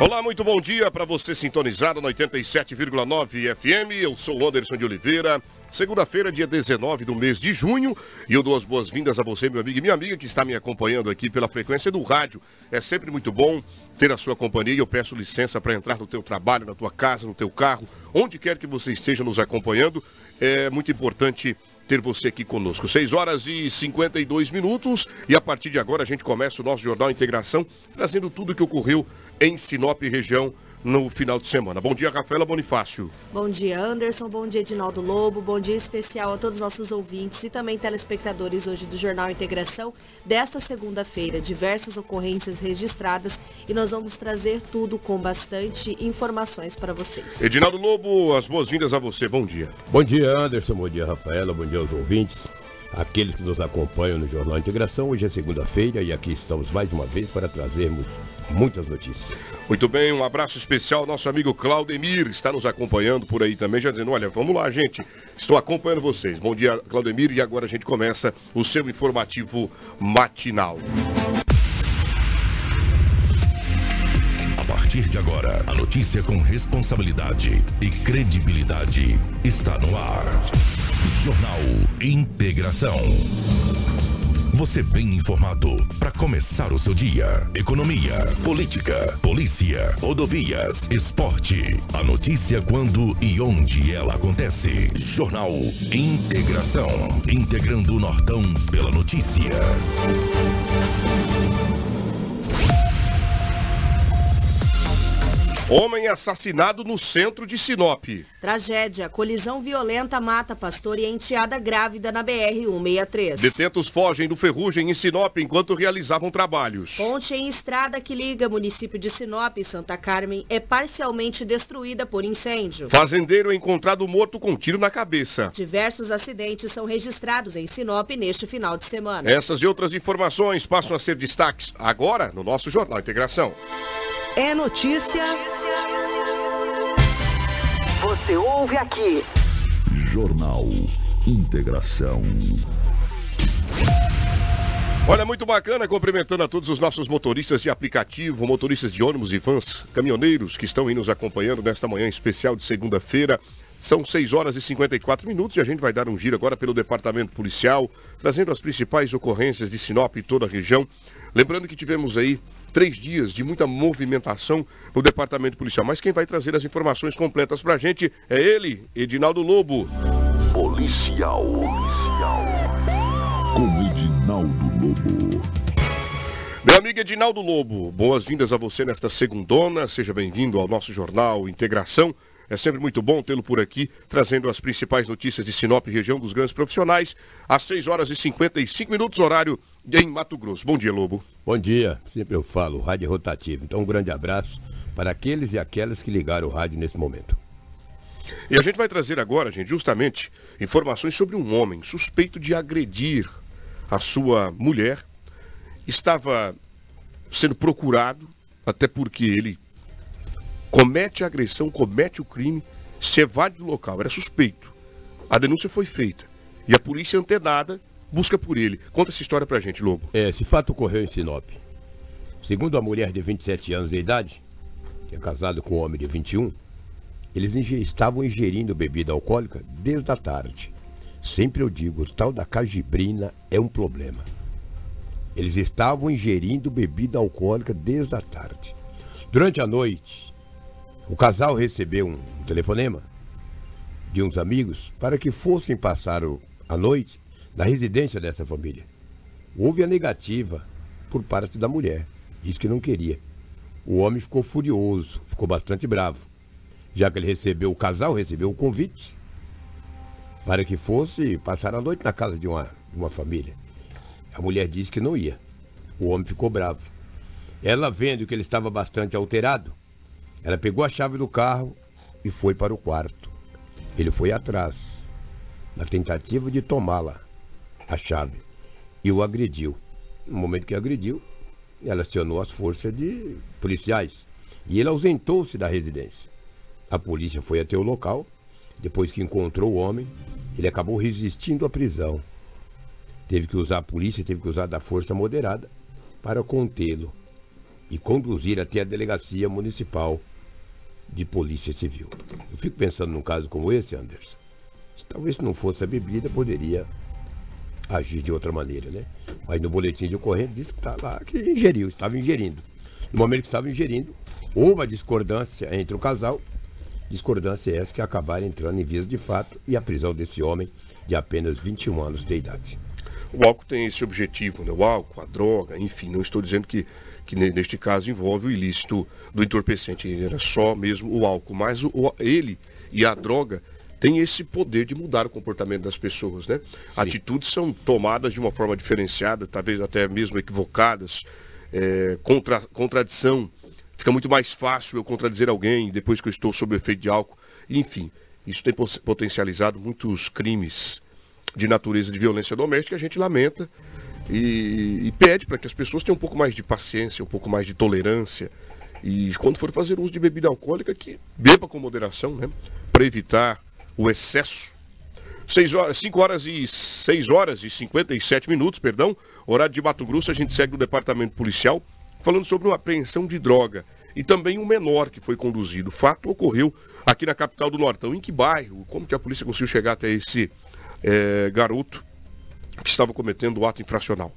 Olá, 0.00 0.22
muito 0.22 0.44
bom 0.44 0.60
dia 0.60 0.88
para 0.92 1.04
você 1.04 1.34
sintonizado 1.34 2.00
no 2.00 2.06
87,9 2.06 3.52
FM. 3.56 3.90
Eu 4.00 4.16
sou 4.16 4.40
o 4.40 4.46
Anderson 4.46 4.76
de 4.76 4.84
Oliveira. 4.84 5.42
Segunda-feira, 5.72 6.30
dia 6.30 6.46
19 6.46 7.04
do 7.04 7.16
mês 7.16 7.40
de 7.40 7.52
junho, 7.52 7.96
e 8.28 8.32
eu 8.32 8.40
dou 8.40 8.56
as 8.56 8.62
boas-vindas 8.62 9.18
a 9.18 9.24
você, 9.24 9.50
meu 9.50 9.60
amigo 9.60 9.76
e 9.76 9.80
minha 9.80 9.92
amiga, 9.92 10.16
que 10.16 10.24
está 10.24 10.44
me 10.44 10.54
acompanhando 10.54 11.10
aqui 11.10 11.28
pela 11.28 11.48
frequência 11.48 11.90
do 11.90 12.00
rádio. 12.02 12.40
É 12.70 12.80
sempre 12.80 13.10
muito 13.10 13.32
bom 13.32 13.60
ter 13.98 14.12
a 14.12 14.16
sua 14.16 14.36
companhia 14.36 14.72
e 14.72 14.78
eu 14.78 14.86
peço 14.86 15.16
licença 15.16 15.60
para 15.60 15.74
entrar 15.74 15.98
no 15.98 16.06
teu 16.06 16.22
trabalho, 16.22 16.64
na 16.64 16.76
tua 16.76 16.92
casa, 16.92 17.26
no 17.26 17.34
teu 17.34 17.50
carro, 17.50 17.86
onde 18.14 18.38
quer 18.38 18.56
que 18.56 18.68
você 18.68 18.92
esteja 18.92 19.24
nos 19.24 19.40
acompanhando. 19.40 20.02
É 20.40 20.70
muito 20.70 20.92
importante 20.92 21.56
ter 21.88 22.00
você 22.02 22.28
aqui 22.28 22.44
conosco. 22.44 22.86
6 22.86 23.14
horas 23.14 23.46
e 23.46 23.70
52 23.70 24.50
minutos 24.50 25.08
e 25.26 25.34
a 25.34 25.40
partir 25.40 25.70
de 25.70 25.78
agora 25.78 26.02
a 26.02 26.06
gente 26.06 26.22
começa 26.22 26.60
o 26.60 26.64
nosso 26.64 26.82
Jornal 26.82 27.10
Integração, 27.10 27.66
trazendo 27.94 28.28
tudo 28.28 28.52
o 28.52 28.54
que 28.54 28.62
ocorreu 28.62 29.06
em 29.40 29.56
Sinop 29.56 30.02
região 30.02 30.52
no 30.82 31.10
final 31.10 31.38
de 31.38 31.46
semana. 31.46 31.80
Bom 31.80 31.94
dia, 31.94 32.10
Rafaela 32.10 32.44
Bonifácio. 32.44 33.10
Bom 33.32 33.48
dia, 33.48 33.80
Anderson. 33.80 34.28
Bom 34.28 34.46
dia, 34.46 34.60
Edinaldo 34.60 35.00
Lobo. 35.00 35.40
Bom 35.40 35.58
dia 35.58 35.74
especial 35.74 36.32
a 36.34 36.38
todos 36.38 36.56
os 36.56 36.60
nossos 36.60 36.92
ouvintes 36.92 37.42
e 37.44 37.50
também 37.50 37.78
telespectadores 37.78 38.66
hoje 38.66 38.86
do 38.86 38.96
Jornal 38.96 39.30
Integração. 39.30 39.92
Desta 40.24 40.60
segunda-feira, 40.60 41.40
diversas 41.40 41.96
ocorrências 41.96 42.60
registradas 42.60 43.40
e 43.68 43.74
nós 43.74 43.90
vamos 43.90 44.16
trazer 44.16 44.62
tudo 44.62 44.98
com 44.98 45.18
bastante 45.18 45.96
informações 46.00 46.76
para 46.76 46.92
vocês. 46.92 47.42
Edinaldo 47.42 47.76
Lobo, 47.76 48.36
as 48.36 48.46
boas-vindas 48.46 48.94
a 48.94 48.98
você. 48.98 49.28
Bom 49.28 49.44
dia. 49.44 49.68
Bom 49.88 50.02
dia, 50.02 50.32
Anderson. 50.38 50.74
Bom 50.74 50.88
dia, 50.88 51.06
Rafaela. 51.06 51.52
Bom 51.52 51.66
dia 51.66 51.78
aos 51.78 51.92
ouvintes. 51.92 52.48
Aqueles 52.92 53.34
que 53.34 53.42
nos 53.42 53.60
acompanham 53.60 54.18
no 54.18 54.26
Jornal 54.26 54.58
Integração, 54.58 55.10
hoje 55.10 55.26
é 55.26 55.28
segunda-feira 55.28 56.02
e 56.02 56.12
aqui 56.12 56.32
estamos 56.32 56.70
mais 56.70 56.90
uma 56.92 57.06
vez 57.06 57.28
para 57.28 57.48
trazermos 57.48 58.06
muitas 58.50 58.86
notícias. 58.86 59.38
Muito 59.68 59.88
bem, 59.88 60.10
um 60.12 60.24
abraço 60.24 60.56
especial 60.56 61.02
ao 61.02 61.06
nosso 61.06 61.28
amigo 61.28 61.52
Claudemir, 61.52 62.28
está 62.28 62.50
nos 62.50 62.64
acompanhando 62.64 63.26
por 63.26 63.42
aí 63.42 63.54
também, 63.54 63.80
já 63.80 63.90
dizendo, 63.90 64.10
olha, 64.10 64.30
vamos 64.30 64.54
lá, 64.54 64.70
gente, 64.70 65.04
estou 65.36 65.58
acompanhando 65.58 66.00
vocês. 66.00 66.38
Bom 66.38 66.54
dia, 66.54 66.78
Claudemir, 66.88 67.30
e 67.30 67.40
agora 67.42 67.66
a 67.66 67.68
gente 67.68 67.84
começa 67.84 68.32
o 68.54 68.64
seu 68.64 68.88
informativo 68.88 69.70
matinal. 70.00 70.78
A 74.56 74.64
partir 74.64 75.08
de 75.08 75.18
agora, 75.18 75.62
a 75.66 75.74
notícia 75.74 76.22
com 76.22 76.38
responsabilidade 76.38 77.62
e 77.82 77.90
credibilidade 77.90 79.20
está 79.44 79.78
no 79.78 79.96
ar. 79.96 80.77
Jornal 81.06 81.60
Integração. 82.00 82.98
Você 84.54 84.82
bem 84.82 85.14
informado 85.14 85.86
para 86.00 86.10
começar 86.10 86.72
o 86.72 86.78
seu 86.78 86.92
dia. 86.92 87.48
Economia, 87.54 88.26
política, 88.42 89.16
polícia, 89.22 89.94
rodovias, 90.00 90.88
esporte. 90.90 91.80
A 91.94 92.02
notícia 92.02 92.60
quando 92.60 93.16
e 93.20 93.40
onde 93.40 93.92
ela 93.92 94.14
acontece. 94.14 94.90
Jornal 94.96 95.52
Integração. 95.92 96.88
Integrando 97.30 97.96
o 97.96 98.00
Nortão 98.00 98.42
pela 98.70 98.90
notícia. 98.90 99.52
Homem 105.70 106.08
assassinado 106.08 106.82
no 106.82 106.96
centro 106.96 107.46
de 107.46 107.58
Sinop. 107.58 108.06
Tragédia. 108.40 109.06
Colisão 109.06 109.60
violenta 109.60 110.18
mata 110.18 110.56
pastor 110.56 110.98
e 110.98 111.04
enteada 111.04 111.58
grávida 111.58 112.10
na 112.10 112.24
BR-163. 112.24 113.38
Detentos 113.38 113.86
fogem 113.86 114.26
do 114.26 114.34
Ferrugem 114.34 114.90
em 114.90 114.94
Sinop 114.94 115.36
enquanto 115.36 115.74
realizavam 115.74 116.30
trabalhos. 116.30 116.96
Ponte 116.96 117.34
em 117.34 117.46
estrada 117.46 118.00
que 118.00 118.14
liga 118.14 118.48
município 118.48 118.98
de 118.98 119.10
Sinop 119.10 119.58
e 119.58 119.64
Santa 119.64 119.98
Carmen 119.98 120.46
é 120.48 120.58
parcialmente 120.58 121.44
destruída 121.44 122.06
por 122.06 122.24
incêndio. 122.24 122.88
Fazendeiro 122.88 123.52
é 123.52 123.54
encontrado 123.54 124.08
morto 124.08 124.40
com 124.40 124.56
tiro 124.56 124.78
na 124.78 124.88
cabeça. 124.90 125.50
Diversos 125.52 126.10
acidentes 126.10 126.72
são 126.72 126.86
registrados 126.86 127.56
em 127.56 127.66
Sinop 127.66 128.08
neste 128.12 128.46
final 128.46 128.78
de 128.78 128.86
semana. 128.86 129.30
Essas 129.30 129.60
e 129.60 129.66
outras 129.66 129.92
informações 129.92 130.64
passam 130.64 130.96
a 130.96 130.98
ser 130.98 131.14
destaques 131.14 131.74
agora 131.78 132.32
no 132.34 132.42
nosso 132.42 132.70
Jornal 132.70 133.00
Integração. 133.00 133.52
É 134.40 134.54
notícia. 134.54 135.24
Você 138.02 138.36
ouve 138.36 138.76
aqui. 138.76 139.24
Jornal 140.12 140.64
Integração. 141.26 142.22
Olha, 145.08 145.24
muito 145.24 145.44
bacana, 145.44 145.88
cumprimentando 145.88 146.44
a 146.44 146.46
todos 146.46 146.68
os 146.68 146.78
nossos 146.78 147.08
motoristas 147.08 147.62
de 147.62 147.68
aplicativo, 147.68 148.46
motoristas 148.46 148.92
de 148.92 149.02
ônibus 149.02 149.32
e 149.32 149.38
vans, 149.38 149.84
caminhoneiros 149.92 150.56
que 150.56 150.66
estão 150.66 150.86
aí 150.86 150.94
nos 150.94 151.08
acompanhando 151.08 151.60
nesta 151.60 151.88
manhã 151.88 152.06
especial 152.06 152.54
de 152.54 152.62
segunda-feira. 152.62 153.40
São 153.80 154.04
6 154.04 154.34
horas 154.34 154.54
e 154.54 154.60
54 154.60 155.26
minutos 155.26 155.56
e 155.56 155.60
a 155.60 155.64
gente 155.64 155.80
vai 155.80 155.92
dar 155.92 156.08
um 156.08 156.16
giro 156.16 156.36
agora 156.36 156.56
pelo 156.56 156.72
departamento 156.72 157.32
policial, 157.32 157.90
trazendo 158.20 158.52
as 158.52 158.60
principais 158.60 159.12
ocorrências 159.12 159.72
de 159.72 159.78
Sinop 159.80 160.16
e 160.16 160.22
toda 160.22 160.46
a 160.46 160.48
região. 160.48 160.86
Lembrando 161.34 161.66
que 161.66 161.74
tivemos 161.74 162.16
aí 162.16 162.38
três 162.72 162.96
dias 162.96 163.32
de 163.32 163.42
muita 163.42 163.66
movimentação 163.66 164.66
no 164.94 165.02
departamento 165.02 165.56
policial. 165.56 165.84
Mas 165.84 166.00
quem 166.00 166.12
vai 166.12 166.26
trazer 166.26 166.54
as 166.54 166.64
informações 166.64 167.16
completas 167.16 167.62
pra 167.62 167.78
gente 167.78 168.12
é 168.28 168.40
ele, 168.40 168.84
Edinaldo 168.94 169.42
Lobo. 169.42 169.88
Policial. 170.52 171.44
Policial. 171.44 172.44
Com 173.54 173.90
Edinaldo 173.90 174.86
Lobo. 174.86 175.42
Meu 176.64 176.76
amigo 176.76 177.00
Edinaldo 177.00 177.40
Lobo, 177.40 177.90
boas-vindas 177.92 178.52
a 178.52 178.56
você 178.56 178.84
nesta 178.84 179.08
segundona. 179.08 179.88
Seja 179.88 180.12
bem-vindo 180.12 180.58
ao 180.58 180.68
nosso 180.68 180.92
jornal 180.92 181.48
Integração. 181.48 182.14
É 182.50 182.56
sempre 182.56 182.80
muito 182.80 183.02
bom 183.02 183.22
tê-lo 183.22 183.42
por 183.42 183.60
aqui, 183.60 183.90
trazendo 184.08 184.48
as 184.48 184.58
principais 184.58 185.06
notícias 185.06 185.44
de 185.44 185.52
Sinop, 185.52 185.86
região 185.86 186.18
dos 186.18 186.32
grandes 186.32 186.52
profissionais, 186.52 187.14
às 187.46 187.62
6 187.64 187.86
horas 187.88 188.10
e 188.10 188.16
55 188.16 188.90
minutos, 188.90 189.18
horário 189.18 189.58
em 189.90 190.08
Mato 190.08 190.36
Grosso. 190.38 190.66
Bom 190.66 190.78
dia, 190.78 190.92
Lobo. 190.92 191.22
Bom 191.48 191.56
dia, 191.56 191.98
sempre 192.12 192.36
eu 192.36 192.42
falo, 192.42 192.78
rádio 192.78 193.06
é 193.06 193.08
rotativo. 193.08 193.64
Então 193.64 193.80
um 193.80 193.84
grande 193.86 194.10
abraço 194.10 194.60
para 194.94 195.12
aqueles 195.12 195.54
e 195.54 195.58
aquelas 195.58 196.02
que 196.02 196.10
ligaram 196.10 196.46
o 196.46 196.50
rádio 196.50 196.78
nesse 196.78 196.98
momento. 196.98 197.34
E 198.50 198.58
a 198.58 198.60
gente 198.60 198.76
vai 198.76 198.86
trazer 198.86 199.18
agora, 199.18 199.50
gente, 199.50 199.66
justamente 199.66 200.30
informações 200.60 201.14
sobre 201.14 201.36
um 201.36 201.54
homem 201.54 201.82
suspeito 201.82 202.38
de 202.38 202.54
agredir 202.54 203.26
a 203.90 203.98
sua 203.98 204.52
mulher. 204.58 205.02
Estava 205.86 206.54
sendo 207.32 207.54
procurado, 207.54 208.28
até 208.66 208.86
porque 208.86 209.24
ele 209.24 209.58
comete 210.70 211.24
a 211.24 211.28
agressão, 211.28 211.70
comete 211.70 212.20
o 212.20 212.26
crime, 212.26 212.62
se 213.00 213.22
evade 213.22 213.56
do 213.56 213.64
local, 213.64 213.98
era 214.00 214.10
suspeito. 214.10 214.70
A 215.30 215.38
denúncia 215.38 215.70
foi 215.70 215.86
feita 215.86 216.26
e 216.68 216.74
a 216.74 216.78
polícia 216.78 217.18
antenada 217.18 217.80
busca 218.12 218.38
por 218.38 218.56
ele. 218.56 218.78
Conta 218.92 219.10
essa 219.10 219.22
história 219.22 219.46
pra 219.46 219.60
gente, 219.60 219.82
Lobo. 219.82 220.08
É, 220.12 220.28
esse 220.28 220.44
fato 220.44 220.70
ocorreu 220.70 221.02
em 221.02 221.06
Sinop. 221.06 221.44
Segundo 222.42 222.78
a 222.78 222.82
mulher 222.82 223.12
de 223.12 223.20
27 223.20 223.72
anos 223.74 223.90
de 223.90 223.98
idade, 223.98 224.42
que 225.08 225.16
é 225.16 225.18
casada 225.18 225.60
com 225.60 225.76
um 225.76 225.78
homem 225.82 225.98
de 225.98 226.06
21, 226.06 226.52
eles 227.34 227.54
inge 227.54 227.80
estavam 227.80 228.24
ingerindo 228.24 228.74
bebida 228.74 229.12
alcoólica 229.12 229.62
desde 229.80 230.10
a 230.10 230.16
tarde. 230.16 230.72
Sempre 231.22 231.62
eu 231.62 231.68
digo, 231.68 232.02
o 232.02 232.10
tal 232.10 232.32
da 232.32 232.44
cajibrina 232.44 233.34
é 233.50 233.60
um 233.60 233.68
problema. 233.68 234.24
Eles 235.36 235.56
estavam 235.56 236.10
ingerindo 236.10 236.70
bebida 236.70 237.18
alcoólica 237.18 237.74
desde 237.74 238.14
a 238.14 238.20
tarde. 238.20 238.74
Durante 239.30 239.60
a 239.60 239.66
noite, 239.66 240.32
o 241.08 241.16
casal 241.16 241.54
recebeu 241.54 242.08
um 242.08 242.44
telefonema 242.44 243.02
de 244.12 244.22
uns 244.22 244.38
amigos 244.38 244.92
para 244.98 245.18
que 245.18 245.30
fossem 245.30 245.76
passar 245.76 246.22
a 246.68 246.76
noite 246.76 247.20
na 247.58 247.64
residência 247.64 248.20
dessa 248.20 248.46
família. 248.46 248.84
Houve 249.56 249.82
a 249.82 249.86
negativa 249.88 250.64
por 251.10 251.24
parte 251.24 251.58
da 251.58 251.66
mulher. 251.66 252.06
Disse 252.40 252.56
que 252.56 252.68
não 252.68 252.78
queria. 252.78 253.18
O 253.84 253.96
homem 253.96 254.20
ficou 254.20 254.44
furioso, 254.44 255.20
ficou 255.26 255.48
bastante 255.48 255.84
bravo, 255.84 256.20
já 256.94 257.10
que 257.10 257.18
ele 257.18 257.26
recebeu, 257.26 257.72
o 257.72 257.74
casal 257.74 258.14
recebeu 258.14 258.48
o 258.48 258.54
convite 258.54 259.12
para 260.46 260.64
que 260.64 260.76
fosse 260.76 261.36
passar 261.38 261.74
a 261.74 261.80
noite 261.80 262.04
na 262.04 262.12
casa 262.12 262.38
de 262.38 262.46
uma 262.46 262.70
de 262.92 262.96
uma 262.96 263.10
família. 263.10 263.54
A 264.32 264.40
mulher 264.40 264.68
disse 264.68 264.92
que 264.92 265.00
não 265.00 265.16
ia. 265.16 265.36
O 265.98 266.10
homem 266.10 266.24
ficou 266.24 266.48
bravo. 266.48 266.80
Ela 267.60 267.90
vendo 267.90 268.24
que 268.24 268.32
ele 268.32 268.42
estava 268.42 268.70
bastante 268.70 269.16
alterado, 269.16 269.72
ela 270.44 270.56
pegou 270.56 270.84
a 270.84 270.88
chave 270.88 271.18
do 271.18 271.26
carro 271.26 271.76
e 272.24 272.30
foi 272.30 272.54
para 272.54 272.72
o 272.72 272.78
quarto. 272.78 273.28
Ele 273.98 274.12
foi 274.12 274.30
atrás, 274.30 274.76
na 275.76 275.84
tentativa 275.84 276.52
de 276.52 276.62
tomá-la, 276.62 277.27
a 277.88 277.96
chave, 277.96 278.38
e 279.02 279.10
o 279.10 279.22
agrediu. 279.22 279.76
No 280.26 280.36
momento 280.36 280.66
que 280.66 280.74
agrediu, 280.74 281.22
ela 281.84 282.02
acionou 282.02 282.40
as 282.40 282.50
forças 282.50 282.94
de 282.94 283.36
policiais 283.60 284.12
e 284.68 284.78
ele 284.78 284.88
ausentou-se 284.88 285.56
da 285.56 285.66
residência. 285.66 286.28
A 286.90 286.98
polícia 286.98 287.40
foi 287.40 287.60
até 287.60 287.76
o 287.76 287.82
local. 287.82 288.26
Depois 288.78 289.10
que 289.10 289.22
encontrou 289.22 289.72
o 289.72 289.76
homem, 289.76 290.06
ele 290.56 290.68
acabou 290.68 290.96
resistindo 290.96 291.64
à 291.64 291.70
prisão. 291.70 292.20
Teve 293.26 293.46
que 293.46 293.56
usar 293.56 293.78
a 293.78 293.82
polícia, 293.82 294.24
teve 294.24 294.40
que 294.40 294.48
usar 294.48 294.66
da 294.66 294.80
força 294.80 295.14
moderada 295.14 295.70
para 296.22 296.42
contê-lo 296.42 297.12
e 297.90 297.98
conduzir 297.98 298.60
até 298.60 298.80
a 298.80 298.84
delegacia 298.84 299.48
municipal 299.48 300.20
de 301.08 301.24
polícia 301.24 301.72
civil. 301.72 302.08
Eu 302.50 302.58
fico 302.58 302.76
pensando 302.76 303.12
num 303.12 303.22
caso 303.22 303.48
como 303.48 303.72
esse, 303.72 303.96
Anderson. 303.96 304.36
Talvez 305.08 305.36
se 305.36 305.42
não 305.42 305.54
fosse 305.54 305.82
a 305.82 305.86
bebida, 305.86 306.28
poderia 306.28 306.86
agir 307.88 308.22
de 308.22 308.30
outra 308.30 308.52
maneira, 308.52 308.90
né? 308.90 309.04
Mas 309.46 309.60
no 309.60 309.70
boletim 309.70 310.08
de 310.08 310.16
ocorrência 310.16 310.52
diz 310.54 310.72
que 310.72 310.78
está 310.78 310.96
lá 311.02 311.20
que 311.24 311.38
ingeriu, 311.38 311.88
estava 311.88 312.18
ingerindo. 312.18 312.62
No 313.12 313.18
momento 313.18 313.42
que 313.42 313.48
estava 313.48 313.70
ingerindo, 313.70 314.14
houve 314.54 314.72
uma 314.72 314.86
discordância 314.86 315.74
entre 315.74 315.94
o 315.94 315.98
casal, 315.98 316.40
discordância 317.10 317.74
essa 317.74 317.92
que 317.92 318.02
acabaram 318.02 318.46
entrando 318.46 318.78
em 318.78 318.84
vias 318.84 319.08
de 319.08 319.16
fato 319.16 319.58
e 319.66 319.76
a 319.76 319.80
prisão 319.80 320.14
desse 320.14 320.42
homem 320.42 320.68
de 321.06 321.14
apenas 321.14 321.58
21 321.58 322.02
anos 322.02 322.24
de 322.24 322.34
idade. 322.34 322.78
O 323.32 323.44
álcool 323.46 323.64
tem 323.66 323.86
esse 323.86 324.04
objetivo, 324.04 324.64
né? 324.64 324.72
O 324.72 324.84
álcool, 324.84 325.20
a 325.20 325.26
droga, 325.26 325.78
enfim, 325.78 326.10
não 326.10 326.20
estou 326.20 326.40
dizendo 326.40 326.66
que, 326.66 326.86
que 327.26 327.36
neste 327.36 327.76
caso 327.76 328.10
envolve 328.10 328.46
o 328.46 328.50
ilícito 328.50 329.06
do 329.34 329.42
entorpecente, 329.42 330.22
era 330.22 330.38
só 330.38 330.74
mesmo 330.74 331.14
o 331.18 331.26
álcool, 331.26 331.54
mas 331.54 331.84
o, 331.84 332.14
ele 332.18 332.58
e 332.90 333.04
a 333.04 333.14
droga 333.14 333.62
tem 334.00 334.18
esse 334.18 334.44
poder 334.44 334.84
de 334.84 334.94
mudar 334.94 335.26
o 335.26 335.30
comportamento 335.30 335.82
das 335.82 335.96
pessoas, 335.96 336.46
né? 336.46 336.58
Sim. 336.58 337.00
Atitudes 337.00 337.50
são 337.50 337.72
tomadas 337.72 338.32
de 338.32 338.40
uma 338.40 338.52
forma 338.52 338.76
diferenciada, 338.76 339.46
talvez 339.46 339.80
até 339.80 340.06
mesmo 340.06 340.38
equivocadas, 340.38 341.24
é, 341.72 342.16
contra, 342.22 342.60
contradição. 342.60 343.50
Fica 343.96 344.12
muito 344.12 344.28
mais 344.28 344.52
fácil 344.52 344.98
eu 344.98 345.04
contradizer 345.04 345.48
alguém 345.48 345.90
depois 345.90 346.20
que 346.20 346.28
eu 346.28 346.30
estou 346.30 346.52
sob 346.52 346.76
efeito 346.76 347.00
de 347.00 347.08
álcool. 347.08 347.36
Enfim, 347.68 348.10
isso 348.46 348.62
tem 348.62 348.72
potencializado 348.72 349.78
muitos 349.78 350.28
crimes 350.28 351.02
de 351.56 351.66
natureza 351.66 352.12
de 352.12 352.18
violência 352.18 352.54
doméstica, 352.54 352.94
a 352.94 352.98
gente 352.98 353.18
lamenta 353.18 353.68
e, 354.30 355.00
e 355.04 355.14
pede 355.18 355.44
para 355.46 355.58
que 355.58 355.66
as 355.66 355.72
pessoas 355.72 356.02
tenham 356.02 356.14
um 356.14 356.18
pouco 356.18 356.36
mais 356.36 356.54
de 356.54 356.62
paciência, 356.62 357.24
um 357.24 357.26
pouco 357.26 357.48
mais 357.48 357.66
de 357.66 357.74
tolerância. 357.74 358.50
E 359.02 359.32
quando 359.38 359.58
for 359.58 359.72
fazer 359.72 359.98
uso 359.98 360.12
de 360.12 360.18
bebida 360.18 360.48
alcoólica, 360.48 360.94
que 360.94 361.18
beba 361.36 361.66
com 361.66 361.78
moderação, 361.78 362.34
né? 362.34 362.48
Para 362.92 363.04
evitar 363.04 363.62
o 363.98 364.08
excesso. 364.08 364.72
6 365.46 365.74
horas, 365.74 365.98
5 365.98 366.20
horas 366.20 366.46
e 366.46 366.66
6 366.66 367.30
horas 367.30 367.64
e 367.64 367.70
57 367.70 368.48
minutos, 368.48 368.78
perdão, 368.78 369.16
horário 369.46 369.74
de 369.74 369.82
Mato 369.82 370.06
Grosso, 370.06 370.30
a 370.30 370.34
gente 370.34 370.52
segue 370.52 370.72
no 370.72 370.78
departamento 370.78 371.34
policial 371.34 371.82
falando 372.22 372.44
sobre 372.44 372.68
uma 372.68 372.76
apreensão 372.76 373.26
de 373.26 373.38
droga 373.38 373.84
e 374.14 374.22
também 374.22 374.58
um 374.58 374.66
menor 374.66 375.10
que 375.10 375.20
foi 375.20 375.36
conduzido. 375.36 375.88
O 375.88 375.92
fato 375.92 376.30
ocorreu 376.30 376.72
aqui 377.06 377.24
na 377.24 377.34
capital 377.34 377.70
do 377.70 377.78
Nortão. 377.78 378.14
Em 378.14 378.20
que 378.20 378.30
bairro? 378.30 378.84
Como 378.88 379.06
que 379.06 379.14
a 379.14 379.18
polícia 379.18 379.46
conseguiu 379.46 379.66
chegar 379.66 379.92
até 379.92 380.10
esse 380.10 380.50
é, 381.02 381.50
garoto 381.50 382.04
que 382.82 382.90
estava 382.90 383.12
cometendo 383.12 383.58
o 383.58 383.66
ato 383.66 383.80
infracional? 383.80 384.32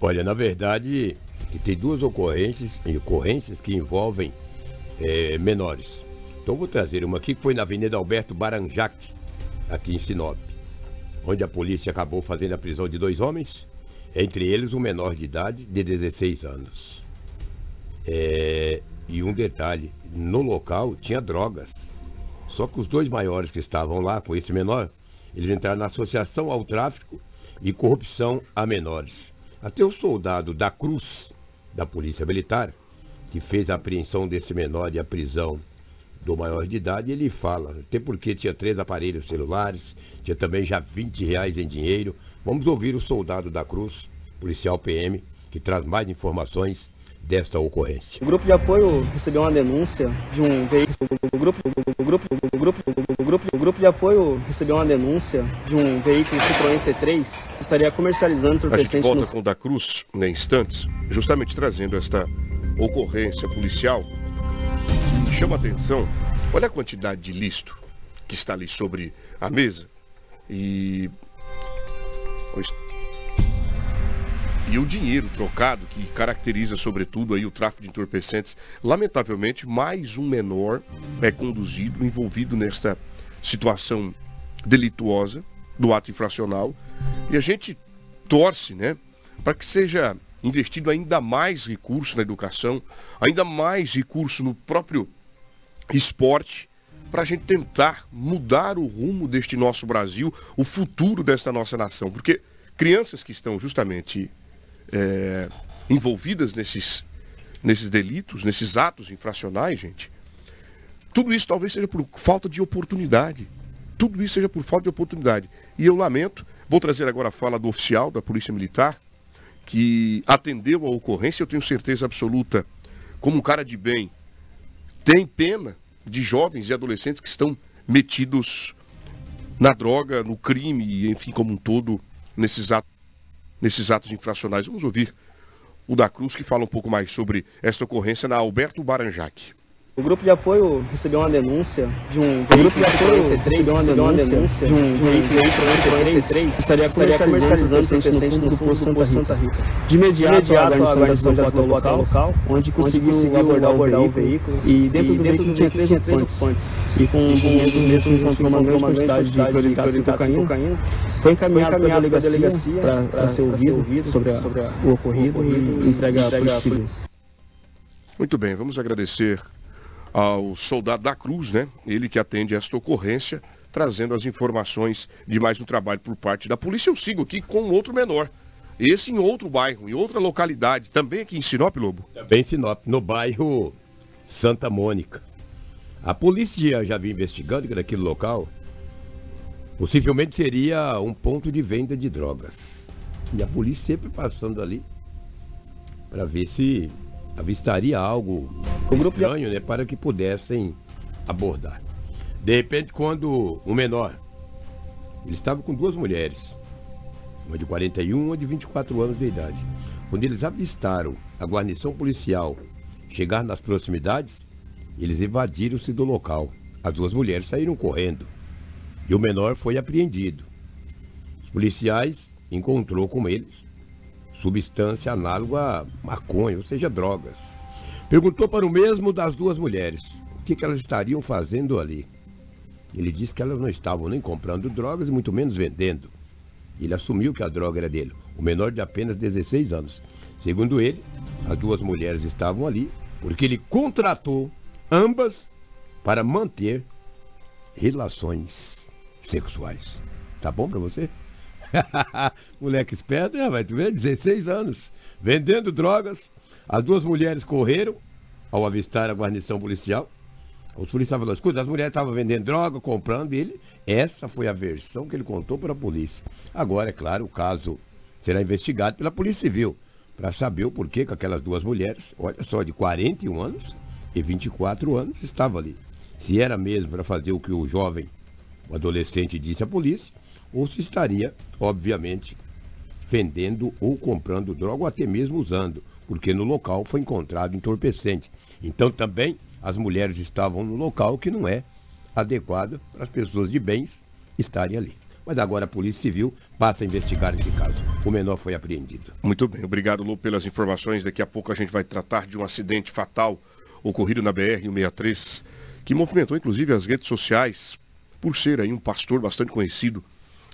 Olha, 0.00 0.22
na 0.22 0.34
verdade, 0.34 1.16
tem 1.64 1.76
duas 1.76 2.02
ocorrências, 2.02 2.80
ocorrências 2.96 3.60
que 3.60 3.74
envolvem 3.74 4.32
é, 5.00 5.38
menores. 5.38 6.04
Então 6.42 6.56
vou 6.56 6.66
trazer 6.66 7.04
uma 7.04 7.18
aqui 7.18 7.34
que 7.36 7.42
foi 7.42 7.54
na 7.54 7.62
Avenida 7.62 7.96
Alberto 7.96 8.34
Baranjac, 8.34 8.94
aqui 9.70 9.94
em 9.94 9.98
Sinop, 9.98 10.36
onde 11.24 11.44
a 11.44 11.48
polícia 11.48 11.90
acabou 11.90 12.20
fazendo 12.20 12.52
a 12.52 12.58
prisão 12.58 12.88
de 12.88 12.98
dois 12.98 13.20
homens, 13.20 13.66
entre 14.14 14.46
eles 14.48 14.74
um 14.74 14.80
menor 14.80 15.14
de 15.14 15.24
idade 15.24 15.64
de 15.64 15.84
16 15.84 16.44
anos. 16.44 17.00
É, 18.04 18.82
e 19.08 19.22
um 19.22 19.32
detalhe, 19.32 19.92
no 20.12 20.42
local 20.42 20.96
tinha 20.96 21.20
drogas. 21.20 21.90
Só 22.48 22.66
que 22.66 22.80
os 22.80 22.88
dois 22.88 23.08
maiores 23.08 23.52
que 23.52 23.60
estavam 23.60 24.00
lá 24.00 24.20
com 24.20 24.34
esse 24.34 24.52
menor, 24.52 24.90
eles 25.34 25.48
entraram 25.48 25.78
na 25.78 25.86
associação 25.86 26.50
ao 26.50 26.64
tráfico 26.64 27.20
e 27.62 27.72
corrupção 27.72 28.42
a 28.54 28.66
menores. 28.66 29.32
Até 29.62 29.84
o 29.84 29.92
soldado 29.92 30.52
da 30.52 30.70
Cruz, 30.70 31.30
da 31.72 31.86
Polícia 31.86 32.26
Militar, 32.26 32.74
que 33.30 33.38
fez 33.38 33.70
a 33.70 33.76
apreensão 33.76 34.26
desse 34.26 34.52
menor 34.52 34.92
e 34.92 34.98
a 34.98 35.04
prisão 35.04 35.58
do 36.24 36.36
maior 36.36 36.66
de 36.66 36.76
idade, 36.76 37.10
ele 37.10 37.28
fala, 37.28 37.76
até 37.80 37.98
porque 37.98 38.34
tinha 38.34 38.54
três 38.54 38.78
aparelhos 38.78 39.26
celulares, 39.26 39.96
tinha 40.22 40.36
também 40.36 40.64
já 40.64 40.78
20 40.78 41.24
reais 41.24 41.58
em 41.58 41.66
dinheiro. 41.66 42.14
Vamos 42.44 42.66
ouvir 42.66 42.94
o 42.94 43.00
soldado 43.00 43.50
da 43.50 43.64
Cruz, 43.64 44.08
policial 44.40 44.78
PM, 44.78 45.22
que 45.50 45.60
traz 45.60 45.84
mais 45.84 46.08
informações 46.08 46.90
desta 47.22 47.58
ocorrência. 47.58 48.18
O 48.22 48.26
grupo 48.26 48.44
de 48.44 48.52
apoio 48.52 49.02
recebeu 49.12 49.42
uma 49.42 49.50
denúncia 49.50 50.10
de 50.32 50.42
um 50.42 50.66
veículo. 50.66 50.96
O 51.32 51.38
grupo, 51.38 51.60
o 51.66 52.04
grupo, 52.04 52.26
o 52.52 52.58
grupo, 52.58 52.78
o 53.18 53.24
grupo, 53.24 53.46
o 53.52 53.58
grupo 53.58 53.78
de 53.78 53.86
apoio 53.86 54.42
recebeu 54.46 54.76
uma 54.76 54.84
denúncia 54.84 55.44
de 55.66 55.76
um 55.76 56.00
veículo 56.00 56.40
Citroën 56.40 56.76
C3 56.76 57.46
que 57.56 57.62
estaria 57.62 57.90
comercializando 57.90 58.56
entorpecente. 58.56 58.96
A 58.96 59.00
gente 59.00 59.02
volta 59.02 59.20
no... 59.20 59.26
com 59.28 59.38
o 59.38 59.42
da 59.42 59.54
Cruz, 59.54 60.04
em 60.14 60.30
instantes, 60.30 60.86
justamente 61.08 61.54
trazendo 61.54 61.96
esta 61.96 62.28
ocorrência 62.78 63.48
policial 63.48 64.04
chama 65.32 65.56
atenção, 65.56 66.06
olha 66.52 66.66
a 66.66 66.70
quantidade 66.70 67.20
de 67.20 67.32
listo 67.32 67.76
que 68.28 68.34
está 68.34 68.52
ali 68.52 68.68
sobre 68.68 69.12
a 69.40 69.48
mesa. 69.48 69.88
E. 70.48 71.10
E 74.70 74.78
o 74.78 74.86
dinheiro 74.86 75.28
trocado, 75.34 75.84
que 75.86 76.06
caracteriza 76.06 76.76
sobretudo 76.76 77.34
aí 77.34 77.44
o 77.44 77.50
tráfico 77.50 77.82
de 77.82 77.88
entorpecentes. 77.88 78.56
Lamentavelmente, 78.82 79.66
mais 79.66 80.16
um 80.16 80.26
menor 80.26 80.80
é 81.20 81.30
conduzido, 81.30 82.04
envolvido 82.04 82.56
nesta 82.56 82.96
situação 83.42 84.14
delituosa 84.64 85.44
do 85.78 85.92
ato 85.92 86.10
infracional. 86.10 86.74
E 87.30 87.36
a 87.36 87.40
gente 87.40 87.76
torce, 88.28 88.74
né, 88.74 88.96
para 89.42 89.52
que 89.52 89.64
seja 89.64 90.16
investido 90.42 90.90
ainda 90.90 91.20
mais 91.20 91.66
recurso 91.66 92.16
na 92.16 92.22
educação, 92.22 92.80
ainda 93.20 93.44
mais 93.44 93.92
recurso 93.92 94.42
no 94.42 94.54
próprio 94.54 95.08
esporte 95.96 96.68
para 97.10 97.22
a 97.22 97.24
gente 97.24 97.44
tentar 97.44 98.06
mudar 98.10 98.78
o 98.78 98.86
rumo 98.86 99.28
deste 99.28 99.56
nosso 99.56 99.84
Brasil, 99.86 100.32
o 100.56 100.64
futuro 100.64 101.22
desta 101.22 101.52
nossa 101.52 101.76
nação. 101.76 102.10
Porque 102.10 102.40
crianças 102.76 103.22
que 103.22 103.32
estão 103.32 103.58
justamente 103.58 104.30
é, 104.90 105.48
envolvidas 105.90 106.54
nesses, 106.54 107.04
nesses 107.62 107.90
delitos, 107.90 108.44
nesses 108.44 108.78
atos 108.78 109.10
infracionais, 109.10 109.78
gente, 109.78 110.10
tudo 111.12 111.34
isso 111.34 111.46
talvez 111.46 111.74
seja 111.74 111.86
por 111.86 112.06
falta 112.16 112.48
de 112.48 112.62
oportunidade. 112.62 113.46
Tudo 113.98 114.22
isso 114.22 114.34
seja 114.34 114.48
por 114.48 114.62
falta 114.62 114.84
de 114.84 114.88
oportunidade. 114.88 115.50
E 115.78 115.84
eu 115.84 115.94
lamento, 115.94 116.46
vou 116.68 116.80
trazer 116.80 117.06
agora 117.06 117.28
a 117.28 117.30
fala 117.32 117.58
do 117.58 117.68
oficial 117.68 118.10
da 118.10 118.22
Polícia 118.22 118.52
Militar, 118.54 118.98
que 119.66 120.24
atendeu 120.26 120.86
a 120.86 120.90
ocorrência, 120.90 121.42
eu 121.42 121.46
tenho 121.46 121.62
certeza 121.62 122.06
absoluta, 122.06 122.64
como 123.20 123.36
um 123.36 123.42
cara 123.42 123.64
de 123.64 123.76
bem, 123.76 124.10
tem 125.04 125.26
pena 125.26 125.76
de 126.06 126.22
jovens 126.22 126.68
e 126.68 126.74
adolescentes 126.74 127.20
que 127.20 127.28
estão 127.28 127.56
metidos 127.86 128.74
na 129.58 129.70
droga, 129.70 130.22
no 130.22 130.36
crime 130.36 130.84
e, 130.84 131.10
enfim, 131.10 131.30
como 131.30 131.52
um 131.52 131.56
todo, 131.56 132.00
nesses 132.36 132.72
atos, 132.72 132.90
nesses 133.60 133.90
atos 133.90 134.10
infracionais. 134.10 134.66
Vamos 134.66 134.82
ouvir 134.82 135.14
o 135.86 135.94
da 135.94 136.08
Cruz, 136.08 136.34
que 136.34 136.42
fala 136.42 136.64
um 136.64 136.68
pouco 136.68 136.90
mais 136.90 137.10
sobre 137.12 137.44
esta 137.62 137.84
ocorrência 137.84 138.28
na 138.28 138.36
Alberto 138.36 138.82
Baranjac. 138.82 139.52
O 139.94 140.00
grupo 140.00 140.22
de 140.22 140.30
apoio 140.30 140.82
recebeu 140.90 141.20
uma 141.20 141.28
denúncia 141.28 141.86
de 142.10 142.18
um 142.18 142.46
veículo 142.46 142.70
de 142.70 142.82
apoio 142.82 143.38
recebeu 143.44 143.74
uma 143.74 143.82
denúncia 143.82 144.66
de 144.66 144.72
um 144.72 144.80
veículo 144.80 145.38
C3 146.06 146.50
que 146.50 146.60
estaria 146.60 146.88
comercializando 146.88 147.82
entorpecentes 147.82 148.38
no 148.38 148.56
posto 148.56 149.04
Santa 149.04 149.34
Rita. 149.34 149.54
De 149.86 149.96
imediato, 149.96 150.56
a 150.56 150.94
guarnição 150.94 151.34
já 151.34 151.46
até 151.46 151.60
o 151.60 151.66
local, 151.66 152.34
onde 152.48 152.72
conseguiu 152.72 153.36
abordar 153.38 153.70
o 154.00 154.08
veículo 154.08 154.60
e 154.64 154.88
dentro 154.88 155.14
do 155.14 155.22
veículo 155.22 155.54
tinha 155.54 155.68
três 155.68 155.90
ocupantes. 155.90 156.40
E 156.98 157.06
com 157.06 157.30
os 157.30 157.42
mesmos 157.42 158.40
encontrou 158.40 158.48
uma 158.48 158.62
grande 158.62 158.84
quantidade 158.84 159.30
de 159.30 159.44
cloridato 159.44 159.92
de 159.92 160.02
cocaína. 160.02 160.78
Foi 161.20 161.32
encaminhado 161.32 161.76
pela 161.78 162.00
delegacia 162.00 162.80
para 163.10 163.28
ser 163.28 163.42
ouvido 163.42 164.10
sobre 164.10 164.30
o 164.30 164.92
ocorrido 164.92 165.44
e 165.44 165.90
entregue 165.90 166.18
à 166.18 166.30
polícia. 166.30 166.72
Muito 168.18 168.38
bem, 168.38 168.54
vamos 168.54 168.78
agradecer 168.78 169.38
ao 170.12 170.54
soldado 170.54 171.02
da 171.02 171.14
Cruz, 171.14 171.52
né? 171.52 171.68
Ele 171.86 172.08
que 172.08 172.18
atende 172.18 172.54
esta 172.54 172.76
ocorrência, 172.76 173.42
trazendo 173.70 174.14
as 174.14 174.26
informações 174.26 175.08
de 175.26 175.40
mais 175.40 175.60
um 175.60 175.64
trabalho 175.64 176.00
por 176.00 176.14
parte 176.14 176.48
da 176.48 176.56
polícia. 176.56 176.90
Eu 176.90 176.96
sigo 176.96 177.22
aqui 177.22 177.40
com 177.40 177.70
outro 177.70 177.94
menor. 177.94 178.28
Esse 178.78 179.10
em 179.10 179.18
outro 179.18 179.48
bairro, 179.48 179.88
em 179.88 179.94
outra 179.94 180.18
localidade, 180.18 180.90
também 180.90 181.20
aqui 181.20 181.38
em 181.38 181.42
Sinop, 181.42 181.76
Lobo? 181.76 182.04
Também 182.12 182.40
em 182.40 182.44
Sinop, 182.44 182.80
no 182.86 183.00
bairro 183.00 183.72
Santa 184.26 184.68
Mônica. 184.68 185.22
A 186.02 186.12
polícia 186.12 186.84
já 186.84 186.98
vinha 186.98 187.12
investigando 187.12 187.68
que 187.68 187.74
naquele 187.74 188.02
local 188.02 188.48
possivelmente 189.78 190.34
seria 190.34 190.98
um 191.00 191.14
ponto 191.14 191.50
de 191.52 191.62
venda 191.62 191.96
de 191.96 192.10
drogas. 192.10 192.88
E 193.32 193.42
a 193.42 193.46
polícia 193.46 193.86
sempre 193.86 194.10
passando 194.10 194.60
ali 194.60 194.82
para 196.10 196.24
ver 196.24 196.46
se 196.46 196.90
avistaria 197.36 197.98
algo 197.98 198.48
estranho, 198.92 199.50
né, 199.50 199.60
para 199.60 199.84
que 199.84 199.96
pudessem 199.96 200.74
abordar. 201.26 201.80
De 202.42 202.56
repente, 202.56 202.92
quando 202.92 203.60
o 203.64 203.74
menor, 203.74 204.18
ele 205.24 205.34
estava 205.34 205.62
com 205.62 205.74
duas 205.74 205.94
mulheres, 205.94 206.56
uma 207.46 207.56
de 207.56 207.64
41 207.64 208.04
e 208.06 208.12
uma 208.14 208.36
de 208.36 208.46
24 208.46 209.00
anos 209.00 209.18
de 209.18 209.26
idade. 209.26 209.58
Quando 210.10 210.24
eles 210.24 210.44
avistaram 210.44 211.16
a 211.38 211.44
guarnição 211.46 211.92
policial 211.92 212.56
chegar 213.08 213.42
nas 213.42 213.60
proximidades, 213.60 214.44
eles 214.98 215.20
evadiram-se 215.20 215.92
do 215.92 216.04
local. 216.04 216.50
As 216.82 216.92
duas 216.92 217.12
mulheres 217.12 217.48
saíram 217.48 217.76
correndo 217.76 218.26
e 219.08 219.14
o 219.14 219.18
menor 219.18 219.56
foi 219.56 219.78
apreendido. 219.78 220.44
Os 221.42 221.50
policiais 221.50 222.30
encontrou 222.50 223.08
com 223.08 223.28
eles 223.28 223.64
substância 224.42 225.12
análoga 225.12 225.60
a 225.60 225.86
maconha, 226.02 226.56
ou 226.56 226.64
seja, 226.64 226.90
drogas. 226.90 227.36
Perguntou 228.10 228.48
para 228.48 228.66
o 228.66 228.70
mesmo 228.70 229.12
das 229.12 229.34
duas 229.34 229.56
mulheres 229.56 230.02
o 230.40 230.42
que, 230.44 230.56
que 230.56 230.64
elas 230.64 230.80
estariam 230.80 231.22
fazendo 231.22 231.78
ali. 231.78 232.04
Ele 232.92 233.12
disse 233.12 233.32
que 233.32 233.40
elas 233.40 233.60
não 233.60 233.68
estavam 233.68 234.08
nem 234.08 234.20
comprando 234.20 234.68
drogas 234.68 235.08
e 235.08 235.12
muito 235.12 235.32
menos 235.32 235.56
vendendo. 235.56 236.10
Ele 236.80 236.92
assumiu 236.92 237.32
que 237.32 237.42
a 237.42 237.48
droga 237.48 237.78
era 237.78 237.88
dele, 237.88 238.12
o 238.36 238.42
menor 238.42 238.72
de 238.72 238.80
apenas 238.80 239.16
16 239.16 239.72
anos. 239.72 240.02
Segundo 240.40 240.80
ele, 240.80 241.02
as 241.48 241.56
duas 241.56 241.80
mulheres 241.80 242.24
estavam 242.24 242.66
ali 242.66 242.90
porque 243.20 243.44
ele 243.44 243.56
contratou 243.56 244.50
ambas 244.90 245.50
para 246.02 246.24
manter 246.24 246.82
relações 247.76 248.88
sexuais. 249.22 249.96
Tá 250.40 250.50
bom 250.50 250.68
para 250.68 250.80
você? 250.80 251.08
Moleque 252.60 252.94
esperto, 252.94 253.36
né? 253.36 253.48
Vai 253.48 253.64
tu 253.64 253.74
ver, 253.74 253.92
16 253.92 254.48
anos. 254.48 254.90
Vendendo 255.20 255.72
drogas. 255.72 256.30
As 256.68 256.82
duas 256.82 257.04
mulheres 257.04 257.44
correram 257.44 257.94
ao 258.50 258.64
avistar 258.64 259.10
a 259.10 259.14
guarnição 259.14 259.58
policial. 259.58 260.08
Os 260.76 260.90
policiais 260.90 261.18
falaram, 261.18 261.34
escuta, 261.34 261.60
as 261.60 261.68
mulheres 261.68 261.90
estavam 261.90 262.14
vendendo 262.14 262.44
droga, 262.44 262.80
comprando, 262.80 263.34
e 263.34 263.38
ele, 263.38 263.60
essa 263.86 264.26
foi 264.26 264.48
a 264.48 264.52
versão 264.52 265.06
que 265.06 265.14
ele 265.14 265.24
contou 265.24 265.58
para 265.58 265.72
a 265.72 265.76
polícia. 265.76 266.24
Agora, 266.54 266.90
é 266.90 266.92
claro, 266.92 267.24
o 267.24 267.28
caso 267.28 267.78
será 268.22 268.40
investigado 268.40 268.96
pela 268.96 269.10
Polícia 269.10 269.42
Civil, 269.42 269.76
para 270.16 270.32
saber 270.32 270.64
o 270.64 270.70
porquê 270.70 271.04
que 271.04 271.12
aquelas 271.12 271.42
duas 271.42 271.62
mulheres, 271.62 272.14
olha 272.18 272.42
só, 272.42 272.62
de 272.62 272.72
41 272.72 273.40
anos 273.40 273.76
e 274.14 274.22
24 274.22 274.96
anos, 274.96 275.22
estavam 275.22 275.58
ali. 275.58 275.76
Se 276.18 276.40
era 276.40 276.56
mesmo 276.56 276.90
para 276.90 277.04
fazer 277.04 277.32
o 277.32 277.40
que 277.40 277.52
o 277.52 277.66
jovem, 277.66 278.08
o 278.68 278.74
adolescente, 278.74 279.38
disse 279.38 279.62
à 279.62 279.66
polícia, 279.66 280.14
ou 280.52 280.66
se 280.66 280.80
estaria, 280.80 281.34
obviamente, 281.58 282.36
vendendo 283.10 283.72
ou 283.80 283.96
comprando 283.96 284.54
droga 284.54 284.82
ou 284.82 284.86
até 284.86 285.06
mesmo 285.06 285.38
usando, 285.38 285.82
porque 286.06 286.32
no 286.32 286.44
local 286.44 286.84
foi 286.84 287.00
encontrado 287.00 287.56
entorpecente. 287.56 288.30
Então 288.62 288.90
também 288.90 289.36
as 289.62 289.76
mulheres 289.76 290.18
estavam 290.18 290.64
no 290.64 290.76
local 290.76 291.18
que 291.18 291.30
não 291.30 291.46
é 291.46 291.62
adequado 292.14 292.80
para 292.92 293.02
as 293.02 293.08
pessoas 293.08 293.50
de 293.50 293.58
bens 293.58 294.00
estarem 294.38 294.76
ali. 294.76 294.96
Mas 295.24 295.38
agora 295.38 295.66
a 295.66 295.68
Polícia 295.68 296.02
Civil 296.02 296.34
passa 296.58 296.82
a 296.82 296.86
investigar 296.86 297.34
esse 297.38 297.50
caso. 297.52 297.82
O 298.04 298.10
menor 298.10 298.36
foi 298.36 298.54
apreendido. 298.54 299.12
Muito 299.22 299.46
bem, 299.46 299.64
obrigado 299.64 300.02
Lu 300.02 300.16
pelas 300.16 300.44
informações. 300.44 301.04
Daqui 301.04 301.22
a 301.22 301.26
pouco 301.26 301.52
a 301.52 301.54
gente 301.54 301.70
vai 301.70 301.84
tratar 301.84 302.26
de 302.26 302.36
um 302.36 302.42
acidente 302.42 302.90
fatal 302.90 303.38
ocorrido 303.82 304.22
na 304.22 304.32
BR-163, 304.32 305.44
que 305.84 305.94
movimentou 305.94 306.36
inclusive 306.36 306.72
as 306.72 306.86
redes 306.86 307.06
sociais, 307.06 307.78
por 308.20 308.36
ser 308.36 308.60
aí 308.60 308.72
um 308.72 308.78
pastor 308.78 309.20
bastante 309.20 309.52
conhecido 309.52 310.02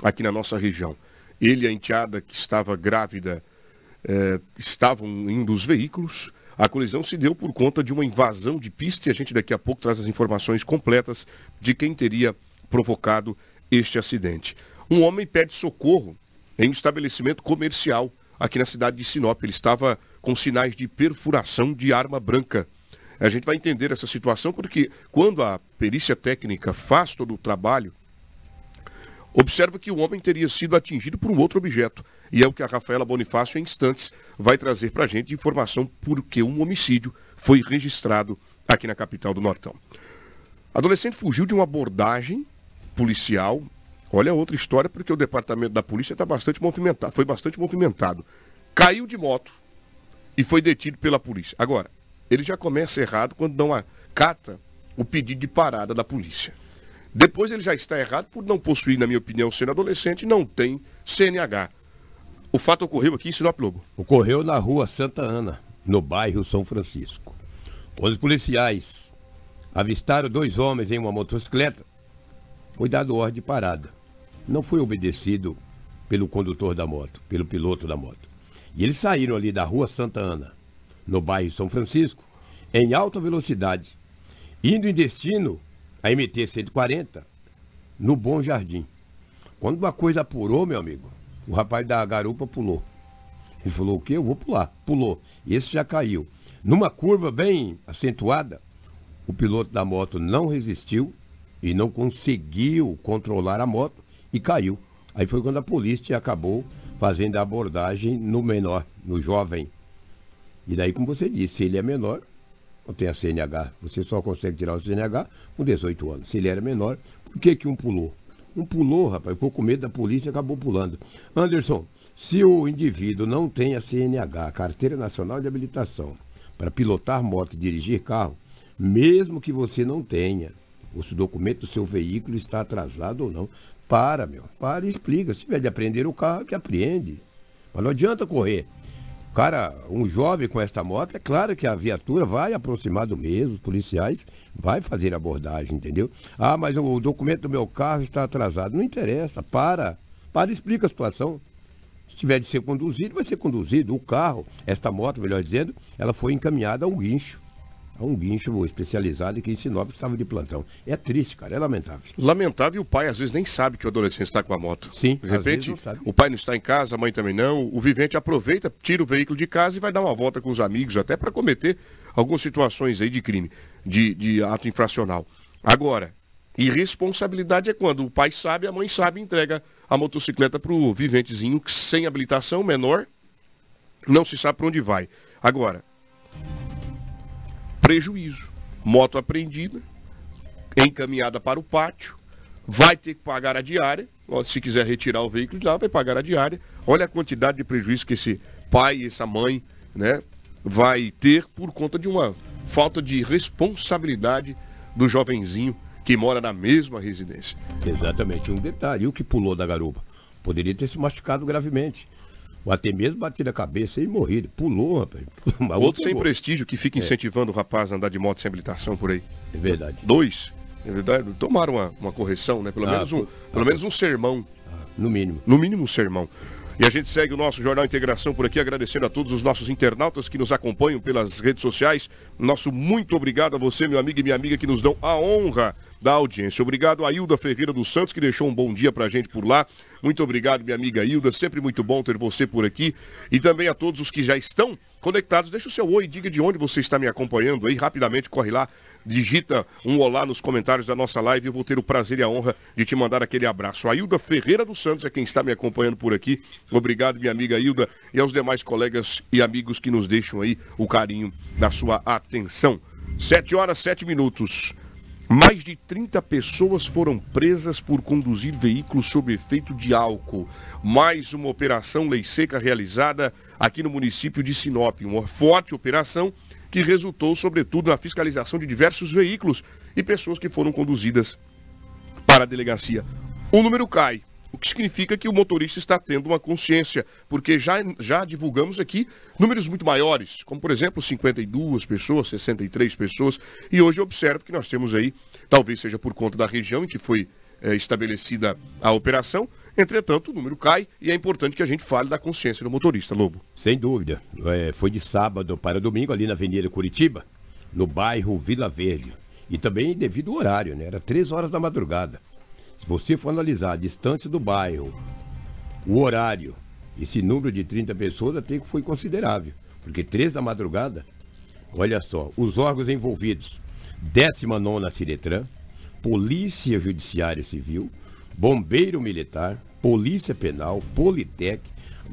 aqui 0.02 0.23
na 0.23 0.33
nossa 0.33 0.59
região. 0.59 0.97
Ele 1.40 1.64
e 1.64 1.69
a 1.69 1.73
enteada 1.73 2.21
que 2.21 2.35
estava 2.35 2.76
grávida 2.76 3.43
eh, 4.05 4.40
estavam 4.59 5.09
em 5.09 5.38
um 5.38 5.45
dos 5.45 5.64
veículos. 5.64 6.33
A 6.57 6.69
colisão 6.69 7.05
se 7.05 7.17
deu 7.17 7.35
por 7.35 7.52
conta 7.52 7.83
de 7.83 7.93
uma 7.93 8.05
invasão 8.05 8.59
de 8.59 8.71
pista 8.71 9.09
e 9.09 9.11
a 9.11 9.14
gente 9.14 9.33
daqui 9.33 9.55
a 9.55 9.59
pouco 9.59 9.81
traz 9.81 10.00
as 10.00 10.07
informações 10.07 10.64
completas 10.64 11.26
de 11.61 11.75
quem 11.75 11.95
teria 11.95 12.35
provocado 12.69 13.37
este 13.71 13.99
acidente. 13.99 14.57
Um 14.90 15.02
homem 15.02 15.26
pede 15.26 15.52
socorro 15.52 16.17
em 16.59 16.69
um 16.69 16.73
estabelecimento 16.73 17.43
comercial 17.43 18.12
aqui 18.40 18.59
na 18.59 18.64
cidade 18.64 18.97
de 18.97 19.05
Sinop. 19.05 19.43
Ele 19.43 19.52
estava 19.52 19.99
com 20.21 20.35
sinais 20.35 20.75
de 20.75 20.88
perfuração 20.88 21.73
de 21.73 21.93
arma 21.93 22.19
branca. 22.19 22.67
A 23.21 23.28
gente 23.28 23.45
vai 23.45 23.57
entender 23.57 23.93
essa 23.93 24.07
situação 24.07 24.52
porque 24.52 24.90
quando 25.12 25.43
a 25.43 25.61
perícia 25.76 26.17
técnica 26.17 26.73
faz 26.73 27.14
todo 27.14 27.35
o 27.35 27.38
trabalho, 27.38 27.93
observa 29.40 29.78
que 29.78 29.90
o 29.90 29.99
homem 29.99 30.18
teria 30.18 30.49
sido 30.49 30.75
atingido 30.75 31.16
por 31.16 31.30
um 31.30 31.38
outro 31.38 31.59
objeto. 31.59 32.04
E 32.33 32.42
é 32.42 32.47
o 32.47 32.52
que 32.52 32.62
a 32.62 32.66
Rafaela 32.66 33.04
Bonifácio, 33.04 33.59
em 33.59 33.62
instantes, 33.62 34.12
vai 34.37 34.59
trazer 34.59 34.90
para 34.90 35.04
a 35.04 35.07
gente 35.07 35.33
informação 35.33 35.88
porque 36.00 36.42
um 36.42 36.61
homicídio 36.61 37.14
foi 37.37 37.62
registrado 37.62 38.37
aqui 38.66 38.87
na 38.88 38.97
capital 38.97 39.33
do 39.33 39.40
Nortão. 39.40 39.75
Adolescente 40.75 41.16
fugiu 41.16 41.47
de 41.47 41.54
uma 41.54 41.62
abordagem 41.62 42.45
policial. 42.97 43.62
Olha 44.12 44.35
outra 44.35 44.57
história, 44.57 44.90
porque 44.90 45.12
o 45.12 45.16
departamento 45.16 45.73
da 45.73 45.83
polícia 45.83 46.14
está 46.14 46.26
bastante 46.26 46.61
movimentado, 46.61 47.12
foi 47.12 47.25
bastante 47.25 47.61
movimentado. 47.61 48.26
Caiu 48.75 49.07
de 49.07 49.16
moto 49.16 49.52
e 50.37 50.42
foi 50.42 50.61
detido 50.61 50.99
pela 50.99 51.18
polícia. 51.18 51.54
Agora, 51.59 51.88
ele 52.28 52.42
já 52.42 52.57
começa 52.57 53.00
errado 53.00 53.35
quando 53.37 53.57
não 53.57 53.73
acata 53.73 54.59
o 54.97 55.04
pedido 55.04 55.40
de 55.40 55.47
parada 55.47 55.95
da 55.95 56.02
polícia. 56.02 56.52
Depois 57.15 57.50
ele 57.50 57.62
já 57.62 57.75
está 57.75 57.99
errado 57.99 58.27
por 58.27 58.45
não 58.45 58.59
possuir, 58.59 58.99
na 58.99 59.07
minha 59.07 59.19
opinião, 59.19 59.50
sendo 59.50 59.71
adolescente, 59.71 60.27
não 60.27 60.45
tem 60.45 60.81
CNH. 61.05 61.71
O 62.53 62.59
fato 62.59 62.85
ocorreu 62.85 63.15
aqui 63.15 63.29
em 63.29 63.33
Sinop 63.33 63.59
Lobo. 63.61 63.85
Ocorreu 63.97 64.43
na 64.43 64.59
rua 64.59 64.87
Santa 64.87 65.23
Ana, 65.23 65.61
no 65.85 66.00
bairro 66.00 66.45
São 66.45 66.65
Francisco. 66.65 67.35
Os 68.00 68.17
policiais 68.17 69.11
avistaram 69.75 70.29
dois 70.29 70.59
homens 70.59 70.91
em 70.91 70.99
uma 70.99 71.12
motocicleta. 71.12 71.85
Foi 72.75 72.88
dado 72.88 73.17
ordem 73.17 73.35
de 73.35 73.41
parada. 73.43 73.91
Não 74.47 74.62
foi 74.62 74.81
obedecido 74.81 75.57
pelo 76.09 76.29
condutor 76.29 76.75
da 76.75 76.87
moto, 76.87 77.21
pelo 77.29 77.45
piloto 77.45 77.87
da 77.87 77.97
moto. 77.97 78.29
E 78.77 78.85
eles 78.85 78.97
saíram 78.97 79.37
ali 79.37 79.53
da 79.53 79.65
rua 79.65 79.87
Santa 79.87 80.21
Ana, 80.21 80.53
no 81.07 81.21
bairro 81.21 81.50
São 81.50 81.69
Francisco, 81.69 82.23
em 82.73 82.95
alta 82.95 83.19
velocidade, 83.21 83.91
indo 84.62 84.88
em 84.88 84.95
destino 84.95 85.61
a 86.02 86.11
MT 86.11 86.47
140 86.47 87.26
no 87.99 88.14
Bom 88.14 88.43
Jardim. 88.43 88.87
Quando 89.59 89.78
uma 89.78 89.93
coisa 89.93 90.21
apurou, 90.21 90.64
meu 90.64 90.78
amigo, 90.78 91.11
o 91.47 91.52
rapaz 91.52 91.87
da 91.87 92.05
garupa 92.05 92.47
pulou. 92.47 92.83
Ele 93.61 93.75
falou, 93.75 93.97
o 93.97 94.00
quê? 94.00 94.17
Eu 94.17 94.23
vou 94.23 94.37
pular. 94.37 94.73
Pulou. 94.87 95.21
E 95.45 95.55
esse 95.55 95.73
já 95.73 95.85
caiu. 95.85 96.26
Numa 96.62 96.90
curva 96.90 97.31
bem 97.31 97.78
acentuada, 97.87 98.61
o 99.26 99.33
piloto 99.33 99.71
da 99.73 99.85
moto 99.85 100.19
não 100.19 100.47
resistiu 100.47 101.12
e 101.62 101.75
não 101.75 101.90
conseguiu 101.90 102.99
controlar 103.02 103.61
a 103.61 103.67
moto 103.67 103.97
e 104.33 104.38
caiu. 104.38 104.78
Aí 105.14 105.26
foi 105.26 105.43
quando 105.43 105.59
a 105.59 105.62
polícia 105.62 106.17
acabou 106.17 106.64
fazendo 107.00 107.37
a 107.37 107.43
abordagem 107.43 108.17
no 108.17 108.43
menor, 108.43 108.85
no 109.05 109.21
jovem. 109.21 109.69
E 110.67 110.76
daí, 110.76 110.93
como 110.93 111.07
você 111.07 111.28
disse, 111.28 111.57
se 111.57 111.64
ele 111.64 111.78
é 111.78 111.83
menor, 111.83 112.21
tem 112.92 113.09
a 113.09 113.14
CNH, 113.14 113.73
você 113.83 114.02
só 114.02 114.21
consegue 114.23 114.57
tirar 114.57 114.75
o 114.75 114.80
CNH 114.80 115.26
com 115.57 115.64
18 115.64 116.11
anos. 116.12 116.28
Se 116.28 116.38
ele 116.38 116.49
era 116.49 116.61
menor, 116.61 116.99
por 117.25 117.40
que, 117.40 117.57
que 117.57 117.68
um 117.68 117.76
pulou? 117.76 118.12
Um 118.57 118.64
pulou, 118.64 119.09
rapaz, 119.09 119.35
ficou 119.35 119.50
com 119.50 119.62
medo 119.62 119.83
da 119.83 119.88
polícia 119.88 120.28
e 120.28 120.30
acabou 120.30 120.57
pulando. 120.57 120.99
Anderson, 121.37 121.85
se 122.16 122.42
o 122.45 122.66
indivíduo 122.66 123.26
não 123.26 123.49
tem 123.49 123.76
a 123.76 123.80
CNH, 123.80 124.50
Carteira 124.52 124.97
Nacional 124.97 125.40
de 125.40 125.47
Habilitação, 125.47 126.16
para 126.57 126.71
pilotar 126.71 127.23
moto 127.23 127.54
e 127.54 127.57
dirigir 127.57 128.00
carro, 128.00 128.37
mesmo 128.78 129.40
que 129.40 129.52
você 129.52 129.85
não 129.85 130.02
tenha, 130.02 130.50
o 130.95 131.14
documento 131.14 131.61
do 131.61 131.66
seu 131.66 131.85
veículo 131.85 132.37
está 132.37 132.61
atrasado 132.61 133.25
ou 133.25 133.30
não, 133.30 133.49
para, 133.88 134.26
meu, 134.26 134.42
para 134.59 134.85
e 134.85 134.88
explica. 134.88 135.33
Se 135.33 135.40
tiver 135.40 135.61
de 135.61 135.68
aprender 135.68 136.07
o 136.07 136.12
carro, 136.12 136.45
que 136.45 136.54
apreende. 136.54 137.18
Mas 137.73 137.85
não 137.85 137.90
adianta 137.90 138.26
correr. 138.26 138.66
Cara, 139.35 139.73
um 139.88 140.08
jovem 140.08 140.49
com 140.49 140.61
esta 140.61 140.82
moto, 140.82 141.16
é 141.16 141.18
claro 141.20 141.54
que 141.54 141.66
a 141.66 141.75
viatura 141.75 142.25
vai 142.25 142.52
aproximar 142.52 143.06
do 143.06 143.16
mesmo, 143.16 143.54
os 143.54 143.61
policiais 143.61 144.26
vai 144.54 144.80
fazer 144.80 145.14
abordagem, 145.14 145.76
entendeu? 145.76 146.11
Ah, 146.37 146.56
mas 146.56 146.76
o 146.76 146.99
documento 146.99 147.42
do 147.42 147.49
meu 147.49 147.66
carro 147.66 148.02
está 148.02 148.25
atrasado. 148.25 148.76
Não 148.76 148.82
interessa, 148.82 149.42
para. 149.42 149.97
Para 150.32 150.50
explica 150.50 150.87
a 150.87 150.88
situação. 150.88 151.40
Se 152.11 152.16
tiver 152.16 152.40
de 152.40 152.47
ser 152.47 152.62
conduzido, 152.62 153.14
vai 153.14 153.25
ser 153.25 153.37
conduzido. 153.37 153.94
O 153.94 154.00
carro, 154.00 154.44
esta 154.66 154.90
moto, 154.90 155.20
melhor 155.20 155.42
dizendo, 155.42 155.75
ela 155.97 156.12
foi 156.12 156.32
encaminhada 156.32 156.85
a 156.85 156.88
um 156.88 156.97
guincho. 156.97 157.40
A 157.99 158.05
um 158.05 158.14
guincho 158.14 158.64
especializado 158.64 159.43
que 159.43 159.50
em 159.50 159.57
Sinop 159.57 159.90
estava 159.90 160.17
de 160.17 160.25
plantão. 160.25 160.64
É 160.87 160.97
triste, 160.97 161.37
cara, 161.37 161.57
é 161.57 161.59
lamentável. 161.59 162.00
Lamentável 162.17 162.81
e 162.81 162.83
o 162.83 162.85
pai 162.85 163.09
às 163.09 163.19
vezes 163.19 163.33
nem 163.33 163.45
sabe 163.45 163.76
que 163.76 163.87
o 163.87 163.88
adolescente 163.88 164.28
está 164.28 164.43
com 164.43 164.55
a 164.55 164.59
moto. 164.59 164.90
Sim, 164.95 165.17
De 165.17 165.28
repente, 165.28 165.75
o 166.05 166.12
pai 166.12 166.28
não 166.28 166.37
está 166.37 166.55
em 166.55 166.61
casa, 166.61 166.95
a 166.95 166.99
mãe 166.99 167.12
também 167.12 167.35
não. 167.35 167.69
O 167.73 167.81
vivente 167.81 168.17
aproveita, 168.17 168.73
tira 168.83 169.02
o 169.02 169.07
veículo 169.07 169.37
de 169.37 169.47
casa 169.47 169.76
e 169.76 169.81
vai 169.81 169.90
dar 169.90 170.00
uma 170.00 170.14
volta 170.14 170.40
com 170.40 170.49
os 170.49 170.61
amigos, 170.61 170.97
até 170.97 171.17
para 171.17 171.33
cometer 171.33 171.76
algumas 172.14 172.40
situações 172.40 173.00
aí 173.00 173.11
de 173.11 173.21
crime, 173.21 173.50
de, 173.85 174.14
de 174.14 174.43
ato 174.43 174.69
infracional. 174.69 175.26
Agora, 175.62 176.14
irresponsabilidade 176.57 177.69
é 177.69 177.75
quando 177.75 178.05
o 178.05 178.11
pai 178.11 178.31
sabe, 178.31 178.67
a 178.67 178.73
mãe 178.73 178.88
sabe 178.88 179.21
e 179.21 179.23
entrega 179.25 179.62
a 179.90 179.97
motocicleta 179.97 180.59
para 180.59 180.73
o 180.73 180.95
viventezinho 180.95 181.61
sem 181.67 182.07
habilitação, 182.07 182.62
menor, 182.62 183.07
não 184.07 184.25
se 184.25 184.37
sabe 184.37 184.59
para 184.59 184.67
onde 184.67 184.81
vai. 184.81 185.09
Agora, 185.43 185.83
prejuízo. 187.88 188.50
Moto 188.85 189.16
apreendida, 189.16 189.80
encaminhada 190.76 191.40
para 191.40 191.59
o 191.59 191.62
pátio, 191.62 192.16
vai 192.66 192.95
ter 192.95 193.14
que 193.14 193.23
pagar 193.23 193.57
a 193.57 193.62
diária. 193.62 194.07
Se 194.45 194.61
quiser 194.61 194.85
retirar 194.85 195.23
o 195.23 195.30
veículo 195.30 195.59
de 195.59 195.64
lá, 195.64 195.78
vai 195.78 195.88
pagar 195.88 196.18
a 196.18 196.21
diária. 196.21 196.61
Olha 196.87 197.07
a 197.07 197.09
quantidade 197.09 197.57
de 197.57 197.64
prejuízo 197.64 198.07
que 198.07 198.12
esse 198.12 198.38
pai 198.71 198.99
e 198.99 199.07
essa 199.07 199.26
mãe 199.26 199.62
né, 199.95 200.21
vai 200.62 201.11
ter 201.18 201.47
por 201.57 201.73
conta 201.73 201.99
de 201.99 202.07
uma 202.07 202.37
falta 202.66 203.00
de 203.00 203.23
responsabilidade 203.23 204.54
do 204.95 205.09
jovenzinho 205.09 205.75
que 206.04 206.14
mora 206.14 206.42
na 206.42 206.52
mesma 206.52 207.00
residência. 207.00 207.57
Exatamente. 207.87 208.50
Um 208.50 208.57
detalhe, 208.57 209.07
o 209.07 209.12
que 209.12 209.25
pulou 209.25 209.57
da 209.57 209.66
garupa? 209.66 210.04
Poderia 210.42 210.75
ter 210.75 210.88
se 210.88 210.99
machucado 210.99 211.47
gravemente. 211.47 212.07
Ou 212.65 212.73
até 212.73 212.93
mesmo 212.93 213.21
batido 213.21 213.50
a 213.50 213.53
cabeça 213.53 214.00
e 214.00 214.07
morrido. 214.07 214.49
Pulou, 214.57 215.00
rapaz. 215.00 215.25
Outro 215.81 216.03
sem 216.03 216.17
prestígio 216.17 216.67
que 216.67 216.77
fica 216.77 216.99
é. 216.99 217.00
incentivando 217.00 217.50
é. 217.50 217.55
o 217.55 217.57
rapaz 217.57 217.93
a 217.93 217.97
andar 217.97 218.09
de 218.09 218.19
moto 218.19 218.41
sem 218.41 218.49
habilitação 218.49 218.97
por 218.97 219.11
aí. 219.11 219.23
É 219.55 219.59
verdade. 219.59 219.97
Dois. 220.03 220.53
É 220.85 220.91
verdade. 220.91 221.33
Tomaram 221.38 221.75
uma, 221.75 221.93
uma 222.00 222.12
correção, 222.12 222.62
né? 222.62 222.71
Pelo, 222.71 222.87
ah, 222.87 222.93
menos, 222.93 223.12
um, 223.12 223.27
pelo 223.53 223.65
menos 223.65 223.83
um 223.83 223.91
sermão. 223.91 224.45
Ah, 224.71 224.85
no 224.97 225.11
mínimo. 225.11 225.41
No 225.47 225.59
mínimo 225.59 225.85
um 225.85 225.87
sermão. 225.87 226.29
E 226.80 226.87
a 226.87 226.90
gente 226.90 227.08
segue 227.08 227.35
o 227.35 227.37
nosso 227.37 227.61
Jornal 227.61 227.85
Integração 227.85 228.32
por 228.32 228.47
aqui, 228.47 228.61
agradecendo 228.61 229.04
a 229.04 229.08
todos 229.08 229.32
os 229.32 229.42
nossos 229.42 229.68
internautas 229.68 230.28
que 230.28 230.38
nos 230.38 230.52
acompanham 230.52 231.00
pelas 231.00 231.40
redes 231.40 231.61
sociais. 231.61 232.08
Nosso 232.38 232.70
muito 232.70 233.16
obrigado 233.16 233.56
a 233.56 233.58
você, 233.58 233.88
meu 233.88 233.99
amigo 233.99 234.20
e 234.20 234.23
minha 234.23 234.37
amiga, 234.37 234.56
que 234.56 234.66
nos 234.66 234.80
dão 234.80 234.97
a 235.02 235.16
honra 235.16 235.75
da 236.00 236.12
audiência. 236.12 236.62
Obrigado 236.62 237.04
a 237.04 237.12
Hilda 237.12 237.37
Ferreira 237.37 237.73
dos 237.73 237.90
Santos, 237.92 238.12
que 238.12 238.20
deixou 238.20 238.47
um 238.47 238.54
bom 238.54 238.73
dia 238.73 238.92
pra 238.92 239.08
gente 239.08 239.28
por 239.28 239.44
lá. 239.44 239.66
Muito 240.00 240.23
obrigado, 240.23 240.62
minha 240.62 240.76
amiga 240.76 241.04
Hilda. 241.04 241.32
Sempre 241.32 241.61
muito 241.61 241.82
bom 241.82 242.00
ter 242.00 242.16
você 242.16 242.47
por 242.47 242.64
aqui. 242.64 242.94
E 243.28 243.40
também 243.40 243.66
a 243.66 243.75
todos 243.75 244.00
os 244.00 244.08
que 244.08 244.23
já 244.23 244.37
estão 244.37 244.78
conectados. 245.00 245.50
Deixa 245.50 245.69
o 245.69 245.71
seu 245.71 245.90
oi, 245.90 246.07
diga 246.07 246.31
de 246.31 246.40
onde 246.40 246.59
você 246.59 246.81
está 246.81 246.99
me 246.99 247.07
acompanhando 247.07 247.67
aí. 247.67 247.76
Rapidamente 247.76 248.28
corre 248.28 248.50
lá, 248.50 248.69
digita 249.05 249.67
um 249.85 249.99
olá 250.00 250.25
nos 250.25 250.40
comentários 250.40 250.87
da 250.87 250.95
nossa 250.95 251.21
live. 251.21 251.47
Eu 251.47 251.52
vou 251.52 251.64
ter 251.64 251.78
o 251.78 251.83
prazer 251.83 252.19
e 252.19 252.23
a 252.23 252.28
honra 252.28 252.55
de 252.76 252.85
te 252.85 252.95
mandar 252.95 253.23
aquele 253.23 253.47
abraço. 253.47 253.88
A 253.88 253.95
Hilda 253.95 254.19
Ferreira 254.19 254.64
dos 254.64 254.81
Santos 254.81 255.05
é 255.05 255.11
quem 255.11 255.25
está 255.25 255.43
me 255.43 255.52
acompanhando 255.52 255.97
por 255.97 256.12
aqui. 256.12 256.43
Obrigado, 256.71 257.19
minha 257.19 257.33
amiga 257.33 257.59
Hilda, 257.59 257.88
e 258.12 258.21
aos 258.21 258.33
demais 258.33 258.62
colegas 258.62 259.23
e 259.33 259.40
amigos 259.43 259.78
que 259.78 259.90
nos 259.90 260.07
deixam 260.07 260.40
aí 260.40 260.59
o 260.76 260.87
carinho 260.87 261.33
da 261.59 261.71
sua 261.71 262.02
atenção. 262.05 262.81
Sete 263.19 263.57
horas, 263.57 263.78
sete 263.78 264.05
minutos. 264.05 264.75
Mais 265.28 265.62
de 265.62 265.76
30 265.76 266.23
pessoas 266.23 266.87
foram 266.87 267.19
presas 267.19 267.81
por 267.81 268.00
conduzir 268.00 268.57
veículos 268.57 269.11
sob 269.11 269.31
efeito 269.31 269.75
de 269.75 269.93
álcool. 269.93 270.49
Mais 270.83 271.35
uma 271.35 271.49
operação 271.49 272.09
lei 272.09 272.25
seca 272.25 272.59
realizada 272.59 273.35
aqui 273.59 273.83
no 273.83 273.91
município 273.91 274.43
de 274.43 274.55
Sinop. 274.55 275.00
Uma 275.03 275.27
forte 275.27 275.75
operação 275.75 276.33
que 276.71 276.83
resultou, 276.83 277.35
sobretudo, 277.35 277.91
na 277.91 277.97
fiscalização 277.97 278.59
de 278.59 278.67
diversos 278.67 279.11
veículos 279.11 279.65
e 279.97 280.03
pessoas 280.03 280.38
que 280.38 280.49
foram 280.49 280.71
conduzidas 280.71 281.38
para 282.27 282.45
a 282.45 282.47
delegacia. 282.47 283.05
O 283.50 283.62
número 283.62 283.87
cai, 283.88 284.23
o 284.53 284.59
que 284.59 284.69
significa 284.69 285.17
que 285.17 285.29
o 285.29 285.33
motorista 285.33 285.79
está 285.79 285.99
tendo 285.99 286.27
uma 286.27 286.38
consciência, 286.38 287.05
porque 287.29 287.59
já, 287.59 287.77
já 287.99 288.25
divulgamos 288.25 288.81
aqui 288.81 289.07
números 289.38 289.69
muito 289.69 289.85
maiores, 289.85 290.43
como 290.43 290.61
por 290.61 290.71
exemplo 290.71 291.03
52 291.03 291.85
pessoas, 291.85 292.29
63 292.29 292.94
pessoas, 292.94 293.38
e 293.71 293.81
hoje 293.81 294.01
eu 294.01 294.05
observo 294.05 294.44
que 294.44 294.53
nós 294.53 294.68
temos 294.68 294.94
aí, 294.94 295.12
talvez 295.49 295.81
seja 295.81 295.99
por 295.99 296.14
conta 296.14 296.37
da 296.37 296.47
região 296.47 296.85
em 296.85 296.88
que 296.88 296.99
foi 296.99 297.29
é, 297.61 297.75
estabelecida 297.75 298.57
a 298.81 298.92
operação, 298.92 299.49
entretanto 299.83 300.31
o 300.31 300.35
número 300.35 300.57
cai 300.57 300.87
e 301.01 301.11
é 301.11 301.14
importante 301.14 301.57
que 301.57 301.62
a 301.62 301.67
gente 301.67 301.85
fale 301.85 302.09
da 302.09 302.19
consciência 302.19 302.64
do 302.64 302.71
motorista, 302.71 303.14
Lobo. 303.14 303.41
Sem 303.55 303.79
dúvida, 303.79 304.21
é, 304.47 304.73
foi 304.73 304.91
de 304.91 305.01
sábado 305.01 305.57
para 305.57 305.81
domingo 305.81 306.12
ali 306.12 306.27
na 306.27 306.33
Avenida 306.33 306.69
Curitiba, 306.69 307.25
no 307.73 307.87
bairro 307.87 308.37
Vila 308.37 308.69
Verde, 308.69 309.12
e 309.49 309.57
também 309.57 309.95
devido 309.95 310.33
ao 310.33 310.38
horário, 310.38 310.77
né? 310.77 310.85
era 310.85 311.01
3 311.01 311.33
horas 311.33 311.51
da 311.51 311.61
madrugada. 311.61 312.21
Se 312.79 312.87
você 312.87 313.17
for 313.17 313.31
analisar 313.31 313.73
a 313.73 313.77
distância 313.77 314.29
do 314.29 314.38
bairro, 314.38 314.93
o 315.87 316.01
horário, 316.01 316.55
esse 317.01 317.23
número 317.23 317.51
de 317.51 317.64
30 317.64 317.95
pessoas 317.95 318.37
até 318.37 318.59
que 318.59 318.67
foi 318.67 318.83
considerável. 318.83 319.53
Porque 319.83 320.05
três 320.05 320.33
da 320.33 320.43
madrugada, 320.43 321.05
olha 321.73 322.01
só, 322.03 322.31
os 322.37 322.59
órgãos 322.59 322.88
envolvidos, 322.88 323.61
19 324.01 324.91
Ciretran, 324.95 325.45
Polícia 326.03 326.79
Judiciária 326.79 327.43
Civil, 327.43 327.91
Bombeiro 328.37 329.01
Militar, 329.01 329.59
Polícia 329.81 330.35
Penal, 330.35 330.83
Politec, 330.95 331.62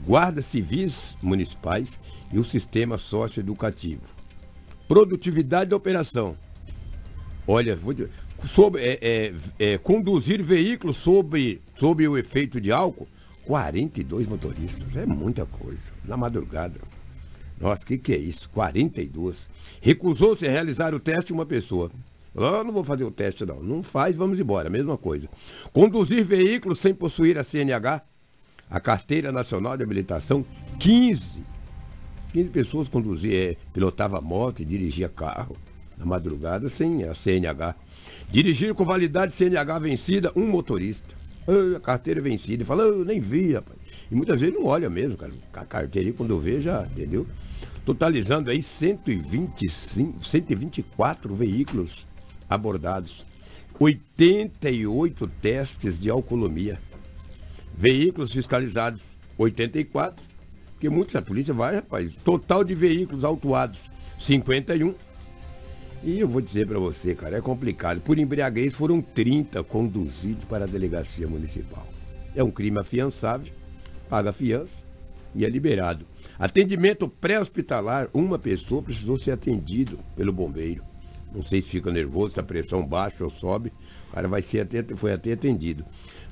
Guardas 0.06 0.46
Civis 0.46 1.16
Municipais 1.22 2.00
e 2.32 2.38
o 2.38 2.44
Sistema 2.44 2.98
Socioeducativo. 2.98 4.04
Produtividade 4.88 5.72
da 5.72 5.76
operação. 5.76 6.36
Olha, 7.48 7.76
vou 7.76 7.94
dizer, 7.94 8.10
sobre, 8.48 8.82
é, 8.82 9.00
é, 9.02 9.34
é, 9.60 9.78
conduzir 9.78 10.42
veículos 10.44 10.98
sob, 10.98 11.60
sob 11.80 12.08
o 12.08 12.18
efeito 12.18 12.60
de 12.60 12.72
álcool, 12.72 13.08
42 13.46 14.28
motoristas. 14.28 14.96
É 14.96 15.06
muita 15.06 15.46
coisa. 15.46 15.94
Na 16.04 16.18
madrugada. 16.18 16.80
Nossa, 17.60 17.84
o 17.84 17.86
que, 17.86 17.98
que 17.98 18.14
é 18.14 18.18
isso? 18.18 18.50
42. 18.50 19.50
Recusou-se 19.82 20.46
a 20.46 20.52
realizar 20.52 20.94
o 20.94 21.00
teste 21.00 21.32
uma 21.32 21.46
pessoa. 21.46 21.92
Falou, 22.36 22.60
oh, 22.60 22.64
não 22.66 22.74
vou 22.74 22.84
fazer 22.84 23.06
o 23.06 23.12
teste 23.12 23.46
não. 23.46 23.64
Não 23.64 23.82
faz, 23.82 24.14
vamos 24.14 24.38
embora. 24.38 24.70
Mesma 24.70 24.98
coisa. 24.98 25.30
Conduzir 25.72 26.26
veículos 26.26 26.80
sem 26.80 26.94
possuir 26.94 27.38
a 27.38 27.46
CNH, 27.46 28.02
a 28.70 28.80
Carteira 28.82 29.32
Nacional 29.32 29.78
de 29.78 29.84
Habilitação, 29.84 30.46
15. 30.78 31.42
15 32.34 32.50
pessoas 32.50 32.90
conduziam, 32.90 33.34
é, 33.34 33.56
pilotava 33.74 34.20
moto 34.20 34.60
e 34.60 34.66
dirigia 34.66 35.08
carro 35.08 35.56
na 35.98 36.06
madrugada 36.06 36.68
sem 36.68 37.06
a 37.06 37.14
CNH. 37.16 37.74
Dirigir 38.30 38.74
com 38.74 38.84
validade 38.84 39.32
CNH 39.32 39.80
vencida, 39.80 40.32
um 40.36 40.46
motorista. 40.46 41.16
a 41.78 41.80
carteira 41.80 42.20
vencida. 42.20 42.56
Ele 42.56 42.66
fala, 42.66 42.84
eu 42.84 43.06
nem 43.06 43.22
vi, 43.22 43.54
rapaz. 43.54 43.78
E 44.12 44.16
muitas 44.16 44.42
vezes 44.42 44.54
não 44.54 44.66
olha 44.66 44.90
mesmo, 44.90 45.16
cara. 45.16 45.32
A 45.54 45.64
carteirinha, 45.64 46.14
quando 46.14 46.32
eu 46.32 46.40
vejo, 46.40 46.64
já, 46.64 46.86
entendeu? 46.92 47.26
Totalizando 47.86 48.50
aí 48.50 48.62
125, 48.62 50.26
124 50.26 51.34
veículos 51.34 52.06
abordados. 52.50 53.26
88 53.80 55.28
testes 55.42 56.00
de 56.00 56.10
alcoolemia. 56.10 56.80
Veículos 57.78 58.32
fiscalizados, 58.32 59.02
84. 59.38 60.24
Porque 60.74 60.90
muitos, 60.90 61.16
a 61.16 61.22
polícia 61.22 61.54
vai, 61.54 61.76
rapaz. 61.76 62.14
Total 62.24 62.64
de 62.64 62.76
veículos 62.76 63.24
autuados, 63.24 63.80
51. 64.20 64.94
E 66.04 66.20
eu 66.20 66.28
vou 66.28 66.42
dizer 66.42 66.68
para 66.68 66.78
você, 66.78 67.16
cara, 67.16 67.38
é 67.38 67.42
complicado. 67.42 68.00
Por 68.02 68.20
embriaguez 68.20 68.74
foram 68.74 69.02
30 69.02 69.64
conduzidos 69.64 70.46
para 70.46 70.66
a 70.66 70.68
delegacia 70.68 71.28
municipal. 71.28 71.88
É 72.36 72.44
um 72.44 72.52
crime 72.52 72.80
afiançável, 72.80 73.52
paga 74.10 74.32
fiança 74.32 74.84
e 75.34 75.44
é 75.44 75.50
liberado. 75.50 76.06
Atendimento 76.38 77.08
pré-hospitalar, 77.08 78.10
uma 78.14 78.38
pessoa 78.38 78.84
precisou 78.84 79.20
ser 79.20 79.32
atendido 79.32 79.98
pelo 80.16 80.34
bombeiro. 80.34 80.84
Não 81.34 81.44
sei 81.44 81.62
se 81.62 81.70
fica 81.70 81.92
nervoso, 81.92 82.34
se 82.34 82.40
a 82.40 82.44
pressão 82.44 82.86
baixa 82.86 83.24
ou 83.24 83.30
sobe. 83.30 83.72
O 84.10 84.14
cara 84.14 84.28
vai 84.28 84.42
ser 84.42 84.62
até, 84.62 84.84
foi 84.96 85.14
até 85.14 85.34
atendido. 85.34 85.84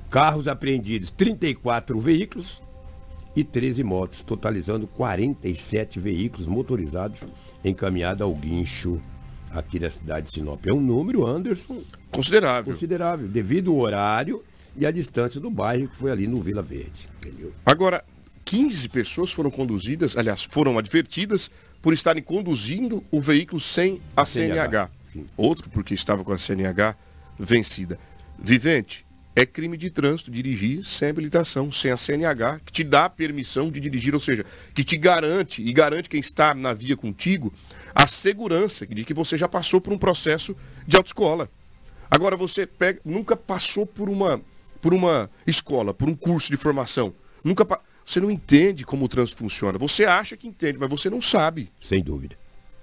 Carros 0.10 0.48
apreendidos, 0.48 1.10
34 1.10 2.00
veículos 2.00 2.62
e 3.36 3.44
13 3.44 3.84
motos, 3.84 4.22
totalizando 4.22 4.88
47 4.88 6.00
veículos 6.00 6.46
motorizados 6.46 7.28
encaminhados 7.64 8.22
ao 8.22 8.34
guincho 8.34 9.02
aqui 9.50 9.80
da 9.80 9.90
cidade 9.90 10.28
de 10.28 10.36
Sinop. 10.36 10.66
É 10.66 10.74
um 10.74 10.82
número, 10.82 11.26
Anderson. 11.26 11.82
Considerável. 12.12 12.74
Considerável, 12.74 13.28
devido 13.28 13.72
ao 13.72 13.78
horário 13.78 14.44
e 14.76 14.86
a 14.86 14.92
distância 14.92 15.40
do 15.40 15.50
bairro, 15.50 15.88
que 15.88 15.96
foi 15.96 16.12
ali 16.12 16.28
no 16.28 16.42
Vila 16.42 16.62
Verde. 16.62 17.10
Entendeu? 17.20 17.52
Agora, 17.66 18.04
15 18.46 18.90
pessoas 18.90 19.32
foram 19.32 19.50
conduzidas, 19.50 20.18
aliás, 20.18 20.44
foram 20.44 20.78
advertidas 20.78 21.50
por 21.84 21.94
estarem 21.94 22.24
conduzindo 22.24 23.04
o 23.12 23.20
veículo 23.20 23.60
sem 23.60 24.02
a 24.16 24.26
CNH. 24.26 24.90
CNH. 25.12 25.28
Outro 25.36 25.70
porque 25.70 25.94
estava 25.94 26.24
com 26.24 26.32
a 26.32 26.38
CNH 26.38 26.96
vencida. 27.38 28.00
Vivente, 28.40 29.06
é 29.36 29.46
crime 29.46 29.76
de 29.76 29.90
trânsito 29.90 30.32
dirigir 30.32 30.86
sem 30.86 31.10
habilitação, 31.10 31.72
sem 31.74 31.92
a 31.92 31.98
CNH, 31.98 32.62
que 32.66 32.72
te 32.72 32.86
dá 32.86 33.06
a 33.06 33.10
permissão 33.10 33.70
de 33.70 33.82
dirigir, 33.82 34.14
ou 34.14 34.20
seja, 34.22 34.46
que 34.74 34.82
te 34.82 34.96
garante 34.96 35.62
e 35.62 35.74
garante 35.74 36.08
quem 36.08 36.22
está 36.22 36.56
na 36.56 36.72
via 36.72 36.96
contigo 36.96 37.54
a 37.94 38.08
segurança 38.08 38.88
de 38.88 39.04
que 39.04 39.14
você 39.14 39.38
já 39.38 39.50
passou 39.50 39.82
por 39.82 39.92
um 39.92 39.98
processo 39.98 40.56
de 40.88 40.96
autoescola. 40.96 41.50
Agora 42.10 42.38
você 42.38 42.66
pega, 42.66 43.02
nunca 43.04 43.36
passou 43.36 43.86
por 43.86 44.08
uma, 44.08 44.40
por 44.82 44.94
uma 44.94 45.30
escola, 45.46 45.94
por 45.94 46.08
um 46.08 46.16
curso 46.16 46.50
de 46.50 46.58
formação. 46.58 47.14
Nunca 47.44 47.66
você 48.06 48.20
não 48.20 48.30
entende 48.30 48.84
como 48.84 49.06
o 49.06 49.08
trânsito 49.08 49.38
funciona. 49.38 49.78
Você 49.78 50.06
acha 50.06 50.36
que 50.36 50.48
entende, 50.48 50.78
mas 50.78 50.90
você 50.90 51.10
não 51.10 51.22
sabe. 51.22 51.72
Sem 51.82 52.04
dúvida. 52.04 52.36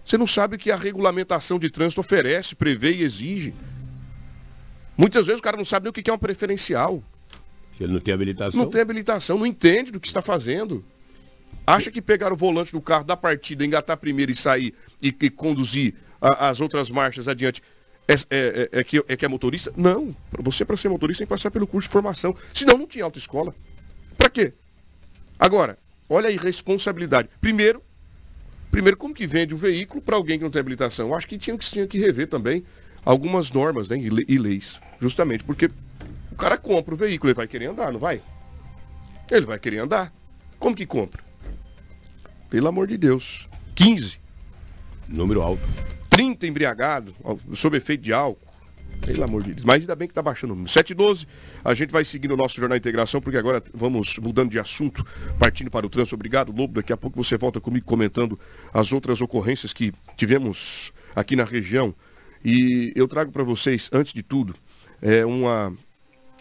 Você 0.04 0.16
não 0.16 0.26
sabe 0.26 0.56
o 0.56 0.58
que 0.58 0.70
a 0.70 0.76
regulamentação 0.76 1.58
de 1.58 1.70
trânsito 1.70 2.00
oferece, 2.00 2.54
prevê 2.54 2.94
e 2.94 3.02
exige. 3.02 3.54
Muitas 4.96 5.26
vezes 5.26 5.40
o 5.40 5.42
cara 5.42 5.56
não 5.56 5.64
sabe 5.64 5.84
nem 5.84 5.90
o 5.90 5.92
que 5.92 6.10
é 6.10 6.12
um 6.12 6.18
preferencial. 6.18 7.02
Se 7.76 7.84
ele 7.84 7.92
não 7.92 8.00
tem 8.00 8.12
habilitação. 8.12 8.60
Não 8.60 8.70
tem 8.70 8.80
habilitação, 8.80 9.38
não 9.38 9.46
entende 9.46 9.92
do 9.92 10.00
que 10.00 10.06
está 10.06 10.20
fazendo. 10.20 10.84
Acha 11.66 11.90
que 11.90 12.02
pegar 12.02 12.32
o 12.32 12.36
volante 12.36 12.72
do 12.72 12.80
carro 12.80 13.04
da 13.04 13.16
partida, 13.16 13.64
engatar 13.64 13.96
primeiro 13.96 14.32
e 14.32 14.34
sair 14.34 14.74
e, 15.00 15.14
e 15.20 15.30
conduzir 15.30 15.94
a, 16.20 16.48
as 16.48 16.60
outras 16.60 16.90
marchas 16.90 17.28
adiante 17.28 17.62
é, 18.08 18.14
é, 18.14 18.18
é, 18.30 18.80
é, 18.80 18.84
que, 18.84 19.04
é 19.06 19.16
que 19.16 19.24
é 19.24 19.28
motorista? 19.28 19.72
Não. 19.76 20.14
Você, 20.40 20.64
para 20.64 20.76
ser 20.76 20.88
motorista, 20.88 21.20
tem 21.20 21.26
que 21.26 21.30
passar 21.30 21.50
pelo 21.50 21.66
curso 21.66 21.88
de 21.88 21.92
formação. 21.92 22.34
Senão, 22.52 22.76
não 22.76 22.86
tinha 22.86 23.04
autoescola. 23.04 23.54
Para 24.18 24.28
quê? 24.28 24.52
Agora, 25.40 25.78
olha 26.06 26.28
a 26.28 26.30
irresponsabilidade. 26.30 27.30
Primeiro, 27.40 27.82
primeiro 28.70 28.98
como 28.98 29.14
que 29.14 29.26
vende 29.26 29.54
um 29.54 29.58
veículo 29.58 30.02
para 30.02 30.14
alguém 30.14 30.36
que 30.36 30.44
não 30.44 30.50
tem 30.50 30.60
habilitação? 30.60 31.08
Eu 31.08 31.14
acho 31.14 31.26
que 31.26 31.38
tinha 31.38 31.56
que, 31.56 31.64
tinha 31.64 31.86
que 31.86 31.98
rever 31.98 32.28
também 32.28 32.62
algumas 33.02 33.50
normas 33.50 33.88
né, 33.88 33.96
e 33.96 34.38
leis. 34.38 34.78
Justamente 35.00 35.42
porque 35.42 35.70
o 36.30 36.36
cara 36.36 36.58
compra 36.58 36.92
o 36.92 36.96
veículo, 36.96 37.30
ele 37.30 37.36
vai 37.36 37.48
querer 37.48 37.66
andar, 37.66 37.90
não 37.90 37.98
vai? 37.98 38.20
Ele 39.30 39.46
vai 39.46 39.58
querer 39.58 39.78
andar. 39.78 40.12
Como 40.58 40.76
que 40.76 40.84
compra? 40.84 41.22
Pelo 42.50 42.68
amor 42.68 42.86
de 42.86 42.98
Deus. 42.98 43.48
15. 43.74 44.18
Número 45.08 45.40
alto. 45.40 45.62
30 46.10 46.46
embriagado, 46.46 47.14
sob 47.54 47.78
efeito 47.78 48.02
de 48.02 48.12
álcool. 48.12 48.49
Pelo 49.00 49.24
amor 49.24 49.42
de 49.42 49.54
Deus. 49.54 49.64
Mas 49.64 49.82
ainda 49.82 49.94
bem 49.94 50.06
que 50.06 50.12
está 50.12 50.22
baixando 50.22 50.52
o 50.52 50.56
número. 50.56 50.72
7 50.72 50.90
e 50.90 50.94
12, 50.94 51.26
a 51.64 51.74
gente 51.74 51.90
vai 51.90 52.04
seguindo 52.04 52.32
o 52.32 52.36
nosso 52.36 52.60
Jornal 52.60 52.76
Integração, 52.76 53.20
porque 53.20 53.38
agora 53.38 53.62
vamos 53.72 54.18
mudando 54.18 54.50
de 54.50 54.58
assunto, 54.58 55.04
partindo 55.38 55.70
para 55.70 55.86
o 55.86 55.88
trânsito. 55.88 56.14
Obrigado, 56.14 56.54
Lobo. 56.56 56.74
Daqui 56.74 56.92
a 56.92 56.96
pouco 56.96 57.22
você 57.22 57.36
volta 57.36 57.60
comigo 57.60 57.86
comentando 57.86 58.38
as 58.72 58.92
outras 58.92 59.20
ocorrências 59.20 59.72
que 59.72 59.92
tivemos 60.16 60.92
aqui 61.14 61.34
na 61.34 61.44
região. 61.44 61.94
E 62.44 62.92
eu 62.94 63.08
trago 63.08 63.30
para 63.32 63.42
vocês, 63.42 63.90
antes 63.92 64.12
de 64.12 64.22
tudo, 64.22 64.54
é 65.02 65.24
uma 65.24 65.72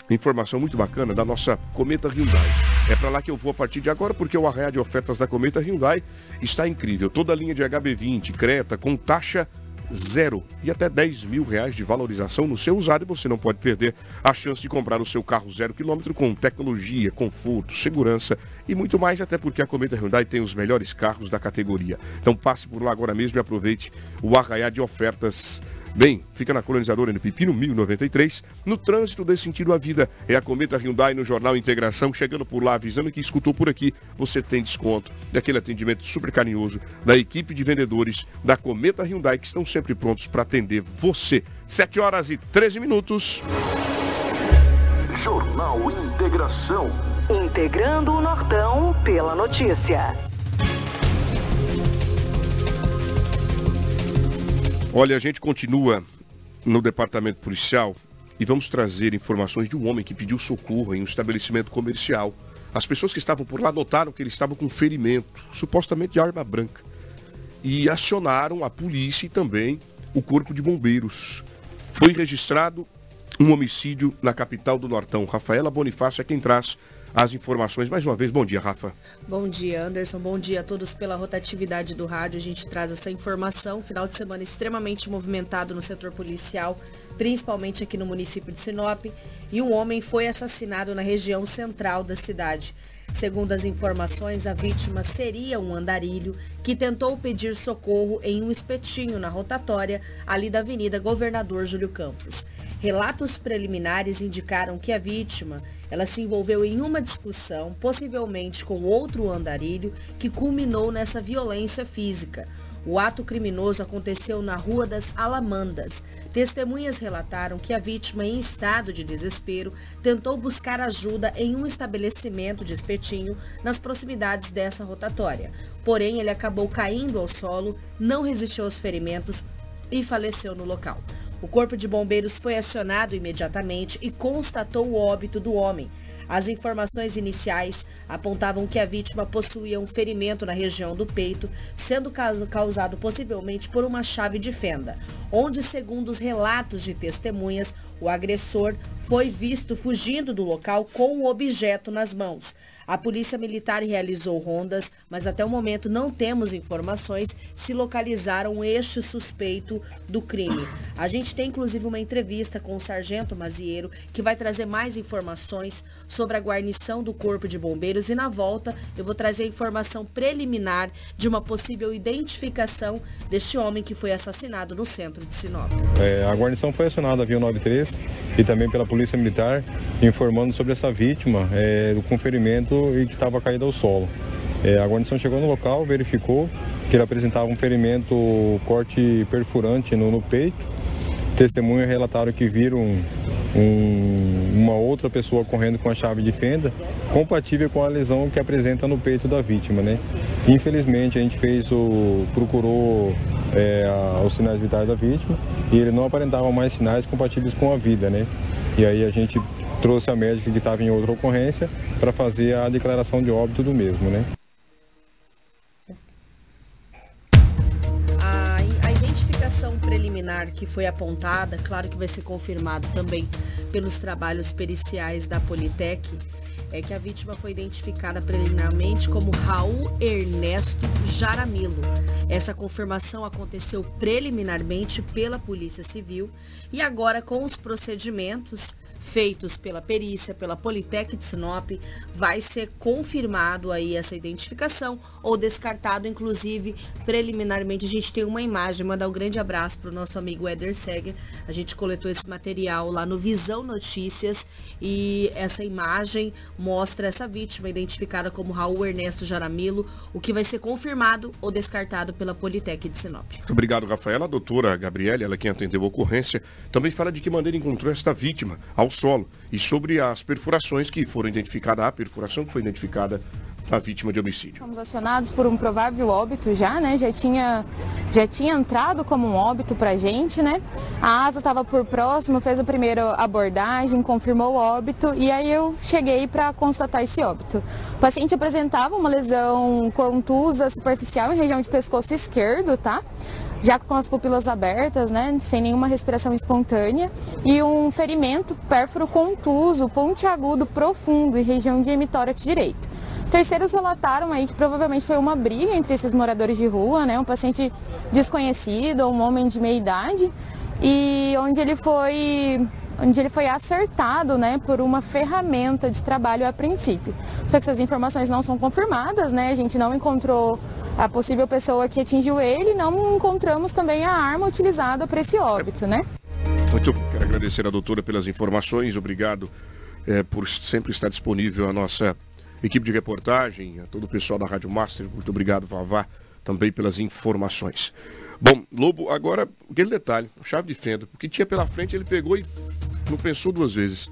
informação 0.10 0.60
muito 0.60 0.76
bacana 0.76 1.14
da 1.14 1.24
nossa 1.24 1.58
Cometa 1.74 2.08
Hyundai. 2.08 2.48
É 2.90 2.96
para 2.96 3.10
lá 3.10 3.22
que 3.22 3.30
eu 3.30 3.38
vou 3.38 3.52
a 3.52 3.54
partir 3.54 3.82
de 3.82 3.90
agora, 3.90 4.14
porque 4.14 4.38
o 4.38 4.48
arraia 4.48 4.72
de 4.72 4.80
ofertas 4.80 5.18
da 5.18 5.28
Cometa 5.28 5.60
Hyundai 5.60 6.02
está 6.42 6.68
incrível. 6.68 7.10
Toda 7.10 7.34
a 7.34 7.36
linha 7.36 7.54
de 7.54 7.62
HB20, 7.62 8.32
Creta, 8.32 8.78
com 8.78 8.98
taxa 8.98 9.48
zero 9.94 10.44
e 10.64 10.70
até 10.70 10.90
10 10.90 11.26
mil 11.26 11.44
reais 11.44 11.76
de 11.76 11.84
valorização 11.84 12.48
no 12.48 12.58
seu 12.58 12.78
usado 12.78 13.04
e 13.04 13.08
você 13.08 13.28
não 13.28 13.38
pode 13.38 13.60
perder 13.60 13.94
a 14.24 14.34
chance 14.34 14.62
de 14.62 14.70
comprar 14.70 15.02
o 15.02 15.06
seu 15.06 15.24
carro 15.24 15.52
zero 15.52 15.74
quilômetro 15.74 16.14
com 16.14 16.34
tecnologia, 16.36 17.12
conforto, 17.12 17.76
segurança 17.76 18.38
e 18.68 18.76
muito 18.76 19.00
mais, 19.00 19.22
até 19.22 19.38
porque 19.38 19.62
a 19.62 19.68
Cometa 19.68 19.96
Hyundai 19.96 20.26
tem 20.26 20.42
os 20.42 20.54
melhores 20.54 20.94
carros 20.94 21.30
da 21.30 21.40
categoria. 21.40 21.98
Então 22.22 22.36
passe 22.36 22.68
por 22.68 22.82
lá 22.82 22.92
agora 22.92 23.14
mesmo 23.14 23.38
e 23.38 23.40
aproveite 23.40 23.92
o 24.22 24.38
arraiá 24.38 24.70
de 24.70 24.82
ofertas 24.82 25.62
Bem, 25.96 26.24
fica 26.34 26.54
na 26.54 26.62
colonizadora 26.62 27.12
no 27.12 27.20
Pepino 27.20 27.54
1093. 27.54 28.44
No 28.66 28.78
trânsito 28.78 29.26
desse 29.26 29.44
sentido 29.44 29.74
à 29.74 29.78
vida 29.78 30.10
é 30.28 30.36
a 30.36 30.42
Cometa 30.42 30.78
Hyundai 30.78 31.14
no 31.14 31.24
Jornal 31.24 31.58
Integração, 31.58 32.14
chegando 32.14 32.46
por 32.46 32.64
lá, 32.64 32.76
avisando 32.76 33.12
que 33.12 33.20
escutou 33.20 33.54
por 33.54 33.68
aqui, 33.68 33.94
você 34.18 34.42
tem 34.42 34.62
desconto. 34.62 35.12
E 35.34 35.38
aquele 35.38 35.58
atendimento 35.58 36.06
super 36.06 36.32
carinhoso 36.32 36.80
da 37.04 37.18
equipe 37.18 37.54
de 37.54 37.64
vendedores 37.64 38.26
da 38.44 38.56
Cometa 38.56 39.04
Hyundai 39.04 39.38
que 39.38 39.48
estão 39.48 39.66
sempre 39.66 39.96
prontos 39.96 40.28
para 40.28 40.44
atender 40.44 40.82
você. 40.82 41.44
7 41.68 42.00
horas 42.00 42.30
e 42.30 42.38
13 42.38 42.80
minutos. 42.80 43.42
Jornal 45.16 45.92
Integração. 45.92 46.90
Integrando 47.30 48.14
o 48.14 48.22
Nortão 48.22 48.96
pela 49.04 49.36
notícia. 49.36 50.29
Olha, 54.92 55.16
a 55.16 55.20
gente 55.20 55.40
continua 55.40 56.04
no 56.66 56.82
departamento 56.82 57.40
policial 57.40 57.96
e 58.40 58.46
vamos 58.46 58.68
trazer 58.70 59.14
informações 59.14 59.70
de 59.70 59.78
um 59.78 59.88
homem 59.88 60.04
que 60.04 60.16
pediu 60.16 60.40
socorro 60.40 60.96
em 60.96 61.02
um 61.02 61.04
estabelecimento 61.04 61.70
comercial. 61.70 62.34
As 62.74 62.88
pessoas 62.88 63.14
que 63.14 63.20
estavam 63.20 63.46
por 63.46 63.62
lá 63.62 63.72
notaram 63.72 64.12
que 64.12 64.24
ele 64.24 64.30
estava 64.30 64.56
com 64.56 64.68
ferimento, 64.68 65.46
supostamente 65.54 66.14
de 66.14 66.20
arma 66.20 66.44
branca, 66.44 66.82
e 67.64 67.88
acionaram 67.88 68.64
a 68.64 68.70
polícia 68.70 69.28
e 69.28 69.30
também 69.30 69.80
o 70.12 70.24
corpo 70.24 70.56
de 70.56 70.62
bombeiros. 70.62 71.44
Foi 71.94 72.12
registrado 72.12 72.88
um 73.40 73.52
homicídio 73.52 74.12
na 74.24 74.34
capital 74.34 74.80
do 74.80 74.90
Nortão. 74.90 75.24
Rafaela 75.26 75.70
Bonifácio 75.70 76.22
é 76.22 76.26
quem 76.26 76.40
traz 76.40 76.80
as 77.14 77.34
informações. 77.34 77.90
Mais 77.90 78.06
uma 78.06 78.16
vez, 78.16 78.32
bom 78.32 78.46
dia, 78.46 78.60
Rafa. 78.60 78.94
Bom 79.28 79.48
dia, 79.48 79.84
Anderson. 79.84 80.20
Bom 80.20 80.38
dia 80.38 80.62
a 80.62 80.64
todos 80.64 80.94
pela 80.94 81.16
rotatividade 81.16 81.96
do 81.96 82.06
rádio. 82.06 82.38
A 82.38 82.42
gente 82.42 82.68
traz 82.68 82.92
essa 82.92 83.10
informação. 83.12 83.82
Final 83.82 84.08
de 84.08 84.16
semana 84.16 84.44
extremamente 84.44 85.10
movimentado 85.10 85.74
no 85.74 85.82
setor 85.82 86.12
policial, 86.12 86.78
principalmente 87.18 87.84
aqui 87.84 87.98
no 87.98 88.06
município 88.06 88.52
de 88.52 88.60
Sinop. 88.60 89.06
E 89.52 89.62
um 89.62 89.74
homem 89.74 90.02
foi 90.02 90.28
assassinado 90.28 90.94
na 90.94 91.02
região 91.02 91.46
central 91.46 92.04
da 92.04 92.16
cidade. 92.16 92.76
Segundo 93.14 93.52
as 93.52 93.66
informações, 93.66 94.46
a 94.46 94.54
vítima 94.54 95.04
seria 95.04 95.60
um 95.60 95.74
andarilho 95.74 96.36
que 96.64 96.76
tentou 96.76 97.18
pedir 97.18 97.56
socorro 97.56 98.20
em 98.24 98.44
um 98.44 98.52
espetinho 98.52 99.18
na 99.18 99.30
rotatória 99.30 100.00
ali 100.28 100.50
da 100.50 100.60
Avenida 100.60 101.00
Governador 101.00 101.66
Júlio 101.66 101.90
Campos. 101.90 102.46
Relatos 102.80 103.38
preliminares 103.38 104.22
indicaram 104.22 104.80
que 104.80 104.94
a 104.94 104.98
vítima 104.98 105.62
ela 105.92 106.06
se 106.06 106.22
envolveu 106.22 106.64
em 106.64 106.80
uma 106.80 107.02
discussão, 107.02 107.74
possivelmente 107.74 108.64
com 108.64 108.82
outro 108.84 109.30
andarilho, 109.30 109.94
que 110.18 110.30
culminou 110.30 110.90
nessa 110.90 111.22
violência 111.22 111.86
física. 111.86 112.48
O 112.86 112.98
ato 112.98 113.26
criminoso 113.26 113.84
aconteceu 113.84 114.42
na 114.42 114.56
Rua 114.56 114.88
das 114.88 115.12
Alamandas. 115.18 116.02
Testemunhas 116.32 116.98
relataram 117.00 117.60
que 117.60 117.74
a 117.74 117.80
vítima, 117.80 118.24
em 118.24 118.40
estado 118.40 118.94
de 118.94 119.04
desespero, 119.04 119.74
tentou 120.02 120.38
buscar 120.38 120.80
ajuda 120.80 121.34
em 121.36 121.58
um 121.58 121.66
estabelecimento 121.66 122.64
de 122.64 122.74
espetinho 122.74 123.36
nas 123.62 123.78
proximidades 123.78 124.52
dessa 124.52 124.86
rotatória. 124.86 125.52
Porém, 125.84 126.22
ele 126.22 126.30
acabou 126.30 126.70
caindo 126.70 127.20
ao 127.20 127.28
solo, 127.28 127.78
não 128.00 128.22
resistiu 128.22 128.64
aos 128.64 128.80
ferimentos 128.80 129.44
e 129.92 130.02
faleceu 130.02 130.56
no 130.56 130.64
local. 130.64 131.04
O 131.42 131.48
Corpo 131.48 131.78
de 131.78 131.88
Bombeiros 131.88 132.38
foi 132.38 132.58
acionado 132.58 133.16
imediatamente 133.16 133.98
e 134.02 134.12
constatou 134.12 134.88
o 134.88 134.96
óbito 134.96 135.40
do 135.40 135.54
homem. 135.54 135.90
As 136.28 136.48
informações 136.48 137.16
iniciais 137.16 137.88
apontavam 138.08 138.68
que 138.68 138.78
a 138.78 138.86
vítima 138.86 139.26
possuía 139.26 139.80
um 139.80 139.88
ferimento 139.88 140.46
na 140.46 140.52
região 140.52 140.96
do 140.96 141.06
peito, 141.06 141.50
sendo 141.76 142.12
causado 142.12 142.98
possivelmente 142.98 143.70
por 143.70 143.84
uma 143.84 144.04
chave 144.04 144.38
de 144.38 144.52
fenda, 144.52 144.96
onde, 145.32 145.64
segundo 145.64 146.10
os 146.10 146.20
relatos 146.20 146.84
de 146.84 146.94
testemunhas, 146.94 147.74
o 148.00 148.10
agressor 148.10 148.76
foi 149.10 149.30
visto 149.30 149.76
fugindo 149.76 150.34
do 150.34 150.44
local 150.44 150.88
com 150.94 151.18
o 151.18 151.26
objeto 151.26 151.90
nas 151.90 152.14
mãos. 152.14 152.56
A 152.90 152.98
Polícia 152.98 153.38
Militar 153.38 153.84
realizou 153.84 154.40
rondas, 154.40 154.92
mas 155.08 155.28
até 155.28 155.46
o 155.46 155.50
momento 155.50 155.88
não 155.88 156.10
temos 156.10 156.54
informações 156.54 157.36
se 157.56 157.72
localizaram 157.72 158.64
este 158.64 159.04
suspeito 159.04 159.80
do 160.08 160.22
crime. 160.22 160.68
A 160.98 161.08
gente 161.08 161.36
tem 161.36 161.50
inclusive 161.50 161.86
uma 161.86 162.00
entrevista 162.00 162.60
com 162.60 162.76
o 162.76 162.80
Sargento 162.80 163.36
Mazieiro, 163.36 163.92
que 164.12 164.24
vai 164.24 164.36
trazer 164.36 164.66
mais 164.66 164.98
informações 164.98 165.84
sobre 166.08 166.36
a 166.36 166.40
guarnição 166.40 167.04
do 167.04 167.14
Corpo 167.14 167.48
de 167.48 167.60
Bombeiros 167.60 168.10
e 168.10 168.16
na 168.16 168.28
volta 168.28 168.76
eu 168.98 169.06
vou 169.06 169.14
trazer 169.14 169.46
informação 169.46 170.04
preliminar 170.04 170.90
de 171.16 171.28
uma 171.28 171.42
possível 171.42 171.94
identificação 171.94 173.00
deste 173.30 173.56
homem 173.56 173.84
que 173.84 173.94
foi 173.94 174.12
assassinado 174.12 174.74
no 174.76 174.86
centro 174.86 175.24
de 175.24 175.36
Sinop. 175.36 175.72
É, 176.00 176.26
a 176.26 176.34
guarnição 176.34 176.74
foi 176.74 176.88
acionada 176.88 177.24
via 177.24 177.40
93 177.40 177.89
e 178.38 178.44
também 178.44 178.70
pela 178.70 178.86
Polícia 178.86 179.18
Militar, 179.18 179.64
informando 180.02 180.54
sobre 180.54 180.72
essa 180.72 180.92
vítima 180.92 181.50
é, 181.54 181.94
do 181.94 182.02
conferimento 182.02 182.76
e 182.98 183.06
que 183.06 183.14
estava 183.14 183.40
caído 183.42 183.66
ao 183.66 183.72
solo. 183.72 184.08
É, 184.64 184.78
a 184.78 184.86
guarnição 184.86 185.18
chegou 185.18 185.40
no 185.40 185.48
local, 185.48 185.86
verificou 185.86 186.50
que 186.90 186.96
ele 186.96 187.04
apresentava 187.04 187.46
um 187.46 187.56
ferimento 187.56 188.60
corte 188.66 189.26
perfurante 189.30 189.96
no, 189.96 190.10
no 190.10 190.22
peito. 190.22 190.68
Testemunhas 191.36 191.88
relataram 191.88 192.32
que 192.32 192.48
viram 192.50 192.98
um, 193.56 194.50
uma 194.70 194.80
outra 194.80 195.10
pessoa 195.10 195.44
correndo 195.44 195.78
com 195.78 195.90
a 195.90 195.96
chave 195.96 196.22
de 196.22 196.32
fenda, 196.32 196.72
compatível 197.12 197.70
com 197.70 197.84
a 197.84 197.88
lesão 197.88 198.30
que 198.30 198.40
apresenta 198.40 198.88
no 198.88 198.98
peito 198.98 199.28
da 199.28 199.42
vítima. 199.42 199.82
Né? 199.82 200.00
Infelizmente 200.48 201.18
a 201.18 201.22
gente 201.22 201.38
fez 201.38 201.72
o. 201.72 202.26
procurou 202.34 203.16
é, 203.54 203.86
a, 203.88 204.22
os 204.22 204.34
sinais 204.34 204.60
vitais 204.60 204.88
da 204.88 204.96
vítima 204.96 205.38
e 205.72 205.78
ele 205.78 205.92
não 205.92 206.06
aparentava 206.06 206.52
mais 206.52 206.74
sinais 206.74 207.06
compatíveis 207.06 207.54
com 207.54 207.74
a 207.74 207.78
vida. 207.78 208.10
Né? 208.10 208.26
E 208.78 208.86
aí 208.86 209.04
a 209.04 209.12
gente 209.12 209.40
trouxe 209.82 210.10
a 210.10 210.16
médica 210.16 210.52
que 210.52 210.58
estava 210.58 210.84
em 210.84 210.90
outra 210.90 211.12
ocorrência 211.12 211.70
para 212.00 212.12
fazer 212.12 212.56
a 212.56 212.70
declaração 212.70 213.22
de 213.22 213.32
óbito 213.32 213.64
do 213.64 213.74
mesmo, 213.74 214.10
né? 214.10 214.24
Identificação 219.60 219.78
preliminar 219.78 220.52
que 220.52 220.66
foi 220.66 220.86
apontada, 220.86 221.58
claro 221.58 221.90
que 221.90 221.98
vai 221.98 222.08
ser 222.08 222.22
confirmado 222.22 222.88
também 222.94 223.28
pelos 223.72 223.98
trabalhos 224.00 224.52
periciais 224.54 225.28
da 225.28 225.40
Politec, 225.42 226.18
é 226.72 226.82
que 226.82 226.94
a 226.94 227.00
vítima 227.00 227.34
foi 227.34 227.52
identificada 227.52 228.22
preliminarmente 228.22 229.10
como 229.10 229.32
Raul 229.32 229.92
Ernesto 230.00 230.88
Jaramilo. 231.06 231.82
Essa 232.30 232.54
confirmação 232.54 233.26
aconteceu 233.26 233.84
preliminarmente 234.00 235.02
pela 235.02 235.38
Polícia 235.38 235.84
Civil 235.84 236.30
e 236.72 236.82
agora 236.82 237.22
com 237.22 237.44
os 237.44 237.58
procedimentos 237.58 238.76
feitos 239.00 239.58
pela 239.58 239.82
perícia, 239.82 240.34
pela 240.34 240.56
Politec 240.56 241.16
de 241.16 241.24
Sinop, 241.24 241.72
vai 242.14 242.42
ser 242.42 242.70
confirmado 242.78 243.72
aí 243.72 243.96
essa 243.96 244.16
identificação 244.16 245.00
ou 245.24 245.38
descartado, 245.38 246.08
inclusive, 246.08 246.76
preliminarmente 247.06 247.86
a 247.86 247.90
gente 247.90 248.12
tem 248.12 248.24
uma 248.24 248.42
imagem, 248.42 248.86
mandar 248.86 249.08
um 249.08 249.12
grande 249.12 249.40
abraço 249.40 249.80
para 249.80 249.90
o 249.90 249.94
nosso 249.94 250.18
amigo 250.20 250.48
Eder 250.48 250.76
Seger, 250.76 251.16
a 251.48 251.52
gente 251.52 251.76
coletou 251.76 252.10
esse 252.12 252.28
material 252.30 252.92
lá 252.92 253.06
no 253.06 253.18
Visão 253.18 253.64
Notícias 253.64 254.48
e 254.82 255.32
essa 255.34 255.64
imagem 255.64 256.34
mostra 256.58 257.08
essa 257.08 257.28
vítima 257.28 257.70
identificada 257.70 258.30
como 258.30 258.52
Raul 258.52 258.86
Ernesto 258.86 259.26
Jaramilo, 259.26 259.90
o 260.14 260.20
que 260.20 260.34
vai 260.34 260.44
ser 260.44 260.60
confirmado 260.60 261.32
ou 261.42 261.52
descartado 261.52 262.14
pela 262.14 262.34
Politec 262.34 262.88
de 262.88 262.98
Sinop. 262.98 263.26
Muito 263.32 263.54
obrigado, 263.54 263.86
Rafaela. 263.86 264.26
A 264.26 264.28
doutora 264.28 264.76
Gabriele, 264.76 265.24
ela 265.24 265.38
quem 265.38 265.52
atendeu 265.52 265.84
a 265.84 265.88
ocorrência, 265.88 266.42
também 266.72 266.92
fala 266.92 267.12
de 267.12 267.22
que 267.22 267.30
maneira 267.30 267.58
encontrou 267.58 267.92
esta 267.92 268.14
vítima 268.14 268.60
ao 268.76 268.89
solo 268.90 269.28
e 269.52 269.60
sobre 269.60 270.00
as 270.00 270.24
perfurações 270.24 270.90
que 270.90 271.06
foram 271.06 271.30
identificadas, 271.30 271.86
a 271.86 271.92
perfuração 271.92 272.46
que 272.46 272.52
foi 272.52 272.62
identificada 272.62 273.22
a 273.72 273.80
vítima 273.80 274.12
de 274.12 274.20
homicídio. 274.20 274.60
Fomos 274.60 274.78
acionados 274.78 275.30
por 275.30 275.46
um 275.46 275.56
provável 275.56 276.08
óbito 276.08 276.54
já, 276.56 276.80
né? 276.80 276.98
Já 276.98 277.12
tinha, 277.12 277.64
já 278.12 278.26
tinha 278.26 278.54
entrado 278.54 279.04
como 279.04 279.28
um 279.28 279.36
óbito 279.36 279.76
pra 279.76 279.96
gente, 279.96 280.42
né? 280.42 280.62
A 281.02 281.28
ASA 281.28 281.40
estava 281.40 281.64
por 281.64 281.86
próximo, 281.86 282.40
fez 282.40 282.60
a 282.60 282.64
primeira 282.64 283.12
abordagem, 283.14 284.02
confirmou 284.02 284.54
o 284.54 284.56
óbito 284.56 285.14
e 285.16 285.30
aí 285.30 285.50
eu 285.52 285.76
cheguei 285.84 286.28
para 286.28 286.52
constatar 286.54 287.04
esse 287.04 287.22
óbito. 287.22 287.64
O 287.96 288.00
paciente 288.00 288.34
apresentava 288.34 288.96
uma 288.96 289.10
lesão 289.10 289.92
contusa 289.96 290.70
superficial 290.70 291.32
em 291.32 291.38
região 291.38 291.62
de 291.62 291.70
pescoço 291.70 292.14
esquerdo, 292.14 292.76
tá? 292.76 293.04
Já 293.62 293.78
com 293.78 293.94
as 293.94 294.08
pupilas 294.08 294.48
abertas, 294.48 295.12
né, 295.12 295.38
sem 295.42 295.62
nenhuma 295.62 295.88
respiração 295.88 296.34
espontânea, 296.34 297.12
e 297.44 297.62
um 297.62 297.92
ferimento 297.92 298.56
pérfuro 298.68 299.08
contuso, 299.08 299.90
pontiagudo, 299.90 300.66
profundo 300.66 301.38
em 301.38 301.44
região 301.44 301.82
de 301.82 301.90
hemitórax 301.90 302.42
direito. 302.44 302.88
Terceiros 303.30 303.72
relataram 303.72 304.32
aí 304.32 304.48
que 304.48 304.54
provavelmente 304.54 305.06
foi 305.06 305.18
uma 305.18 305.36
briga 305.36 305.76
entre 305.76 305.94
esses 305.94 306.12
moradores 306.12 306.58
de 306.58 306.66
rua, 306.66 307.06
né, 307.06 307.20
um 307.20 307.24
paciente 307.24 307.72
desconhecido, 308.12 309.08
um 309.08 309.22
homem 309.22 309.48
de 309.48 309.60
meia 309.60 309.78
idade, 309.78 310.32
e 310.82 311.36
onde 311.38 311.60
ele 311.60 311.76
foi 311.76 312.68
onde 313.02 313.20
ele 313.20 313.30
foi 313.30 313.48
acertado 313.48 314.38
né, 314.38 314.60
por 314.66 314.82
uma 314.82 315.02
ferramenta 315.02 315.90
de 315.90 316.04
trabalho 316.04 316.46
a 316.46 316.52
princípio. 316.52 317.16
Só 317.48 317.58
que 317.58 317.64
essas 317.64 317.80
informações 317.80 318.30
não 318.30 318.44
são 318.44 318.58
confirmadas, 318.58 319.32
né? 319.32 319.52
A 319.52 319.56
gente 319.56 319.78
não 319.78 319.96
encontrou 319.96 320.60
a 321.00 321.08
possível 321.08 321.48
pessoa 321.48 321.88
que 321.88 322.02
atingiu 322.02 322.42
ele, 322.42 322.74
não 322.74 323.16
encontramos 323.16 323.72
também 323.72 324.04
a 324.04 324.12
arma 324.12 324.46
utilizada 324.46 325.08
para 325.08 325.22
esse 325.22 325.38
óbito, 325.38 325.88
né? 325.88 325.98
Muito 326.74 326.92
quero 326.92 327.24
agradecer 327.24 327.66
a 327.66 327.70
doutora 327.70 328.04
pelas 328.04 328.28
informações, 328.28 328.98
obrigado 328.98 329.50
é, 330.06 330.24
por 330.24 330.46
sempre 330.46 330.92
estar 330.92 331.08
disponível 331.08 331.70
a 331.70 331.74
nossa 331.74 332.18
equipe 332.62 332.86
de 332.86 332.92
reportagem, 332.92 333.80
a 333.80 333.86
todo 333.86 334.04
o 334.04 334.08
pessoal 334.10 334.38
da 334.38 334.46
Rádio 334.46 334.70
Master, 334.70 335.08
muito 335.08 335.30
obrigado, 335.30 335.66
Vavá, 335.66 336.06
também 336.44 336.70
pelas 336.70 337.00
informações. 337.00 337.94
Bom, 338.42 338.64
Lobo, 338.70 339.10
agora, 339.10 339.48
aquele 339.72 339.90
detalhe, 339.90 340.30
chave 340.44 340.68
de 340.68 340.74
fenda, 340.74 341.08
o 341.14 341.18
que 341.18 341.30
tinha 341.30 341.46
pela 341.46 341.66
frente 341.66 341.96
ele 341.96 342.04
pegou 342.04 342.38
e 342.38 342.46
não 343.10 343.18
pensou 343.18 343.54
duas 343.54 343.74
vezes. 343.74 344.12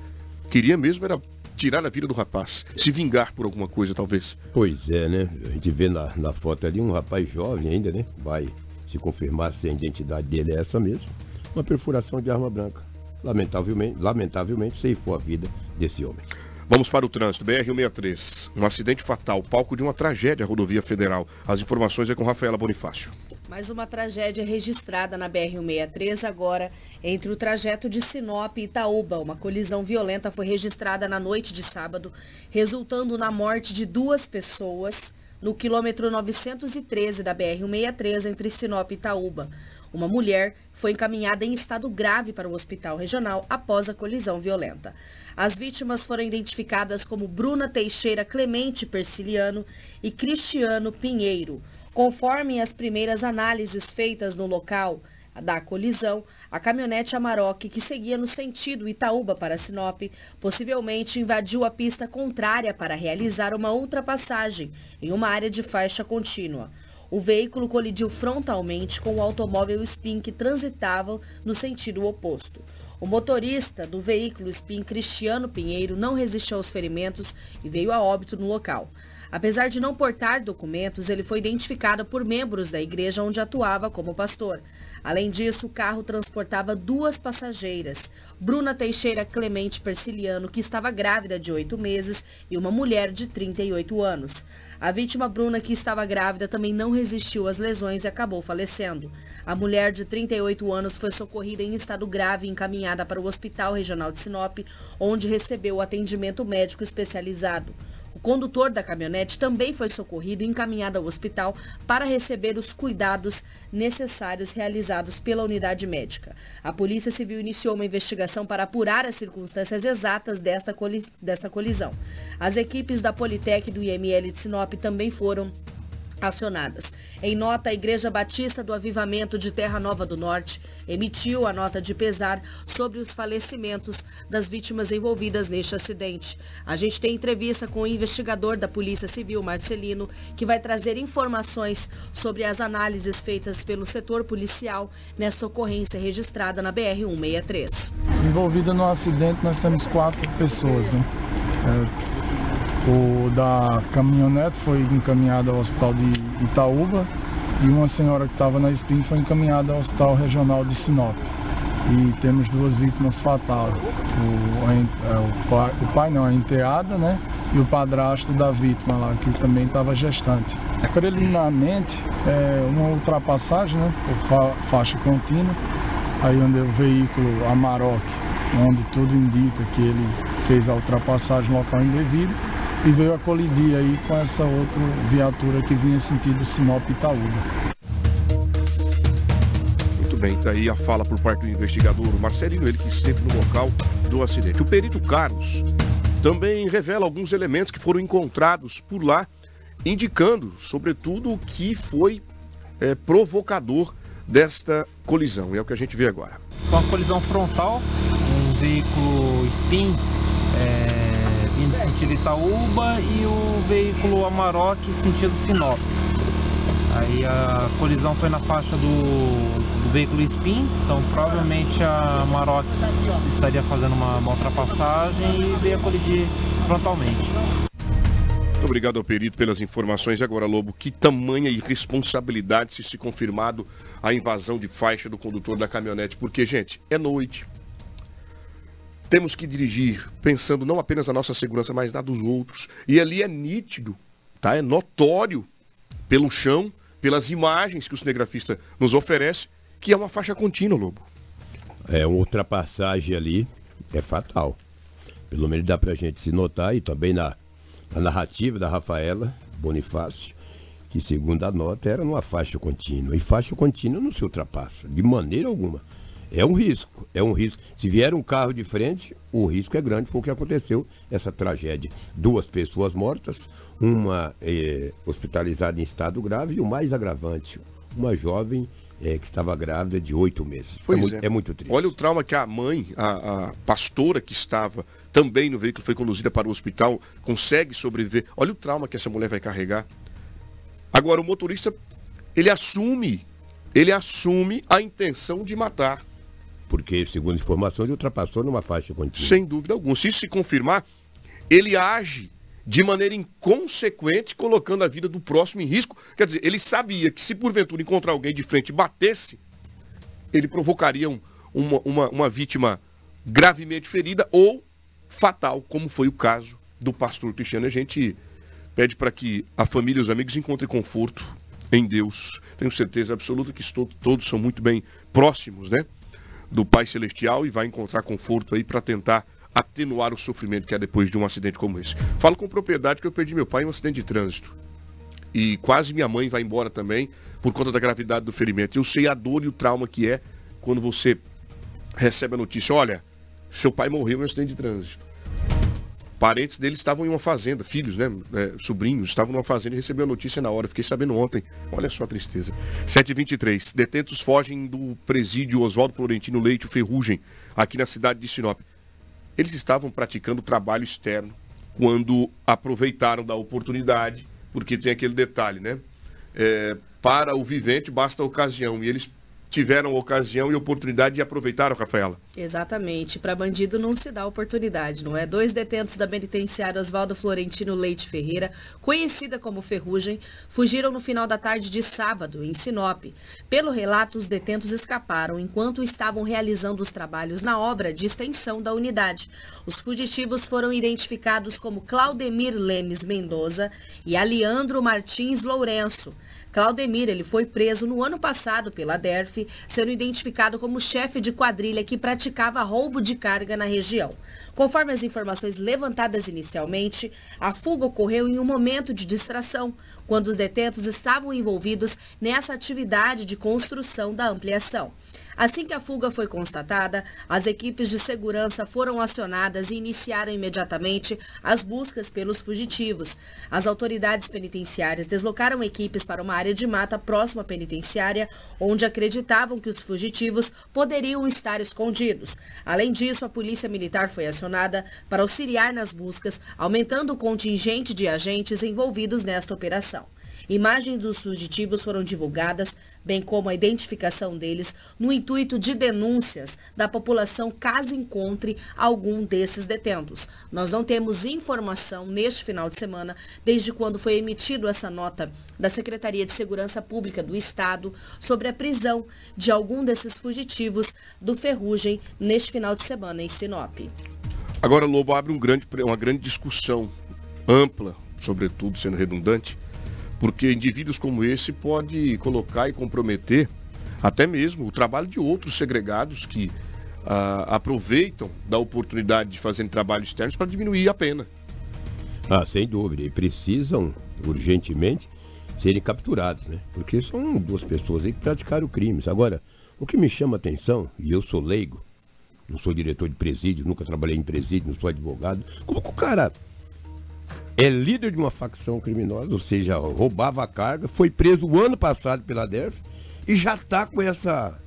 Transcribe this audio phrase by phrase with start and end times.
[0.49, 1.21] Queria mesmo era
[1.57, 4.37] tirar a vida do rapaz, se vingar por alguma coisa, talvez.
[4.53, 5.29] Pois é, né?
[5.45, 8.05] A gente vê na, na foto ali um rapaz jovem ainda, né?
[8.19, 8.47] Vai
[8.87, 11.05] se confirmar se a identidade dele é essa mesmo.
[11.53, 12.81] Uma perfuração de arma branca.
[13.23, 16.23] Lamentavelmente, lamentavelmente ceifou a vida desse homem.
[16.69, 17.43] Vamos para o trânsito.
[17.45, 18.51] BR-163.
[18.55, 21.27] Um acidente fatal, palco de uma tragédia rodovia federal.
[21.47, 23.11] As informações é com Rafaela Bonifácio.
[23.47, 26.69] Mais uma tragédia registrada na BR-163 agora
[27.01, 29.19] entre o trajeto de Sinop e Itaúba.
[29.19, 32.11] Uma colisão violenta foi registrada na noite de sábado,
[32.49, 39.49] resultando na morte de duas pessoas no quilômetro 913 da BR-163 entre Sinop e Itaúba.
[39.93, 44.93] Uma mulher foi encaminhada em estado grave para o hospital regional após a colisão violenta.
[45.37, 49.65] As vítimas foram identificadas como Bruna Teixeira Clemente Persiliano
[50.03, 51.61] e Cristiano Pinheiro.
[51.97, 54.99] Conforme as primeiras análises feitas no local
[55.41, 60.03] da colisão, a caminhonete Amarok, que seguia no sentido Itaúba para Sinop,
[60.39, 66.69] possivelmente invadiu a pista contrária para realizar uma ultrapassagem em uma área de faixa contínua.
[67.09, 72.61] O veículo colidiu frontalmente com o automóvel Spin que transitava no sentido oposto.
[73.01, 77.33] O motorista do veículo Spin, Cristiano Pinheiro, não resistiu aos ferimentos
[77.63, 78.87] e veio a óbito no local.
[79.31, 84.15] Apesar de não portar documentos, ele foi identificado por membros da igreja onde atuava como
[84.15, 84.61] pastor.
[85.03, 91.51] Além disso, o carro transportava duas passageiras, Bruna Teixeira Clemente Persiliano, que estava grávida de
[91.51, 94.43] oito meses, e uma mulher de 38 anos.
[94.79, 99.11] A vítima Bruna, que estava grávida, também não resistiu às lesões e acabou falecendo.
[99.45, 103.73] A mulher de 38 anos foi socorrida em estado grave e encaminhada para o Hospital
[103.73, 104.59] Regional de Sinop,
[104.99, 107.73] onde recebeu atendimento médico especializado.
[108.17, 113.43] O condutor da caminhonete também foi socorrido e encaminhado ao hospital para receber os cuidados
[113.71, 116.35] necessários realizados pela unidade médica.
[116.63, 121.91] A Polícia Civil iniciou uma investigação para apurar as circunstâncias exatas desta, colisão.
[122.39, 125.51] As equipes da Politec e do IML de Sinop também foram
[126.19, 126.91] acionadas.
[127.21, 131.81] Em nota, a Igreja Batista do Avivamento de Terra Nova do Norte emitiu a nota
[131.81, 136.37] de pesar sobre os falecimentos das vítimas envolvidas neste acidente.
[136.65, 141.89] A gente tem entrevista com o investigador da Polícia Civil, Marcelino, que vai trazer informações
[142.13, 147.93] sobre as análises feitas pelo setor policial nesta ocorrência registrada na BR-163.
[148.25, 150.93] Envolvida no acidente, nós temos quatro pessoas.
[150.93, 151.03] Né?
[152.13, 152.26] É
[152.87, 157.05] o da caminhonete foi encaminhado ao hospital de Itaúba
[157.61, 161.15] e uma senhora que estava na espinha foi encaminhada ao hospital regional de Sinop.
[161.89, 163.73] e temos duas vítimas fatais.
[163.73, 167.17] O, é, o, pai, o pai não, a enteada, né?
[167.53, 170.57] E o padrasto da vítima lá, que também estava gestante.
[170.93, 173.93] Preliminarmente, é uma ultrapassagem, né?
[174.05, 175.53] Por fa faixa contínua,
[176.23, 178.01] aí onde o veículo Amarok,
[178.67, 180.07] onde tudo indica que ele
[180.45, 182.33] fez a ultrapassagem local indevido
[182.85, 187.67] e veio a colidir aí com essa outra viatura que vinha sentido Sinop Itaúba.
[189.97, 193.35] Muito bem, tá aí a fala por parte do investigador Marcelinho, ele que esteve no
[193.35, 193.69] local
[194.09, 194.61] do acidente.
[194.61, 195.63] O perito Carlos
[196.21, 199.27] também revela alguns elementos que foram encontrados por lá,
[199.85, 202.21] indicando, sobretudo, o que foi
[202.79, 203.93] é, provocador
[204.27, 205.53] desta colisão.
[205.53, 206.39] E é o que a gente vê agora.
[206.69, 209.95] Com a colisão frontal, um veículo Spin
[211.57, 215.79] vindo sentido Itaúba e o veículo Amarok sentido Sinop.
[216.95, 222.67] Aí a colisão foi na faixa do, do veículo Spin, então provavelmente a Amarok
[223.33, 226.25] estaria fazendo uma, uma ultrapassagem e veio a colidir
[226.67, 227.29] frontalmente.
[228.51, 230.19] Muito obrigado ao perito pelas informações.
[230.19, 233.67] E agora, Lobo, que tamanha irresponsabilidade se se confirmado
[234.01, 236.17] a invasão de faixa do condutor da caminhonete.
[236.17, 237.45] Porque, gente, é noite.
[239.09, 242.67] Temos que dirigir pensando não apenas na nossa segurança, mas na dos outros.
[242.87, 243.95] E ali é nítido,
[244.41, 244.55] tá?
[244.55, 245.45] É notório
[246.09, 249.47] pelo chão, pelas imagens que o cinegrafista nos oferece,
[249.79, 251.01] que é uma faixa contínua, Lobo.
[251.87, 253.47] É, uma ultrapassagem ali
[253.93, 254.57] é fatal.
[255.29, 257.35] Pelo menos dá pra gente se notar e também na
[257.95, 260.35] a narrativa da Rafaela Bonifácio,
[260.89, 263.15] que segundo a nota era numa faixa contínua.
[263.15, 265.81] E faixa contínua não se ultrapassa, de maneira alguma.
[266.31, 267.61] É um risco, é um risco.
[267.77, 270.09] Se vier um carro de frente, o risco é grande.
[270.09, 271.89] Foi o que aconteceu, essa tragédia.
[272.15, 277.59] Duas pessoas mortas, uma é, hospitalizada em estado grave e o mais agravante,
[277.95, 278.67] uma jovem
[279.01, 280.79] é, que estava grávida de oito meses.
[280.89, 281.29] É, muito, é.
[281.29, 281.73] muito triste.
[281.73, 285.95] Olha o trauma que a mãe, a, a pastora que estava também no veículo, foi
[285.95, 288.25] conduzida para o hospital, consegue sobreviver.
[288.35, 289.85] Olha o trauma que essa mulher vai carregar.
[290.91, 291.73] Agora, o motorista,
[292.35, 293.25] ele assume,
[293.73, 296.03] ele assume a intenção de matar.
[296.67, 299.27] Porque, segundo informações, ultrapassou numa faixa contínua.
[299.27, 299.95] Sem dúvida alguma.
[299.95, 300.85] Se isso se confirmar,
[301.49, 302.29] ele age
[302.65, 305.95] de maneira inconsequente, colocando a vida do próximo em risco.
[306.17, 309.39] Quer dizer, ele sabia que se porventura encontrar alguém de frente e batesse,
[310.33, 311.19] ele provocaria um,
[311.53, 312.79] uma, uma, uma vítima
[313.25, 314.61] gravemente ferida ou
[315.07, 317.65] fatal, como foi o caso do pastor Cristiano.
[317.65, 318.15] A gente
[318.75, 321.25] pede para que a família e os amigos encontrem conforto
[321.71, 322.41] em Deus.
[322.57, 325.85] Tenho certeza absoluta que todos, todos são muito bem próximos, né?
[326.49, 330.79] Do Pai Celestial e vai encontrar conforto aí para tentar atenuar o sofrimento que é
[330.79, 331.95] depois de um acidente como esse.
[332.19, 334.53] Falo com propriedade que eu perdi meu pai em um acidente de trânsito.
[335.33, 337.09] E quase minha mãe vai embora também
[337.41, 338.77] por conta da gravidade do ferimento.
[338.77, 340.21] Eu sei a dor e o trauma que é
[340.61, 341.17] quando você
[341.95, 343.03] recebe a notícia, olha,
[343.51, 345.06] seu pai morreu em um acidente de trânsito.
[346.19, 348.11] Parentes dele estavam em uma fazenda, filhos, né?
[348.33, 350.67] É, sobrinhos, estavam numa fazenda e receberam a notícia na hora.
[350.67, 351.43] Fiquei sabendo ontem.
[351.71, 352.51] Olha só a tristeza.
[352.87, 353.75] 7h23.
[353.75, 357.19] Detentos fogem do presídio Oswaldo Florentino Leite Ferrugem,
[357.55, 358.59] aqui na cidade de Sinop.
[359.37, 361.31] Eles estavam praticando trabalho externo
[361.75, 365.77] quando aproveitaram da oportunidade, porque tem aquele detalhe, né?
[366.33, 368.83] É, para o vivente basta a ocasião.
[368.83, 369.07] E eles
[369.49, 372.19] tiveram ocasião e oportunidade de aproveitar, Rafaela.
[372.35, 373.17] Exatamente.
[373.17, 375.25] Para bandido não se dá oportunidade, não é?
[375.25, 381.37] Dois detentos da penitenciária Oswaldo Florentino Leite Ferreira, conhecida como Ferrugem, fugiram no final da
[381.37, 383.05] tarde de sábado, em Sinop.
[383.49, 388.73] Pelo relato, os detentos escaparam enquanto estavam realizando os trabalhos na obra de extensão da
[388.73, 389.29] unidade.
[389.65, 393.71] Os fugitivos foram identificados como Claudemir Lemes Mendoza
[394.05, 396.13] e Aliandro Martins Lourenço.
[396.51, 401.83] Claudemir ele foi preso no ano passado pela DERF, sendo identificado como chefe de quadrilha
[401.83, 404.13] que praticava roubo de carga na região.
[404.55, 409.73] Conforme as informações levantadas inicialmente, a fuga ocorreu em um momento de distração,
[410.07, 414.91] quando os detentos estavam envolvidos nessa atividade de construção da ampliação.
[415.37, 421.17] Assim que a fuga foi constatada, as equipes de segurança foram acionadas e iniciaram imediatamente
[421.43, 423.15] as buscas pelos fugitivos.
[423.51, 428.27] As autoridades penitenciárias deslocaram equipes para uma área de mata próxima à penitenciária,
[428.59, 432.35] onde acreditavam que os fugitivos poderiam estar escondidos.
[432.65, 438.07] Além disso, a Polícia Militar foi acionada para auxiliar nas buscas, aumentando o contingente de
[438.07, 440.07] agentes envolvidos nesta operação.
[440.49, 446.87] Imagens dos fugitivos foram divulgadas, bem como a identificação deles, no intuito de denúncias da
[446.87, 450.27] população caso encontre algum desses detentos.
[450.49, 455.29] Nós não temos informação neste final de semana, desde quando foi emitido essa nota
[455.59, 461.35] da Secretaria de Segurança Pública do Estado sobre a prisão de algum desses fugitivos do
[461.35, 463.79] Ferrugem neste final de semana em Sinop.
[464.61, 466.89] Agora, Lobo abre um grande, uma grande discussão
[467.47, 469.57] ampla, sobretudo sendo redundante,
[470.19, 473.47] porque indivíduos como esse pode colocar e comprometer
[474.01, 476.51] até mesmo o trabalho de outros segregados que
[477.05, 481.25] ah, aproveitam da oportunidade de fazerem trabalhos externos para diminuir a pena.
[482.29, 483.03] Ah, sem dúvida.
[483.03, 483.93] E precisam
[484.25, 485.07] urgentemente
[485.59, 486.59] serem capturados, né?
[486.73, 489.07] Porque são duas pessoas aí que praticaram crimes.
[489.07, 489.41] Agora,
[489.79, 491.83] o que me chama a atenção, e eu sou leigo,
[492.47, 495.93] não sou diretor de presídio, nunca trabalhei em presídio, não sou advogado, como que o
[495.93, 496.31] cara
[497.57, 501.75] é líder de uma facção criminosa, ou seja, roubava a carga, foi preso o ano
[501.75, 502.79] passado pela DERF
[503.27, 504.57] e já está com essa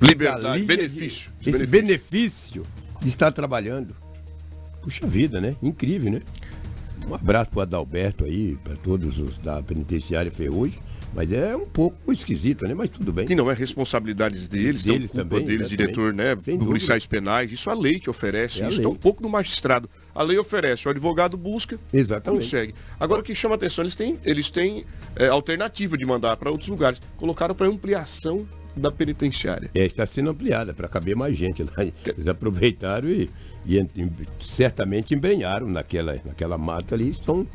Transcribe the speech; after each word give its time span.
liberdade, 0.00 0.64
benefício, 0.64 1.30
de, 1.38 1.50
esse 1.50 1.66
benefício 1.66 2.62
de 3.02 3.08
estar 3.08 3.30
trabalhando. 3.30 3.94
Puxa 4.82 5.06
vida, 5.06 5.38
né? 5.38 5.54
Incrível, 5.62 6.12
né? 6.12 6.22
Um 7.06 7.14
abraço 7.14 7.50
para 7.50 7.58
o 7.58 7.62
Adalberto 7.62 8.24
aí, 8.24 8.56
para 8.64 8.74
todos 8.76 9.18
os 9.18 9.36
da 9.38 9.62
penitenciária 9.62 10.30
Ferrugem. 10.30 10.78
Mas 11.14 11.30
é 11.30 11.54
um 11.54 11.66
pouco 11.66 12.12
esquisito, 12.12 12.66
né? 12.66 12.74
Mas 12.74 12.90
tudo 12.90 13.12
bem. 13.12 13.26
E 13.30 13.34
não 13.34 13.50
é 13.50 13.54
responsabilidades 13.54 14.48
deles, 14.48 14.84
deles 14.84 15.10
então, 15.12 15.24
também, 15.24 15.44
deles, 15.44 15.68
diretor, 15.68 16.12
né? 16.12 16.34
Policiais 16.34 17.06
penais, 17.06 17.52
isso 17.52 17.70
a 17.70 17.74
lei 17.74 18.00
que 18.00 18.10
oferece, 18.10 18.62
é 18.62 18.68
isso 18.68 18.82
é 18.82 18.88
um 18.88 18.96
pouco 18.96 19.22
do 19.22 19.28
magistrado. 19.28 19.88
A 20.14 20.22
lei 20.22 20.38
oferece, 20.38 20.86
o 20.86 20.90
advogado 20.90 21.36
busca, 21.36 21.78
Exatamente. 21.92 22.44
consegue. 22.44 22.74
Agora 23.00 23.20
o 23.20 23.24
que 23.24 23.34
chama 23.34 23.56
atenção, 23.56 23.82
eles 23.82 23.94
têm, 23.94 24.18
eles 24.24 24.48
têm 24.48 24.84
é, 25.16 25.26
alternativa 25.26 25.98
de 25.98 26.04
mandar 26.04 26.36
para 26.36 26.50
outros 26.50 26.68
lugares. 26.68 27.00
Colocaram 27.16 27.54
para 27.54 27.66
ampliação 27.66 28.46
da 28.76 28.90
penitenciária. 28.90 29.70
É, 29.74 29.84
está 29.84 30.06
sendo 30.06 30.30
ampliada 30.30 30.72
para 30.72 30.88
caber 30.88 31.16
mais 31.16 31.36
gente 31.36 31.62
lá. 31.76 31.84
Eles 32.06 32.28
aproveitaram 32.28 33.08
e, 33.08 33.28
e, 33.66 33.78
e 33.78 34.10
certamente 34.40 35.14
empenharam 35.14 35.68
naquela, 35.68 36.20
naquela 36.24 36.56
mata 36.56 36.94
ali. 36.94 37.10
Estão, 37.10 37.46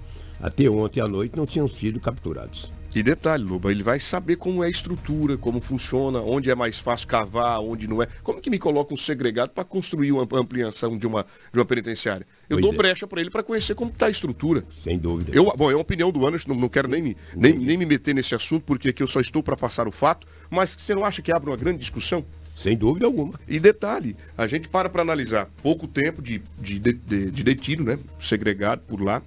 até 0.41 0.69
ontem 0.69 0.99
à 0.99 1.07
noite 1.07 1.37
não 1.37 1.45
tinham 1.45 1.67
sido 1.67 1.99
capturados. 1.99 2.69
E 2.93 3.03
detalhe, 3.03 3.43
Luba, 3.43 3.69
ele 3.71 3.83
vai 3.83 3.99
saber 3.99 4.35
como 4.35 4.63
é 4.63 4.67
a 4.67 4.69
estrutura, 4.69 5.37
como 5.37 5.61
funciona, 5.61 6.21
onde 6.21 6.49
é 6.49 6.55
mais 6.55 6.79
fácil 6.79 7.07
cavar, 7.07 7.59
onde 7.59 7.87
não 7.87 8.01
é. 8.01 8.07
Como 8.23 8.41
que 8.41 8.49
me 8.49 8.57
coloca 8.57 8.91
um 8.91 8.97
segregado 8.97 9.51
para 9.51 9.63
construir 9.63 10.11
uma 10.11 10.27
ampliação 10.33 10.97
de 10.97 11.05
uma, 11.05 11.23
de 11.53 11.59
uma 11.59 11.65
penitenciária? 11.65 12.25
Eu 12.49 12.57
pois 12.57 12.61
dou 12.63 12.73
é. 12.73 12.77
brecha 12.77 13.05
para 13.05 13.21
ele 13.21 13.29
para 13.29 13.43
conhecer 13.43 13.75
como 13.75 13.91
está 13.91 14.07
a 14.07 14.09
estrutura. 14.09 14.63
Sem 14.83 14.97
dúvida. 14.97 15.31
Eu, 15.33 15.53
bom, 15.55 15.69
é 15.69 15.75
uma 15.75 15.81
opinião 15.81 16.11
do 16.11 16.25
Anderson, 16.25 16.49
não, 16.49 16.61
não 16.61 16.69
quero 16.69 16.87
nem 16.87 17.01
me, 17.01 17.17
nem, 17.35 17.53
nem 17.53 17.77
me 17.77 17.85
meter 17.85 18.15
nesse 18.15 18.33
assunto, 18.33 18.63
porque 18.65 18.89
aqui 18.89 19.03
eu 19.03 19.07
só 19.07 19.21
estou 19.21 19.43
para 19.43 19.55
passar 19.55 19.87
o 19.87 19.91
fato, 19.91 20.25
mas 20.49 20.75
você 20.77 20.95
não 20.95 21.05
acha 21.05 21.21
que 21.21 21.31
abre 21.31 21.49
uma 21.49 21.57
grande 21.57 21.77
discussão? 21.77 22.25
Sem 22.55 22.75
dúvida 22.75 23.05
alguma. 23.05 23.39
E 23.47 23.59
detalhe, 23.59 24.17
a 24.37 24.47
gente 24.47 24.67
para 24.67 24.89
para 24.89 25.01
analisar 25.01 25.47
pouco 25.61 25.87
tempo 25.87 26.21
de, 26.21 26.41
de, 26.59 26.79
de, 26.79 27.31
de 27.31 27.43
detido, 27.43 27.83
né? 27.83 27.99
Segregado 28.19 28.81
por 28.87 29.01
lá, 29.01 29.21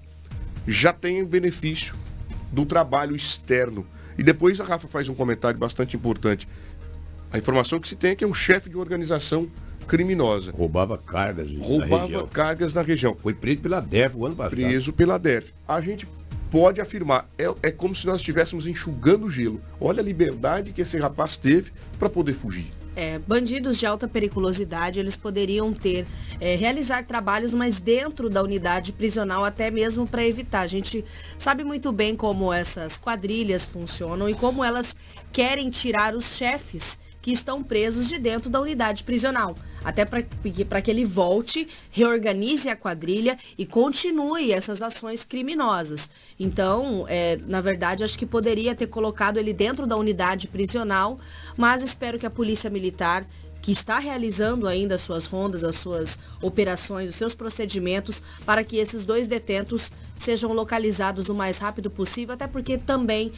já 0.66 0.92
tem 0.92 1.24
benefício 1.24 1.94
do 2.50 2.66
trabalho 2.66 3.16
externo. 3.16 3.86
E 4.18 4.22
depois 4.22 4.60
a 4.60 4.64
Rafa 4.64 4.86
faz 4.86 5.08
um 5.08 5.14
comentário 5.14 5.58
bastante 5.58 5.96
importante. 5.96 6.46
A 7.32 7.38
informação 7.38 7.80
que 7.80 7.88
se 7.88 7.96
tem 7.96 8.10
é 8.10 8.14
que 8.14 8.24
é 8.24 8.26
um 8.26 8.34
chefe 8.34 8.68
de 8.68 8.76
organização 8.76 9.48
criminosa. 9.86 10.52
Roubava 10.52 10.96
cargas 10.98 11.54
Roubava 11.56 11.96
na 11.96 12.02
região. 12.02 12.26
cargas 12.26 12.74
na 12.74 12.82
região. 12.82 13.16
Foi 13.20 13.34
preso 13.34 13.60
pela 13.60 13.80
DEF 13.80 14.16
o 14.16 14.26
ano 14.26 14.36
passado. 14.36 14.56
Preso 14.56 14.92
pela 14.92 15.18
DEF. 15.18 15.52
A 15.66 15.80
gente 15.80 16.06
pode 16.50 16.82
afirmar, 16.82 17.26
é, 17.38 17.44
é 17.62 17.70
como 17.70 17.94
se 17.94 18.06
nós 18.06 18.16
estivéssemos 18.16 18.66
enxugando 18.66 19.28
gelo. 19.30 19.58
Olha 19.80 20.00
a 20.00 20.04
liberdade 20.04 20.72
que 20.72 20.82
esse 20.82 20.98
rapaz 20.98 21.36
teve 21.36 21.72
para 21.98 22.10
poder 22.10 22.34
fugir. 22.34 22.66
É, 22.94 23.18
bandidos 23.20 23.78
de 23.78 23.86
alta 23.86 24.06
periculosidade, 24.06 25.00
eles 25.00 25.16
poderiam 25.16 25.72
ter, 25.72 26.04
é, 26.38 26.54
realizar 26.56 27.06
trabalhos, 27.06 27.54
mas 27.54 27.80
dentro 27.80 28.28
da 28.28 28.42
unidade 28.42 28.92
prisional, 28.92 29.42
até 29.42 29.70
mesmo 29.70 30.06
para 30.06 30.26
evitar. 30.26 30.60
A 30.60 30.66
gente 30.66 31.02
sabe 31.38 31.64
muito 31.64 31.90
bem 31.90 32.14
como 32.14 32.52
essas 32.52 32.98
quadrilhas 32.98 33.64
funcionam 33.64 34.28
e 34.28 34.34
como 34.34 34.62
elas 34.62 34.94
querem 35.32 35.70
tirar 35.70 36.14
os 36.14 36.36
chefes 36.36 36.98
que 37.22 37.30
estão 37.30 37.62
presos 37.62 38.08
de 38.08 38.18
dentro 38.18 38.50
da 38.50 38.60
unidade 38.60 39.04
prisional. 39.04 39.54
Até 39.84 40.04
para 40.04 40.82
que 40.82 40.90
ele 40.90 41.04
volte, 41.04 41.68
reorganize 41.90 42.68
a 42.68 42.76
quadrilha 42.76 43.38
e 43.56 43.64
continue 43.64 44.52
essas 44.52 44.82
ações 44.82 45.24
criminosas. 45.24 46.10
Então, 46.38 47.06
é, 47.08 47.38
na 47.46 47.60
verdade, 47.60 48.04
acho 48.04 48.18
que 48.18 48.26
poderia 48.26 48.74
ter 48.74 48.88
colocado 48.88 49.38
ele 49.38 49.52
dentro 49.52 49.86
da 49.86 49.96
unidade 49.96 50.48
prisional, 50.48 51.18
mas 51.56 51.82
espero 51.82 52.18
que 52.18 52.26
a 52.26 52.30
Polícia 52.30 52.68
Militar 52.68 53.26
que 53.62 53.70
está 53.70 54.00
realizando 54.00 54.66
ainda 54.66 54.96
as 54.96 55.00
suas 55.00 55.26
rondas, 55.26 55.62
as 55.62 55.76
suas 55.76 56.18
operações, 56.42 57.10
os 57.10 57.14
seus 57.14 57.34
procedimentos 57.34 58.22
para 58.44 58.64
que 58.64 58.76
esses 58.76 59.06
dois 59.06 59.28
detentos 59.28 59.92
sejam 60.16 60.52
localizados 60.52 61.28
o 61.28 61.34
mais 61.34 61.58
rápido 61.58 61.88
possível, 61.88 62.34
até 62.34 62.46
porque 62.46 62.76
também 62.76 63.32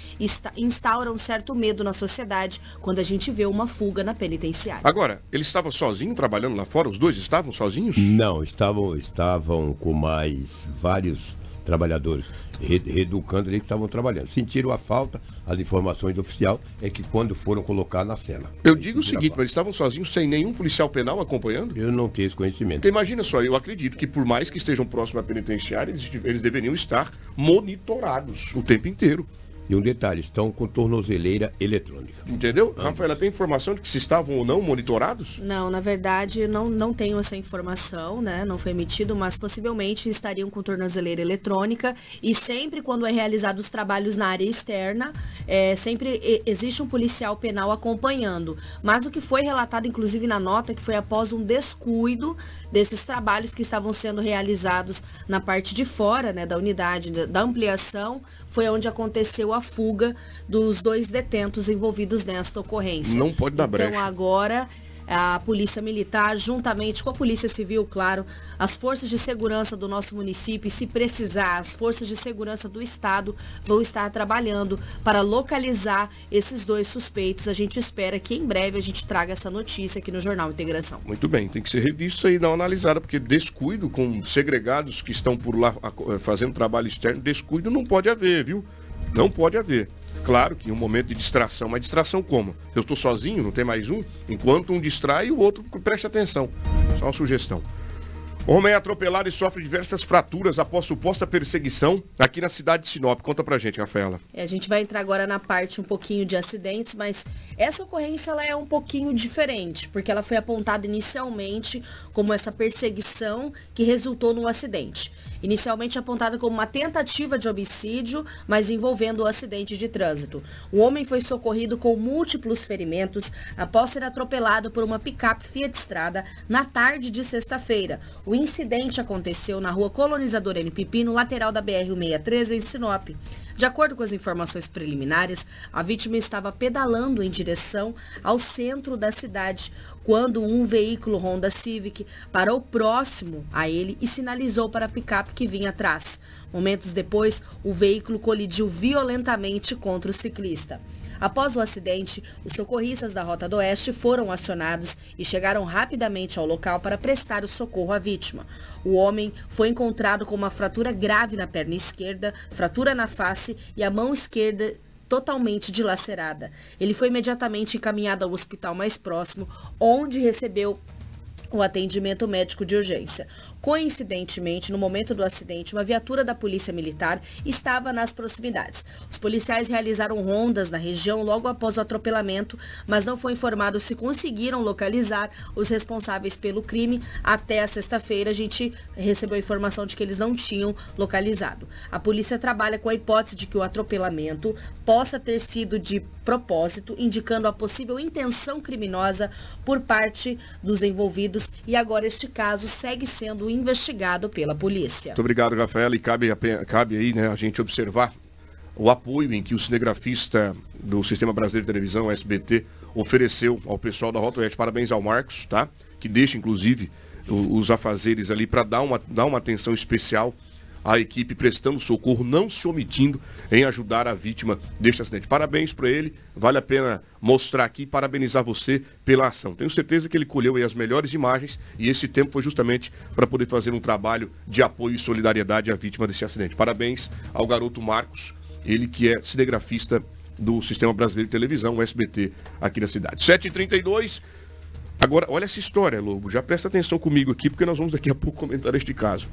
instaura 0.56 1.12
um 1.12 1.18
certo 1.18 1.54
medo 1.54 1.84
na 1.84 1.92
sociedade 1.92 2.60
quando 2.80 2.98
a 2.98 3.02
gente 3.02 3.30
vê 3.30 3.46
uma 3.46 3.66
fuga 3.66 4.02
na 4.02 4.14
penitenciária. 4.14 4.80
Agora, 4.82 5.22
eles 5.30 5.46
estavam 5.46 5.70
sozinhos 5.70 6.16
trabalhando 6.16 6.56
lá 6.56 6.64
fora? 6.64 6.88
Os 6.88 6.98
dois 6.98 7.16
estavam 7.16 7.52
sozinhos? 7.52 7.96
Não, 7.96 8.42
estavam, 8.42 8.96
estavam 8.96 9.74
com 9.74 9.92
mais 9.92 10.68
vários 10.80 11.36
trabalhadores 11.64 12.32
reeducando 12.60 13.48
ali 13.48 13.58
que 13.58 13.64
estavam 13.64 13.88
trabalhando. 13.88 14.28
Sentiram 14.28 14.70
a 14.70 14.78
falta, 14.78 15.20
as 15.46 15.58
informações 15.58 16.18
oficial 16.18 16.60
é 16.80 16.88
que 16.88 17.02
quando 17.02 17.34
foram 17.34 17.62
colocar 17.62 18.04
na 18.04 18.16
cela. 18.16 18.50
Eu 18.62 18.74
digo 18.74 19.00
o 19.00 19.02
seguinte, 19.02 19.30
mas 19.30 19.40
eles 19.40 19.50
estavam 19.50 19.72
sozinhos 19.72 20.12
sem 20.12 20.28
nenhum 20.28 20.52
policial 20.52 20.88
penal 20.88 21.20
acompanhando? 21.20 21.76
Eu 21.76 21.90
não 21.90 22.08
tenho 22.08 22.26
esse 22.26 22.36
conhecimento. 22.36 22.80
Porque 22.80 22.88
imagina 22.88 23.22
só, 23.22 23.42
eu 23.42 23.56
acredito 23.56 23.96
que 23.96 24.06
por 24.06 24.24
mais 24.24 24.50
que 24.50 24.58
estejam 24.58 24.86
próximos 24.86 25.22
à 25.22 25.26
penitenciária, 25.26 25.90
eles, 25.90 26.10
eles 26.24 26.42
deveriam 26.42 26.74
estar 26.74 27.10
monitorados 27.36 28.54
o 28.54 28.62
tempo 28.62 28.88
inteiro. 28.88 29.26
E 29.68 29.74
um 29.74 29.80
detalhe, 29.80 30.20
estão 30.20 30.52
com 30.52 30.66
tornozeleira 30.66 31.52
eletrônica. 31.58 32.22
Entendeu? 32.28 32.74
Ah. 32.76 32.84
Rafaela, 32.84 33.16
tem 33.16 33.28
informação 33.28 33.74
de 33.74 33.80
que 33.80 33.88
se 33.88 33.98
estavam 33.98 34.36
ou 34.36 34.44
não 34.44 34.60
monitorados? 34.60 35.38
Não, 35.38 35.70
na 35.70 35.80
verdade, 35.80 36.46
não, 36.46 36.68
não 36.68 36.92
tenho 36.92 37.18
essa 37.18 37.36
informação, 37.36 38.20
né? 38.20 38.44
Não 38.44 38.58
foi 38.58 38.72
emitido, 38.72 39.14
mas 39.14 39.36
possivelmente 39.36 40.08
estariam 40.08 40.50
com 40.50 40.62
tornozeleira 40.62 41.22
eletrônica. 41.22 41.94
E 42.22 42.34
sempre 42.34 42.82
quando 42.82 43.06
é 43.06 43.12
realizado 43.12 43.58
os 43.58 43.68
trabalhos 43.68 44.16
na 44.16 44.26
área 44.26 44.44
externa, 44.44 45.12
é, 45.46 45.74
sempre 45.76 46.42
existe 46.44 46.82
um 46.82 46.86
policial 46.86 47.36
penal 47.36 47.70
acompanhando. 47.70 48.56
Mas 48.82 49.06
o 49.06 49.10
que 49.10 49.20
foi 49.20 49.42
relatado, 49.42 49.86
inclusive 49.86 50.26
na 50.26 50.38
nota, 50.38 50.74
que 50.74 50.82
foi 50.82 50.94
após 50.94 51.32
um 51.32 51.42
descuido 51.42 52.36
desses 52.70 53.04
trabalhos 53.04 53.54
que 53.54 53.62
estavam 53.62 53.92
sendo 53.92 54.20
realizados 54.20 55.02
na 55.28 55.40
parte 55.40 55.74
de 55.74 55.84
fora, 55.84 56.32
né, 56.32 56.44
da 56.44 56.56
unidade, 56.56 57.10
da 57.26 57.42
ampliação, 57.42 58.20
foi 58.54 58.68
onde 58.68 58.86
aconteceu 58.86 59.52
a 59.52 59.60
fuga 59.60 60.14
dos 60.48 60.80
dois 60.80 61.08
detentos 61.08 61.68
envolvidos 61.68 62.24
nesta 62.24 62.60
ocorrência. 62.60 63.18
Não 63.18 63.32
pode 63.32 63.56
dar 63.56 63.64
então, 63.64 63.72
brecha. 63.72 63.90
Então 63.90 64.00
agora 64.00 64.68
a 65.06 65.40
Polícia 65.44 65.82
Militar, 65.82 66.36
juntamente 66.38 67.02
com 67.02 67.10
a 67.10 67.12
Polícia 67.12 67.48
Civil, 67.48 67.84
claro, 67.84 68.24
as 68.58 68.74
forças 68.74 69.08
de 69.08 69.18
segurança 69.18 69.76
do 69.76 69.88
nosso 69.88 70.14
município, 70.14 70.68
e 70.68 70.70
se 70.70 70.86
precisar, 70.86 71.58
as 71.58 71.74
forças 71.74 72.08
de 72.08 72.16
segurança 72.16 72.68
do 72.68 72.80
Estado 72.80 73.34
vão 73.64 73.80
estar 73.80 74.10
trabalhando 74.10 74.78
para 75.02 75.20
localizar 75.20 76.10
esses 76.30 76.64
dois 76.64 76.88
suspeitos. 76.88 77.48
A 77.48 77.52
gente 77.52 77.78
espera 77.78 78.18
que 78.18 78.34
em 78.34 78.46
breve 78.46 78.78
a 78.78 78.82
gente 78.82 79.06
traga 79.06 79.32
essa 79.32 79.50
notícia 79.50 79.98
aqui 79.98 80.10
no 80.10 80.20
Jornal 80.20 80.50
Integração. 80.50 81.00
Muito 81.04 81.28
bem, 81.28 81.48
tem 81.48 81.62
que 81.62 81.70
ser 81.70 81.82
revisto 81.82 82.28
e 82.28 82.38
dar 82.38 82.48
uma 82.48 82.54
analisada, 82.54 83.00
porque 83.00 83.18
descuido 83.18 83.90
com 83.90 84.24
segregados 84.24 85.02
que 85.02 85.12
estão 85.12 85.36
por 85.36 85.58
lá 85.58 85.74
fazendo 86.20 86.54
trabalho 86.54 86.88
externo, 86.88 87.20
descuido 87.20 87.70
não 87.70 87.84
pode 87.84 88.08
haver, 88.08 88.44
viu? 88.44 88.64
Não 89.14 89.30
pode 89.30 89.56
haver. 89.56 89.88
Claro 90.24 90.56
que 90.56 90.70
em 90.70 90.72
um 90.72 90.76
momento 90.76 91.08
de 91.08 91.14
distração, 91.14 91.68
mas 91.68 91.82
distração 91.82 92.22
como? 92.22 92.56
Eu 92.74 92.80
estou 92.80 92.96
sozinho, 92.96 93.42
não 93.42 93.52
tem 93.52 93.64
mais 93.64 93.90
um? 93.90 94.02
Enquanto 94.28 94.72
um 94.72 94.80
distrai, 94.80 95.30
o 95.30 95.38
outro 95.38 95.62
preste 95.82 96.06
atenção. 96.06 96.48
Só 96.98 97.06
uma 97.06 97.12
sugestão. 97.12 97.62
Homem 98.46 98.74
é 98.74 98.76
atropelado 98.76 99.26
e 99.26 99.32
sofre 99.32 99.62
diversas 99.62 100.02
fraturas 100.02 100.58
após 100.58 100.84
suposta 100.84 101.26
perseguição 101.26 102.02
aqui 102.18 102.42
na 102.42 102.50
cidade 102.50 102.82
de 102.82 102.90
Sinop. 102.90 103.22
Conta 103.22 103.42
pra 103.42 103.56
gente, 103.56 103.80
Rafaela. 103.80 104.20
É, 104.34 104.42
a 104.42 104.46
gente 104.46 104.68
vai 104.68 104.82
entrar 104.82 105.00
agora 105.00 105.26
na 105.26 105.38
parte 105.38 105.80
um 105.80 105.84
pouquinho 105.84 106.26
de 106.26 106.36
acidentes, 106.36 106.94
mas 106.94 107.24
essa 107.56 107.82
ocorrência 107.82 108.32
ela 108.32 108.44
é 108.44 108.54
um 108.54 108.66
pouquinho 108.66 109.14
diferente, 109.14 109.88
porque 109.88 110.10
ela 110.10 110.22
foi 110.22 110.36
apontada 110.36 110.86
inicialmente 110.86 111.82
como 112.12 112.34
essa 112.34 112.52
perseguição 112.52 113.50
que 113.74 113.82
resultou 113.82 114.34
num 114.34 114.46
acidente. 114.46 115.10
Inicialmente 115.42 115.98
apontada 115.98 116.38
como 116.38 116.54
uma 116.54 116.66
tentativa 116.66 117.38
de 117.38 117.48
homicídio, 117.48 118.24
mas 118.46 118.70
envolvendo 118.70 119.20
o 119.20 119.24
um 119.24 119.26
acidente 119.26 119.76
de 119.76 119.88
trânsito. 119.88 120.42
O 120.72 120.80
homem 120.80 121.04
foi 121.04 121.20
socorrido 121.20 121.76
com 121.76 121.96
múltiplos 121.96 122.64
ferimentos 122.64 123.30
após 123.56 123.90
ser 123.90 124.02
atropelado 124.02 124.70
por 124.70 124.82
uma 124.82 124.98
picape 124.98 125.46
Fiat 125.46 125.76
Strada 125.76 126.24
na 126.48 126.64
tarde 126.64 127.10
de 127.10 127.22
sexta-feira. 127.22 128.00
O 128.24 128.33
incidente 128.34 129.00
aconteceu 129.00 129.60
na 129.60 129.70
rua 129.70 129.90
Colonizador 129.90 130.56
N. 130.56 130.70
Pipi, 130.70 131.04
no 131.04 131.12
lateral 131.12 131.52
da 131.52 131.62
BR-163, 131.62 132.50
em 132.50 132.60
Sinop. 132.60 133.10
De 133.56 133.64
acordo 133.64 133.94
com 133.94 134.02
as 134.02 134.12
informações 134.12 134.66
preliminares, 134.66 135.46
a 135.72 135.82
vítima 135.82 136.16
estava 136.16 136.50
pedalando 136.50 137.22
em 137.22 137.30
direção 137.30 137.94
ao 138.22 138.38
centro 138.38 138.96
da 138.96 139.12
cidade 139.12 139.72
quando 140.02 140.42
um 140.42 140.64
veículo 140.64 141.18
Honda 141.18 141.50
Civic 141.50 142.04
parou 142.32 142.60
próximo 142.60 143.44
a 143.52 143.68
ele 143.68 143.96
e 144.00 144.06
sinalizou 144.06 144.68
para 144.68 144.86
a 144.86 144.88
picape 144.88 145.34
que 145.34 145.46
vinha 145.46 145.70
atrás. 145.70 146.18
Momentos 146.52 146.92
depois, 146.92 147.42
o 147.62 147.72
veículo 147.72 148.18
colidiu 148.18 148.68
violentamente 148.68 149.76
contra 149.76 150.10
o 150.10 150.14
ciclista. 150.14 150.80
Após 151.24 151.56
o 151.56 151.60
acidente, 151.60 152.22
os 152.44 152.52
socorristas 152.52 153.14
da 153.14 153.22
Rota 153.22 153.48
do 153.48 153.56
Oeste 153.56 153.94
foram 153.94 154.30
acionados 154.30 154.98
e 155.18 155.24
chegaram 155.24 155.64
rapidamente 155.64 156.38
ao 156.38 156.44
local 156.44 156.80
para 156.80 156.98
prestar 156.98 157.42
o 157.44 157.48
socorro 157.48 157.94
à 157.94 157.98
vítima. 157.98 158.46
O 158.84 158.92
homem 158.92 159.32
foi 159.48 159.68
encontrado 159.68 160.26
com 160.26 160.34
uma 160.34 160.50
fratura 160.50 160.92
grave 160.92 161.34
na 161.34 161.46
perna 161.46 161.74
esquerda, 161.74 162.34
fratura 162.50 162.94
na 162.94 163.06
face 163.06 163.56
e 163.74 163.82
a 163.82 163.90
mão 163.90 164.12
esquerda 164.12 164.74
totalmente 165.08 165.72
dilacerada. 165.72 166.52
Ele 166.78 166.92
foi 166.92 167.08
imediatamente 167.08 167.78
encaminhado 167.78 168.22
ao 168.22 168.30
hospital 168.30 168.74
mais 168.74 168.98
próximo, 168.98 169.48
onde 169.80 170.20
recebeu 170.20 170.78
o 171.50 171.62
atendimento 171.62 172.28
médico 172.28 172.66
de 172.66 172.76
urgência. 172.76 173.26
Coincidentemente, 173.64 174.70
no 174.70 174.76
momento 174.76 175.14
do 175.14 175.24
acidente, 175.24 175.72
uma 175.72 175.82
viatura 175.82 176.22
da 176.22 176.34
Polícia 176.34 176.70
Militar 176.70 177.22
estava 177.46 177.94
nas 177.94 178.12
proximidades. 178.12 178.84
Os 179.10 179.16
policiais 179.16 179.68
realizaram 179.68 180.22
rondas 180.22 180.68
na 180.68 180.76
região 180.76 181.22
logo 181.22 181.48
após 181.48 181.78
o 181.78 181.80
atropelamento, 181.80 182.58
mas 182.86 183.06
não 183.06 183.16
foi 183.16 183.32
informado 183.32 183.80
se 183.80 183.94
conseguiram 183.94 184.60
localizar 184.60 185.30
os 185.56 185.70
responsáveis 185.70 186.36
pelo 186.36 186.60
crime. 186.60 187.02
Até 187.22 187.62
a 187.62 187.66
sexta-feira, 187.66 188.28
a 188.28 188.34
gente 188.34 188.70
recebeu 188.94 189.36
a 189.36 189.38
informação 189.38 189.86
de 189.86 189.96
que 189.96 190.02
eles 190.02 190.18
não 190.18 190.36
tinham 190.36 190.76
localizado. 190.98 191.66
A 191.90 191.98
polícia 191.98 192.38
trabalha 192.38 192.78
com 192.78 192.90
a 192.90 192.94
hipótese 192.94 193.34
de 193.34 193.46
que 193.46 193.56
o 193.56 193.62
atropelamento 193.62 194.54
possa 194.84 195.18
ter 195.18 195.38
sido 195.38 195.78
de 195.78 196.02
propósito, 196.22 196.94
indicando 196.98 197.46
a 197.46 197.52
possível 197.52 197.98
intenção 197.98 198.60
criminosa 198.60 199.30
por 199.64 199.80
parte 199.80 200.38
dos 200.62 200.82
envolvidos 200.82 201.50
e 201.66 201.76
agora 201.76 202.06
este 202.06 202.26
caso 202.26 202.66
segue 202.66 203.06
sendo 203.06 203.53
investigado 203.54 204.28
pela 204.28 204.54
polícia. 204.54 205.10
Muito 205.10 205.20
obrigado, 205.20 205.56
Rafaela. 205.56 205.94
E 205.94 205.98
cabe, 205.98 206.28
cabe 206.66 206.96
aí 206.96 207.12
né, 207.12 207.28
a 207.28 207.36
gente 207.36 207.60
observar 207.60 208.12
o 208.76 208.90
apoio 208.90 209.32
em 209.32 209.42
que 209.42 209.54
o 209.54 209.58
cinegrafista 209.58 210.54
do 210.80 211.02
Sistema 211.04 211.32
Brasileiro 211.32 211.66
de 211.66 211.72
Televisão, 211.72 212.10
SBT, 212.10 212.64
ofereceu 212.94 213.60
ao 213.66 213.78
pessoal 213.78 214.12
da 214.12 214.20
Rota 214.20 214.40
Oeste. 214.40 214.56
Parabéns 214.56 214.90
ao 214.90 215.00
Marcos, 215.00 215.46
tá? 215.46 215.68
Que 216.00 216.08
deixa, 216.08 216.36
inclusive, 216.36 216.90
os 217.28 217.70
afazeres 217.70 218.30
ali 218.30 218.46
para 218.46 218.62
dar 218.62 218.82
uma, 218.82 219.00
dar 219.06 219.24
uma 219.24 219.38
atenção 219.38 219.72
especial 219.72 220.34
a 220.84 220.98
equipe 220.98 221.34
prestando 221.34 221.80
socorro, 221.80 222.22
não 222.22 222.50
se 222.50 222.68
omitindo 222.68 223.20
em 223.50 223.64
ajudar 223.64 224.06
a 224.06 224.14
vítima 224.14 224.58
deste 224.78 225.02
acidente. 225.02 225.26
Parabéns 225.26 225.72
para 225.72 225.88
ele, 225.88 226.12
vale 226.36 226.58
a 226.58 226.62
pena 226.62 227.02
mostrar 227.20 227.64
aqui 227.64 227.82
e 227.82 227.86
parabenizar 227.86 228.44
você 228.44 228.82
pela 229.04 229.28
ação. 229.28 229.54
Tenho 229.54 229.70
certeza 229.70 230.08
que 230.08 230.16
ele 230.16 230.26
colheu 230.26 230.56
as 230.56 230.74
melhores 230.74 231.14
imagens 231.14 231.58
e 231.78 231.88
esse 231.88 232.06
tempo 232.06 232.30
foi 232.30 232.42
justamente 232.42 232.92
para 233.16 233.26
poder 233.26 233.46
fazer 233.46 233.72
um 233.72 233.80
trabalho 233.80 234.30
de 234.46 234.62
apoio 234.62 234.94
e 234.94 234.98
solidariedade 234.98 235.72
à 235.72 235.74
vítima 235.74 236.06
desse 236.06 236.24
acidente. 236.24 236.54
Parabéns 236.54 237.10
ao 237.32 237.46
garoto 237.46 237.80
Marcos, 237.80 238.34
ele 238.64 238.86
que 238.86 239.08
é 239.08 239.22
cinegrafista 239.22 240.02
do 240.38 240.60
Sistema 240.60 240.92
Brasileiro 240.92 241.28
de 241.28 241.32
Televisão, 241.32 241.76
o 241.76 241.82
SBT, 241.82 242.32
aqui 242.60 242.80
na 242.80 242.88
cidade. 242.88 243.24
7h32. 243.24 244.20
Agora, 245.00 245.26
olha 245.28 245.44
essa 245.44 245.58
história, 245.58 246.00
Lobo. 246.00 246.30
Já 246.30 246.42
presta 246.42 246.68
atenção 246.68 246.98
comigo 246.98 247.30
aqui, 247.30 247.50
porque 247.50 247.64
nós 247.64 247.78
vamos 247.78 247.92
daqui 247.92 248.10
a 248.10 248.14
pouco 248.14 248.38
comentar 248.40 248.74
este 248.74 248.92
caso. 248.94 249.28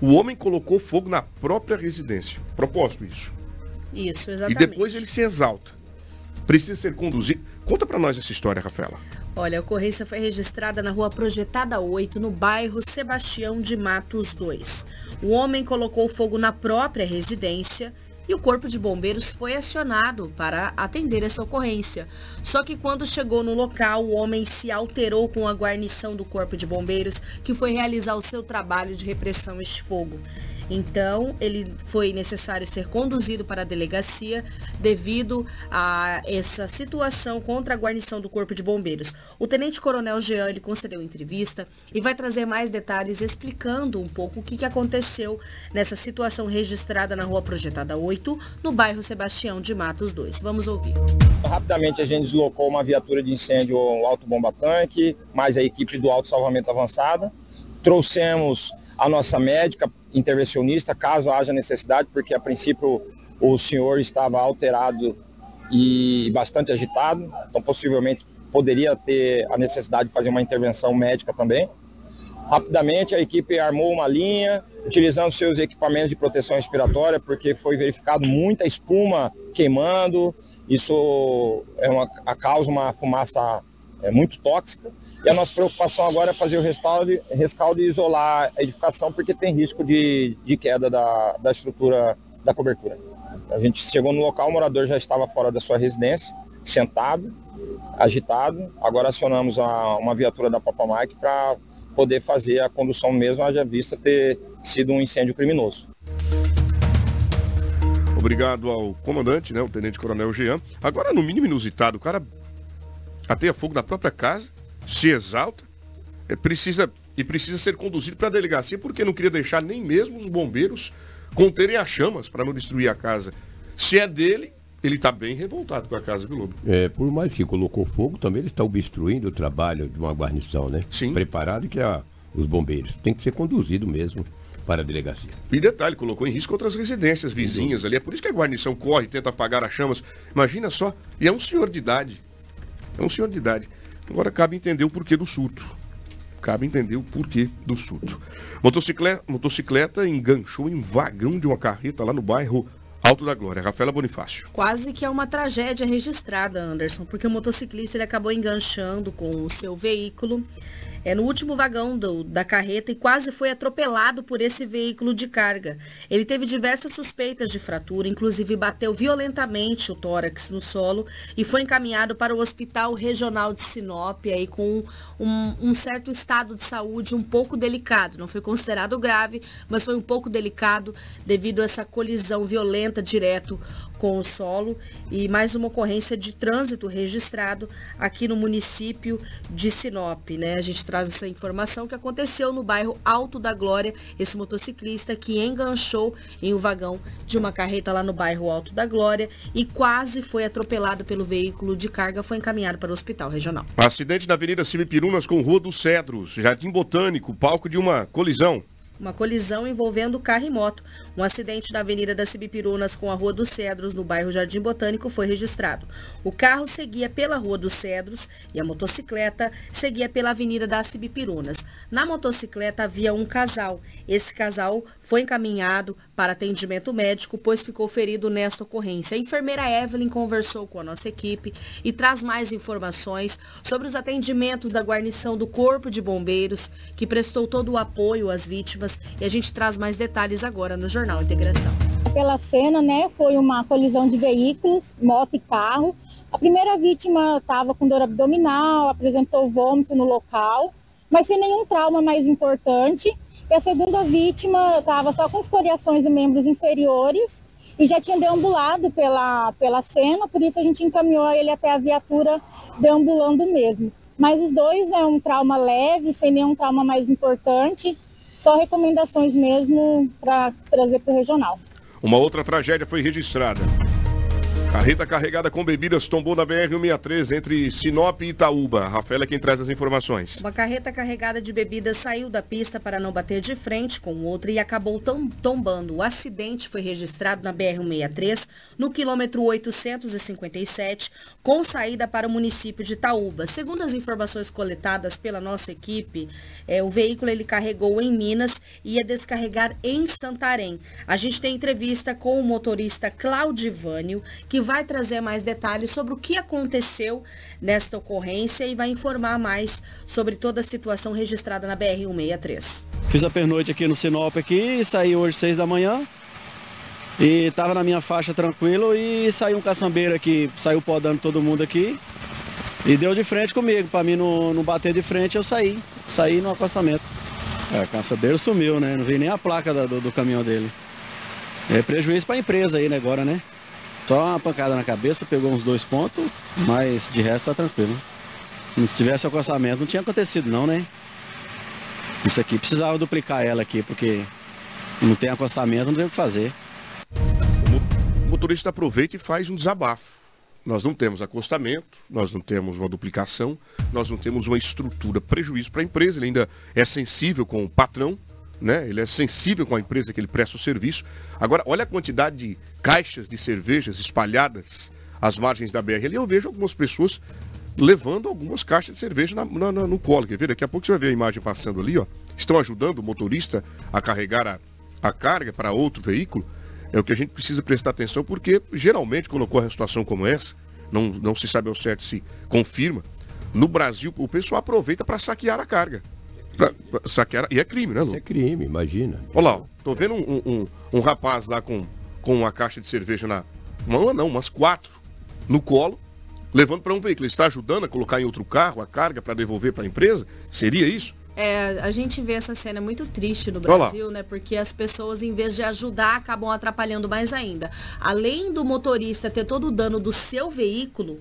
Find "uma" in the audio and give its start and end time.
52.68-52.82, 70.28-70.40, 73.92-74.06, 81.90-82.08, 82.70-82.92, 99.96-100.14, 129.98-130.12, 151.46-151.58, 155.10-155.26, 185.54-185.68, 197.36-197.52, 207.76-208.06, 208.98-209.12, 243.36-243.62, 272.00-272.16, 280.38-280.52, 334.24-334.40, 352.78-352.88, 354.48-354.58, 379.64-379.70, 392.34-392.50, 393.86-394.12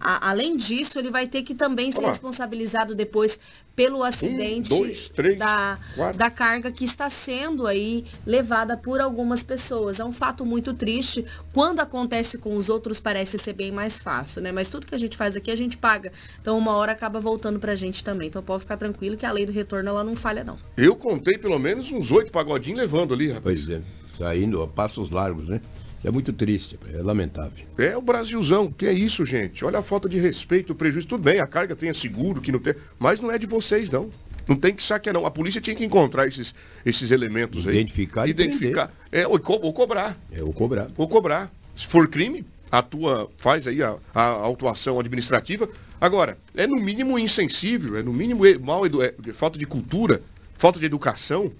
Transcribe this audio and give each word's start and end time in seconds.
a, 0.00 0.30
além 0.30 0.56
disso, 0.56 0.98
ele 0.98 1.10
vai 1.10 1.26
ter 1.26 1.42
que 1.42 1.54
também 1.54 1.90
ser 1.90 2.04
responsabilizado 2.04 2.94
depois 2.94 3.38
pelo 3.74 4.02
acidente 4.02 4.74
um, 4.74 4.78
dois, 4.78 5.08
três, 5.08 5.38
da, 5.38 5.78
da 6.16 6.28
carga 6.28 6.72
que 6.72 6.84
está 6.84 7.08
sendo 7.08 7.64
aí 7.64 8.04
levada 8.26 8.76
por 8.76 9.00
algumas 9.00 9.42
pessoas. 9.42 10.00
É 10.00 10.04
um 10.04 10.12
fato 10.12 10.44
muito 10.44 10.74
triste. 10.74 11.24
Quando 11.52 11.78
acontece 11.78 12.38
com 12.38 12.56
os 12.56 12.68
outros, 12.68 12.98
parece 12.98 13.38
ser 13.38 13.52
bem 13.52 13.70
mais 13.70 14.00
fácil, 14.00 14.42
né? 14.42 14.50
Mas 14.50 14.68
tudo 14.68 14.84
que 14.84 14.94
a 14.96 14.98
gente 14.98 15.16
faz 15.16 15.36
aqui, 15.36 15.50
a 15.50 15.56
gente 15.56 15.76
paga. 15.76 16.10
Então, 16.40 16.58
uma 16.58 16.72
hora 16.72 16.90
acaba 16.90 17.20
voltando 17.20 17.60
pra 17.60 17.76
gente 17.76 18.02
também. 18.02 18.28
Então, 18.28 18.42
pode 18.42 18.62
ficar 18.62 18.76
tranquilo 18.76 19.16
que 19.16 19.24
a 19.24 19.30
lei 19.30 19.46
do 19.46 19.52
retorno, 19.52 19.88
ela 19.90 20.02
não 20.02 20.16
falha, 20.16 20.42
não. 20.42 20.58
Eu 20.76 20.96
contei 20.96 21.38
pelo 21.38 21.58
menos 21.58 21.92
uns 21.92 22.10
oito 22.10 22.32
pagodinhos 22.32 22.80
levando 22.80 23.14
ali, 23.14 23.28
rapaz. 23.28 23.48
Pois 23.48 23.70
é, 23.70 23.80
saindo 24.18 24.60
a 24.60 24.66
passos 24.66 25.10
largos, 25.10 25.48
né? 25.48 25.60
É 26.04 26.10
muito 26.10 26.32
triste, 26.32 26.78
é 26.92 27.02
lamentável. 27.02 27.66
É 27.76 27.96
o 27.96 28.00
Brasilzão, 28.00 28.70
que 28.70 28.86
é 28.86 28.92
isso, 28.92 29.26
gente. 29.26 29.64
Olha 29.64 29.80
a 29.80 29.82
falta 29.82 30.08
de 30.08 30.18
respeito, 30.18 30.72
o 30.72 30.76
prejuízo. 30.76 31.08
Tudo 31.08 31.24
bem, 31.24 31.40
a 31.40 31.46
carga 31.46 31.74
tem 31.74 31.92
seguro, 31.92 32.40
que 32.40 32.52
não 32.52 32.60
tem. 32.60 32.74
Mas 32.98 33.20
não 33.20 33.30
é 33.32 33.38
de 33.38 33.46
vocês, 33.46 33.90
não. 33.90 34.10
Não 34.46 34.56
tem 34.56 34.72
que 34.74 34.82
saquear, 34.82 35.12
não. 35.12 35.26
A 35.26 35.30
polícia 35.30 35.60
tinha 35.60 35.74
que 35.76 35.84
encontrar 35.84 36.26
esses, 36.26 36.54
esses 36.86 37.10
elementos 37.10 37.66
aí. 37.66 37.74
Identificar 37.74 38.26
e 38.26 38.30
Identificar. 38.30 38.92
É, 39.12 39.26
ou, 39.26 39.38
co- 39.38 39.58
ou 39.60 39.72
cobrar. 39.72 40.16
É, 40.32 40.42
ou 40.42 40.52
cobrar. 40.52 40.88
Ou 40.96 41.08
cobrar. 41.08 41.52
Se 41.76 41.86
for 41.86 42.08
crime, 42.08 42.44
atua, 42.70 43.28
faz 43.36 43.66
aí 43.66 43.82
a, 43.82 43.96
a 44.14 44.22
autuação 44.22 44.98
administrativa. 45.00 45.68
Agora, 46.00 46.38
é 46.54 46.66
no 46.66 46.76
mínimo 46.76 47.18
insensível, 47.18 47.98
é 47.98 48.02
no 48.02 48.12
mínimo 48.12 48.42
mal 48.60 48.86
é, 48.86 49.12
falta 49.34 49.58
de 49.58 49.66
cultura, 49.66 50.22
falta 50.56 50.78
de 50.78 50.86
educação. 50.86 51.50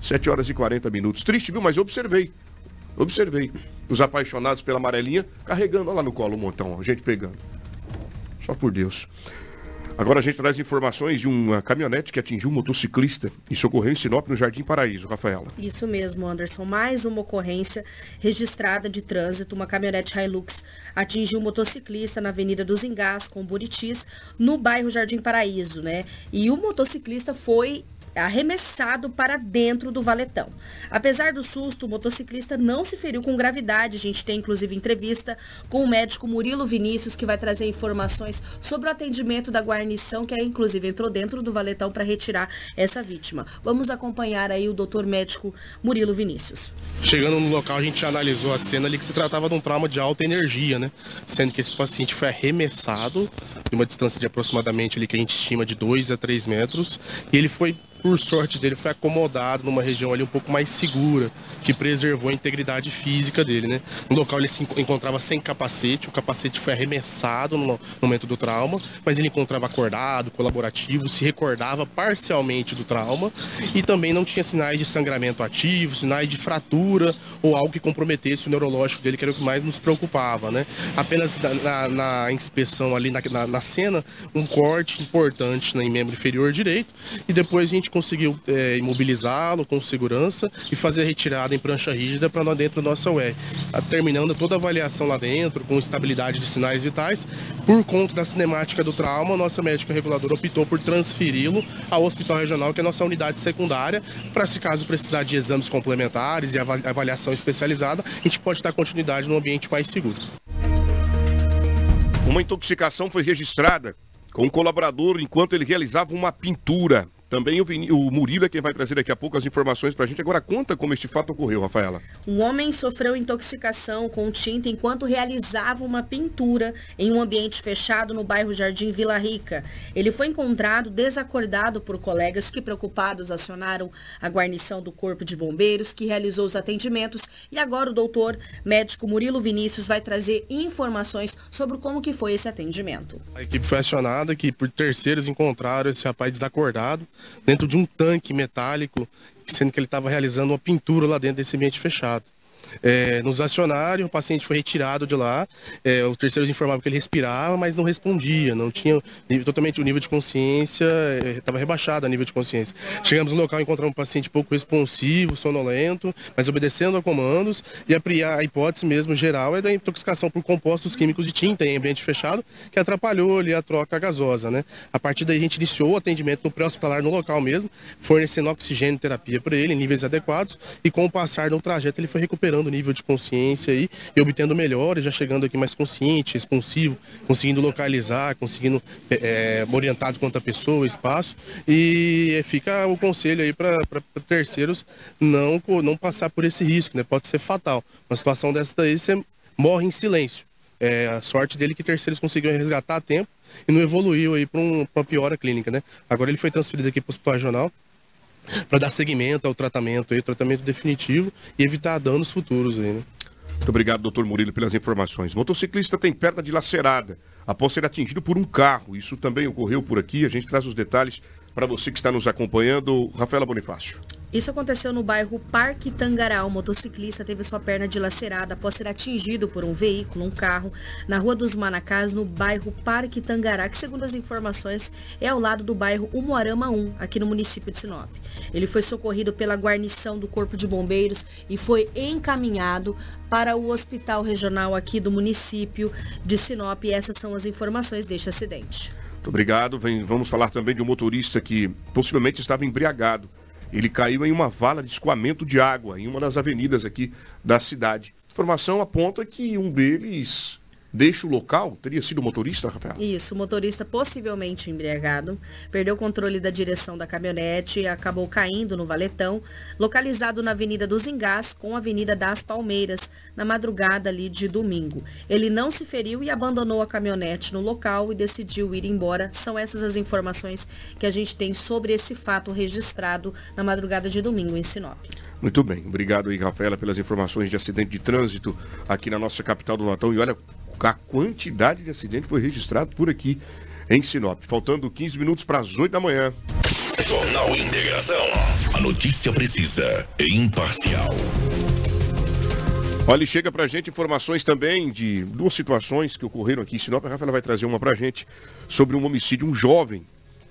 7 0.00 0.30
horas 0.30 0.48
e 0.48 0.54
40 0.54 0.88
minutos. 0.90 1.22
Triste, 1.24 1.50
viu? 1.50 1.60
Mas 1.60 1.76
eu 1.76 1.82
observei. 1.82 2.30
Observei. 2.96 3.52
Os 3.88 4.00
apaixonados 4.00 4.62
pela 4.62 4.78
amarelinha 4.78 5.26
carregando 5.44 5.92
lá 5.92 6.02
no 6.02 6.12
colo 6.12 6.36
um 6.36 6.38
montão, 6.38 6.76
ó, 6.78 6.82
gente 6.82 7.02
pegando. 7.02 7.36
Só 8.44 8.54
por 8.54 8.70
Deus. 8.70 9.08
Agora 9.96 10.18
a 10.18 10.22
gente 10.22 10.36
traz 10.36 10.58
informações 10.58 11.20
de 11.20 11.28
uma 11.28 11.62
caminhonete 11.62 12.12
que 12.12 12.18
atingiu 12.18 12.50
um 12.50 12.52
motociclista 12.52 13.30
e 13.48 13.54
socorreu 13.54 13.92
em 13.92 13.94
Sinop, 13.94 14.26
no 14.26 14.34
Jardim 14.34 14.64
Paraíso, 14.64 15.06
Rafaela. 15.06 15.46
Isso 15.56 15.86
mesmo, 15.86 16.26
Anderson. 16.26 16.64
Mais 16.64 17.04
uma 17.04 17.20
ocorrência 17.20 17.84
registrada 18.18 18.88
de 18.88 19.00
trânsito. 19.00 19.54
Uma 19.54 19.68
caminhonete 19.68 20.18
Hilux 20.18 20.64
atingiu 20.96 21.38
um 21.38 21.42
motociclista 21.42 22.20
na 22.20 22.30
Avenida 22.30 22.64
dos 22.64 22.82
Engás, 22.82 23.28
com 23.28 23.44
Buritis, 23.44 24.04
no 24.36 24.58
bairro 24.58 24.90
Jardim 24.90 25.18
Paraíso, 25.18 25.80
né? 25.80 26.04
E 26.32 26.50
o 26.50 26.56
motociclista 26.56 27.32
foi 27.32 27.84
arremessado 28.20 29.10
para 29.10 29.36
dentro 29.36 29.90
do 29.90 30.02
valetão. 30.02 30.48
Apesar 30.90 31.32
do 31.32 31.42
susto, 31.42 31.86
o 31.86 31.88
motociclista 31.88 32.56
não 32.56 32.84
se 32.84 32.96
feriu 32.96 33.22
com 33.22 33.36
gravidade. 33.36 33.96
A 33.96 34.00
gente 34.00 34.24
tem 34.24 34.38
inclusive 34.38 34.74
entrevista 34.74 35.36
com 35.68 35.82
o 35.82 35.88
médico 35.88 36.26
Murilo 36.26 36.66
Vinícius, 36.66 37.16
que 37.16 37.26
vai 37.26 37.38
trazer 37.38 37.68
informações 37.68 38.42
sobre 38.60 38.88
o 38.88 38.92
atendimento 38.92 39.50
da 39.50 39.60
guarnição, 39.60 40.24
que 40.26 40.34
inclusive 40.36 40.88
entrou 40.88 41.10
dentro 41.10 41.42
do 41.42 41.52
valetão 41.52 41.90
para 41.90 42.04
retirar 42.04 42.48
essa 42.76 43.02
vítima. 43.02 43.46
Vamos 43.62 43.90
acompanhar 43.90 44.50
aí 44.50 44.68
o 44.68 44.72
doutor 44.72 45.06
médico 45.06 45.54
Murilo 45.82 46.14
Vinícius. 46.14 46.72
Chegando 47.02 47.40
no 47.40 47.48
local, 47.50 47.76
a 47.76 47.82
gente 47.82 48.04
analisou 48.04 48.54
a 48.54 48.58
cena 48.58 48.86
ali 48.86 48.98
que 48.98 49.04
se 49.04 49.12
tratava 49.12 49.48
de 49.48 49.54
um 49.54 49.60
trauma 49.60 49.88
de 49.88 50.00
alta 50.00 50.24
energia, 50.24 50.78
né? 50.78 50.90
Sendo 51.26 51.52
que 51.52 51.60
esse 51.60 51.76
paciente 51.76 52.14
foi 52.14 52.28
arremessado 52.28 53.30
de 53.68 53.74
uma 53.74 53.84
distância 53.84 54.20
de 54.20 54.26
aproximadamente 54.26 54.98
ali 54.98 55.06
que 55.06 55.16
a 55.16 55.18
gente 55.18 55.34
estima 55.34 55.66
de 55.66 55.74
2 55.74 56.10
a 56.10 56.16
3 56.16 56.46
metros 56.46 56.98
e 57.32 57.36
ele 57.36 57.48
foi 57.48 57.76
por 58.04 58.18
sorte 58.18 58.58
dele, 58.58 58.74
foi 58.74 58.90
acomodado 58.90 59.64
numa 59.64 59.82
região 59.82 60.12
ali 60.12 60.22
um 60.22 60.26
pouco 60.26 60.52
mais 60.52 60.68
segura, 60.68 61.30
que 61.62 61.72
preservou 61.72 62.28
a 62.28 62.34
integridade 62.34 62.90
física 62.90 63.42
dele, 63.42 63.66
né? 63.66 63.80
No 64.10 64.16
local 64.16 64.38
ele 64.38 64.46
se 64.46 64.62
enco- 64.62 64.78
encontrava 64.78 65.18
sem 65.18 65.40
capacete, 65.40 66.06
o 66.10 66.12
capacete 66.12 66.60
foi 66.60 66.74
arremessado 66.74 67.56
no, 67.56 67.80
momento 68.02 68.26
do 68.26 68.36
trauma, 68.36 68.78
mas 69.06 69.18
ele 69.18 69.28
encontrava 69.28 69.64
acordado, 69.64 70.30
colaborativo, 70.30 71.08
se 71.08 71.24
recordava 71.24 71.86
parcialmente 71.86 72.74
do 72.74 72.84
trauma 72.84 73.32
e 73.74 73.80
também 73.80 74.12
não 74.12 74.22
tinha 74.22 74.44
sinais 74.44 74.78
de 74.78 74.84
sangramento 74.84 75.42
ativo, 75.42 75.96
sinais 75.96 76.28
de 76.28 76.36
fratura 76.36 77.14
ou 77.40 77.56
algo 77.56 77.70
que 77.72 77.80
comprometesse 77.80 78.48
o 78.48 78.50
neurológico 78.50 79.02
dele, 79.02 79.16
que 79.16 79.24
era 79.24 79.32
o 79.32 79.34
que 79.34 79.42
mais 79.42 79.64
nos 79.64 79.78
preocupava, 79.78 80.50
né? 80.50 80.66
Apenas 80.94 81.38
na, 81.38 81.54
na- 81.54 81.88
na 81.88 82.32
inspeção 82.32 82.94
ali 82.94 83.10
na, 83.10 83.22
na- 83.30 83.46
na 83.46 83.60
cena, 83.62 84.04
um 84.34 84.44
corte 84.46 85.00
importante 85.02 85.74
né, 85.74 85.82
em 85.84 85.90
membro 85.90 86.12
inferior 86.12 86.52
direito 86.52 86.92
e 87.26 87.32
depois 87.32 87.70
a 87.70 87.74
gente 87.74 87.93
conseguiu 87.94 88.38
é, 88.48 88.76
imobilizá-lo 88.76 89.64
com 89.64 89.80
segurança 89.80 90.50
e 90.70 90.74
fazer 90.76 91.02
a 91.02 91.04
retirada 91.04 91.54
em 91.54 91.58
prancha 91.58 91.92
rígida 91.92 92.28
para 92.28 92.52
dentro 92.54 92.82
da 92.82 92.90
nossa 92.90 93.08
UR. 93.10 93.32
Ah, 93.72 93.80
Terminando 93.80 94.34
toda 94.34 94.56
a 94.56 94.58
avaliação 94.58 95.06
lá 95.06 95.16
dentro, 95.16 95.62
com 95.64 95.78
estabilidade 95.78 96.40
de 96.40 96.46
sinais 96.46 96.82
vitais, 96.82 97.26
por 97.64 97.84
conta 97.84 98.12
da 98.12 98.24
cinemática 98.24 98.82
do 98.82 98.92
trauma, 98.92 99.36
nossa 99.36 99.62
médica 99.62 99.94
reguladora 99.94 100.34
optou 100.34 100.66
por 100.66 100.80
transferi-lo 100.80 101.64
ao 101.88 102.04
Hospital 102.04 102.38
Regional, 102.38 102.74
que 102.74 102.80
é 102.80 102.82
a 102.82 102.84
nossa 102.84 103.04
unidade 103.04 103.38
secundária, 103.38 104.02
para 104.32 104.44
se 104.46 104.58
caso 104.58 104.84
precisar 104.84 105.22
de 105.22 105.36
exames 105.36 105.68
complementares 105.68 106.52
e 106.54 106.58
ava- 106.58 106.80
avaliação 106.84 107.32
especializada, 107.32 108.02
a 108.04 108.22
gente 108.24 108.40
pode 108.40 108.60
dar 108.60 108.72
continuidade 108.72 109.28
num 109.28 109.36
ambiente 109.36 109.70
mais 109.70 109.86
seguro. 109.86 110.16
Uma 112.28 112.42
intoxicação 112.42 113.08
foi 113.10 113.22
registrada 113.22 113.94
com 114.32 114.44
um 114.46 114.48
colaborador 114.48 115.20
enquanto 115.20 115.52
ele 115.52 115.64
realizava 115.64 116.12
uma 116.12 116.32
pintura. 116.32 117.06
Também 117.34 117.60
o, 117.60 117.64
Vini- 117.64 117.90
o 117.90 118.12
Murilo 118.12 118.44
é 118.44 118.48
quem 118.48 118.60
vai 118.60 118.72
trazer 118.72 118.94
daqui 118.94 119.10
a 119.10 119.16
pouco 119.16 119.36
as 119.36 119.44
informações 119.44 119.92
pra 119.92 120.06
gente. 120.06 120.20
Agora 120.20 120.40
conta 120.40 120.76
como 120.76 120.94
este 120.94 121.08
fato 121.08 121.30
ocorreu, 121.32 121.60
Rafaela. 121.62 122.00
Um 122.28 122.40
homem 122.40 122.70
sofreu 122.70 123.16
intoxicação 123.16 124.08
com 124.08 124.30
tinta 124.30 124.68
enquanto 124.68 125.04
realizava 125.04 125.82
uma 125.82 126.00
pintura 126.00 126.72
em 126.96 127.10
um 127.10 127.20
ambiente 127.20 127.60
fechado 127.60 128.14
no 128.14 128.22
bairro 128.22 128.54
Jardim 128.54 128.92
Vila 128.92 129.18
Rica. 129.18 129.64
Ele 129.96 130.12
foi 130.12 130.28
encontrado 130.28 130.90
desacordado 130.90 131.80
por 131.80 131.98
colegas 131.98 132.50
que, 132.50 132.62
preocupados, 132.62 133.32
acionaram 133.32 133.90
a 134.22 134.28
guarnição 134.28 134.80
do 134.80 134.92
Corpo 134.92 135.24
de 135.24 135.34
Bombeiros, 135.34 135.92
que 135.92 136.06
realizou 136.06 136.46
os 136.46 136.54
atendimentos. 136.54 137.22
E 137.50 137.58
agora 137.58 137.90
o 137.90 137.92
doutor 137.92 138.38
médico 138.64 139.08
Murilo 139.08 139.40
Vinícius 139.40 139.88
vai 139.88 140.00
trazer 140.00 140.46
informações 140.48 141.36
sobre 141.50 141.78
como 141.78 142.00
que 142.00 142.12
foi 142.12 142.34
esse 142.34 142.48
atendimento. 142.48 143.20
A 143.34 143.42
equipe 143.42 143.66
foi 143.66 143.78
acionada 143.78 144.36
que 144.36 144.52
por 144.52 144.70
terceiros 144.70 145.26
encontraram 145.26 145.90
esse 145.90 146.04
rapaz 146.04 146.30
desacordado 146.30 147.04
dentro 147.44 147.66
de 147.66 147.76
um 147.76 147.84
tanque 147.84 148.32
metálico, 148.32 149.08
sendo 149.46 149.72
que 149.72 149.78
ele 149.78 149.86
estava 149.86 150.08
realizando 150.08 150.52
uma 150.52 150.58
pintura 150.58 151.06
lá 151.06 151.18
dentro 151.18 151.36
desse 151.36 151.56
ambiente 151.56 151.78
fechado. 151.78 152.24
É, 152.82 153.22
nos 153.22 153.40
acionários, 153.40 154.06
o 154.06 154.10
paciente 154.10 154.46
foi 154.46 154.56
retirado 154.56 155.06
de 155.06 155.14
lá. 155.14 155.46
É, 155.82 156.04
os 156.04 156.16
terceiros 156.16 156.48
informavam 156.48 156.80
que 156.80 156.88
ele 156.88 156.96
respirava, 156.96 157.56
mas 157.56 157.76
não 157.76 157.84
respondia, 157.84 158.54
não 158.54 158.70
tinha 158.70 159.00
totalmente 159.44 159.80
o 159.80 159.84
nível 159.84 160.00
de 160.00 160.08
consciência, 160.08 160.86
estava 161.36 161.58
rebaixado 161.58 162.06
a 162.06 162.08
nível 162.08 162.24
de 162.24 162.32
consciência. 162.32 162.74
Chegamos 163.02 163.32
no 163.32 163.40
local 163.40 163.60
encontramos 163.60 163.90
um 163.90 163.94
paciente 163.94 164.30
pouco 164.30 164.54
responsivo, 164.54 165.36
sonolento, 165.36 166.14
mas 166.36 166.48
obedecendo 166.48 166.96
a 166.96 167.02
comandos. 167.02 167.62
E 167.88 167.94
a, 167.94 168.00
a 168.36 168.44
hipótese 168.44 168.86
mesmo 168.86 169.14
geral 169.14 169.56
é 169.56 169.62
da 169.62 169.72
intoxicação 169.72 170.30
por 170.30 170.42
compostos 170.42 170.94
químicos 170.96 171.26
de 171.26 171.32
tinta 171.32 171.64
em 171.64 171.76
ambiente 171.76 172.02
fechado, 172.02 172.44
que 172.70 172.78
atrapalhou 172.78 173.38
ali 173.38 173.54
a 173.54 173.62
troca 173.62 173.98
gasosa. 173.98 174.50
Né? 174.50 174.64
A 174.92 174.98
partir 174.98 175.24
daí 175.24 175.38
a 175.38 175.40
gente 175.40 175.56
iniciou 175.56 175.92
o 175.92 175.96
atendimento 175.96 176.40
no 176.44 176.50
pré-hospitalar 176.50 177.02
no 177.02 177.10
local 177.10 177.40
mesmo, 177.40 177.70
fornecendo 178.00 178.50
oxigênio 178.50 178.98
terapia 178.98 179.40
para 179.40 179.56
ele 179.56 179.72
em 179.72 179.76
níveis 179.76 180.04
adequados. 180.04 180.58
E 180.82 180.90
com 180.90 181.04
o 181.04 181.10
passar 181.10 181.50
do 181.50 181.60
trajeto 181.60 182.00
ele 182.00 182.08
foi 182.08 182.20
recuperando 182.20 182.63
o 182.68 182.70
nível 182.70 182.92
de 182.92 183.02
consciência 183.02 183.72
aí, 183.72 183.88
e 184.14 184.20
obtendo 184.20 184.54
melhores, 184.54 185.04
já 185.04 185.10
chegando 185.10 185.46
aqui 185.46 185.56
mais 185.56 185.74
consciente, 185.74 186.34
responsivo, 186.34 186.96
conseguindo 187.26 187.60
localizar, 187.60 188.34
conseguindo 188.36 188.82
é, 189.10 189.66
orientado 189.70 190.18
quanto 190.18 190.38
a 190.38 190.40
pessoa, 190.40 190.86
espaço. 190.86 191.36
E 191.66 192.42
fica 192.44 192.86
o 192.86 192.96
conselho 192.96 193.42
aí 193.42 193.52
para 193.52 193.80
terceiros 194.28 194.84
não, 195.20 195.62
não 195.82 195.96
passar 195.96 196.30
por 196.30 196.44
esse 196.44 196.64
risco, 196.64 196.96
né? 196.96 197.02
Pode 197.02 197.28
ser 197.28 197.38
fatal. 197.38 197.82
Uma 198.08 198.16
situação 198.16 198.52
dessa 198.52 198.74
daí 198.76 198.98
você 198.98 199.22
morre 199.56 199.86
em 199.86 199.90
silêncio. 199.90 200.44
É, 200.80 201.06
a 201.06 201.20
sorte 201.20 201.56
dele 201.56 201.72
é 201.72 201.76
que 201.76 201.82
terceiros 201.82 202.18
conseguiram 202.18 202.56
resgatar 202.58 202.96
a 202.96 203.00
tempo 203.00 203.28
e 203.66 203.72
não 203.72 203.80
evoluiu 203.80 204.34
aí 204.34 204.44
para 204.44 204.60
um, 204.60 204.86
uma 204.94 205.04
piora 205.04 205.36
clínica, 205.36 205.70
né? 205.70 205.82
Agora 206.10 206.30
ele 206.30 206.38
foi 206.38 206.50
transferido 206.50 206.88
aqui 206.88 207.00
para 207.00 207.10
o 207.10 207.12
hospital 207.12 207.34
regional 207.34 207.72
para 208.68 208.78
dar 208.78 208.90
seguimento 208.90 209.46
ao 209.46 209.54
tratamento 209.54 210.14
aí, 210.14 210.22
tratamento 210.22 210.62
definitivo 210.62 211.32
e 211.58 211.64
evitar 211.64 211.98
danos 211.98 212.30
futuros 212.30 212.78
aí, 212.78 212.92
né? 212.92 213.02
Muito 213.56 213.68
obrigado, 213.68 214.02
doutor 214.02 214.24
Murilo, 214.24 214.52
pelas 214.52 214.74
informações. 214.74 215.34
Motociclista 215.34 215.96
tem 215.96 216.12
perna 216.12 216.42
dilacerada 216.42 217.16
após 217.46 217.72
ser 217.72 217.84
atingido 217.84 218.20
por 218.20 218.36
um 218.36 218.44
carro. 218.44 218.96
Isso 218.96 219.16
também 219.16 219.46
ocorreu 219.46 219.82
por 219.82 219.98
aqui. 219.98 220.24
A 220.24 220.28
gente 220.28 220.46
traz 220.46 220.66
os 220.66 220.74
detalhes 220.74 221.22
para 221.54 221.66
você 221.66 221.90
que 221.90 221.98
está 221.98 222.12
nos 222.12 222.26
acompanhando. 222.26 223.10
Rafaela 223.16 223.46
Bonifácio. 223.46 224.00
Isso 224.34 224.50
aconteceu 224.50 224.92
no 224.92 225.00
bairro 225.04 225.38
Parque 225.38 225.92
Tangará. 225.92 226.44
O 226.44 226.50
motociclista 226.50 227.24
teve 227.24 227.44
sua 227.44 227.60
perna 227.60 227.86
dilacerada 227.86 228.54
após 228.54 228.74
ser 228.74 228.88
atingido 228.88 229.46
por 229.46 229.64
um 229.64 229.72
veículo, 229.72 230.24
um 230.24 230.30
carro, 230.30 230.72
na 231.06 231.18
Rua 231.18 231.36
dos 231.36 231.54
Manacás, 231.54 232.12
no 232.12 232.24
bairro 232.24 232.72
Parque 232.84 233.20
Tangará, 233.20 233.68
que 233.68 233.78
segundo 233.78 234.02
as 234.02 234.12
informações 234.12 234.90
é 235.20 235.28
ao 235.28 235.38
lado 235.38 235.62
do 235.62 235.72
bairro 235.72 236.10
Umuarama 236.12 236.68
1, 236.68 236.94
aqui 236.98 237.20
no 237.20 237.26
município 237.26 237.70
de 237.70 237.78
Sinop. 237.78 238.10
Ele 238.52 238.66
foi 238.66 238.82
socorrido 238.82 239.32
pela 239.32 239.54
guarnição 239.54 240.18
do 240.18 240.26
Corpo 240.26 240.56
de 240.56 240.66
Bombeiros 240.66 241.24
e 241.48 241.56
foi 241.56 241.88
encaminhado 241.94 242.96
para 243.30 243.54
o 243.56 243.70
hospital 243.70 244.22
regional 244.22 244.74
aqui 244.74 244.98
do 244.98 245.12
município 245.12 245.92
de 246.24 246.36
Sinop. 246.36 246.82
E 246.82 246.90
essas 246.92 247.18
são 247.18 247.36
as 247.36 247.46
informações 247.46 248.04
deste 248.04 248.28
acidente. 248.28 248.92
Muito 249.12 249.28
obrigado. 249.28 249.78
Vem- 249.78 250.04
vamos 250.04 250.28
falar 250.28 250.50
também 250.50 250.74
de 250.74 250.82
um 250.82 250.84
motorista 250.84 251.40
que 251.40 251.68
possivelmente 251.94 252.40
estava 252.40 252.64
embriagado. 252.64 253.30
Ele 253.74 253.88
caiu 253.88 254.24
em 254.24 254.30
uma 254.30 254.48
vala 254.48 254.84
de 254.84 254.92
escoamento 254.92 255.44
de 255.44 255.58
água 255.58 256.00
em 256.00 256.06
uma 256.06 256.20
das 256.20 256.36
avenidas 256.36 256.84
aqui 256.84 257.12
da 257.42 257.58
cidade. 257.58 258.14
Informação 258.30 258.80
aponta 258.80 259.26
que 259.26 259.58
um 259.58 259.68
deles 259.68 260.60
deixa 260.94 261.26
o 261.26 261.30
local. 261.30 261.76
Teria 261.82 262.00
sido 262.00 262.18
o 262.18 262.22
motorista, 262.22 262.68
Rafael? 262.68 262.94
Isso, 263.00 263.34
o 263.34 263.36
motorista 263.36 263.84
possivelmente 263.84 264.70
embriagado, 264.70 265.38
perdeu 265.72 265.96
o 265.96 265.98
controle 265.98 266.38
da 266.38 266.50
direção 266.50 266.96
da 266.96 267.04
caminhonete 267.04 267.80
e 267.80 267.88
acabou 267.88 268.28
caindo 268.28 268.76
no 268.76 268.86
valetão, 268.86 269.42
localizado 269.76 270.40
na 270.40 270.52
Avenida 270.52 270.86
dos 270.86 271.08
Engás 271.08 271.52
com 271.52 271.74
a 271.74 271.78
Avenida 271.78 272.14
das 272.14 272.42
Palmeiras, 272.42 273.10
na 273.36 273.44
madrugada 273.44 274.08
ali 274.08 274.28
de 274.28 274.46
domingo. 274.46 275.02
Ele 275.28 275.50
não 275.50 275.68
se 275.68 275.84
feriu 275.84 276.22
e 276.22 276.30
abandonou 276.30 276.80
a 276.80 276.86
caminhonete 276.86 277.52
no 277.52 277.60
local 277.60 278.12
e 278.12 278.14
decidiu 278.14 278.72
ir 278.72 278.84
embora. 278.84 279.28
São 279.32 279.58
essas 279.58 279.82
as 279.82 279.96
informações 279.96 280.68
que 280.98 281.06
a 281.06 281.10
gente 281.10 281.34
tem 281.34 281.52
sobre 281.52 281.92
esse 281.92 282.14
fato 282.14 282.52
registrado 282.52 283.34
na 283.56 283.64
madrugada 283.64 284.08
de 284.08 284.22
domingo 284.22 284.56
em 284.56 284.62
Sinop. 284.62 284.98
Muito 285.42 285.62
bem, 285.62 285.84
obrigado 285.86 286.30
aí, 286.30 286.38
Rafaela, 286.38 286.76
pelas 286.76 286.96
informações 286.96 287.50
de 287.50 287.56
acidente 287.56 287.90
de 287.90 287.98
trânsito 287.98 288.56
aqui 288.88 289.10
na 289.10 289.18
nossa 289.18 289.42
capital 289.42 289.76
do 289.76 289.84
Natal. 289.84 290.14
E 290.14 290.18
olha, 290.18 290.36
a 290.80 290.92
quantidade 290.92 291.82
de 291.82 291.90
acidente 291.90 292.26
foi 292.26 292.40
registrado 292.40 292.94
por 292.94 293.08
aqui 293.08 293.38
em 293.88 294.02
Sinop. 294.02 294.42
Faltando 294.46 294.90
15 294.90 295.18
minutos 295.18 295.44
para 295.44 295.60
as 295.60 295.78
8 295.78 295.92
da 295.92 296.00
manhã. 296.00 296.32
Jornal 297.02 297.54
Integração. 297.54 298.26
A 298.74 298.80
notícia 298.80 299.32
precisa 299.32 300.06
e 300.18 300.34
imparcial. 300.34 301.08
Olha, 303.06 303.26
chega 303.26 303.52
pra 303.52 303.66
gente 303.66 303.90
informações 303.90 304.42
também 304.42 304.90
de 304.90 305.24
duas 305.24 305.52
situações 305.52 306.16
que 306.16 306.24
ocorreram 306.24 306.62
aqui 306.62 306.76
em 306.76 306.78
Sinop. 306.78 307.04
A 307.04 307.10
Rafaela 307.10 307.32
vai 307.32 307.42
trazer 307.42 307.66
uma 307.66 307.78
pra 307.78 307.94
gente 307.94 308.26
sobre 308.66 308.96
um 308.96 309.04
homicídio. 309.04 309.46
Um 309.46 309.54
jovem 309.54 310.02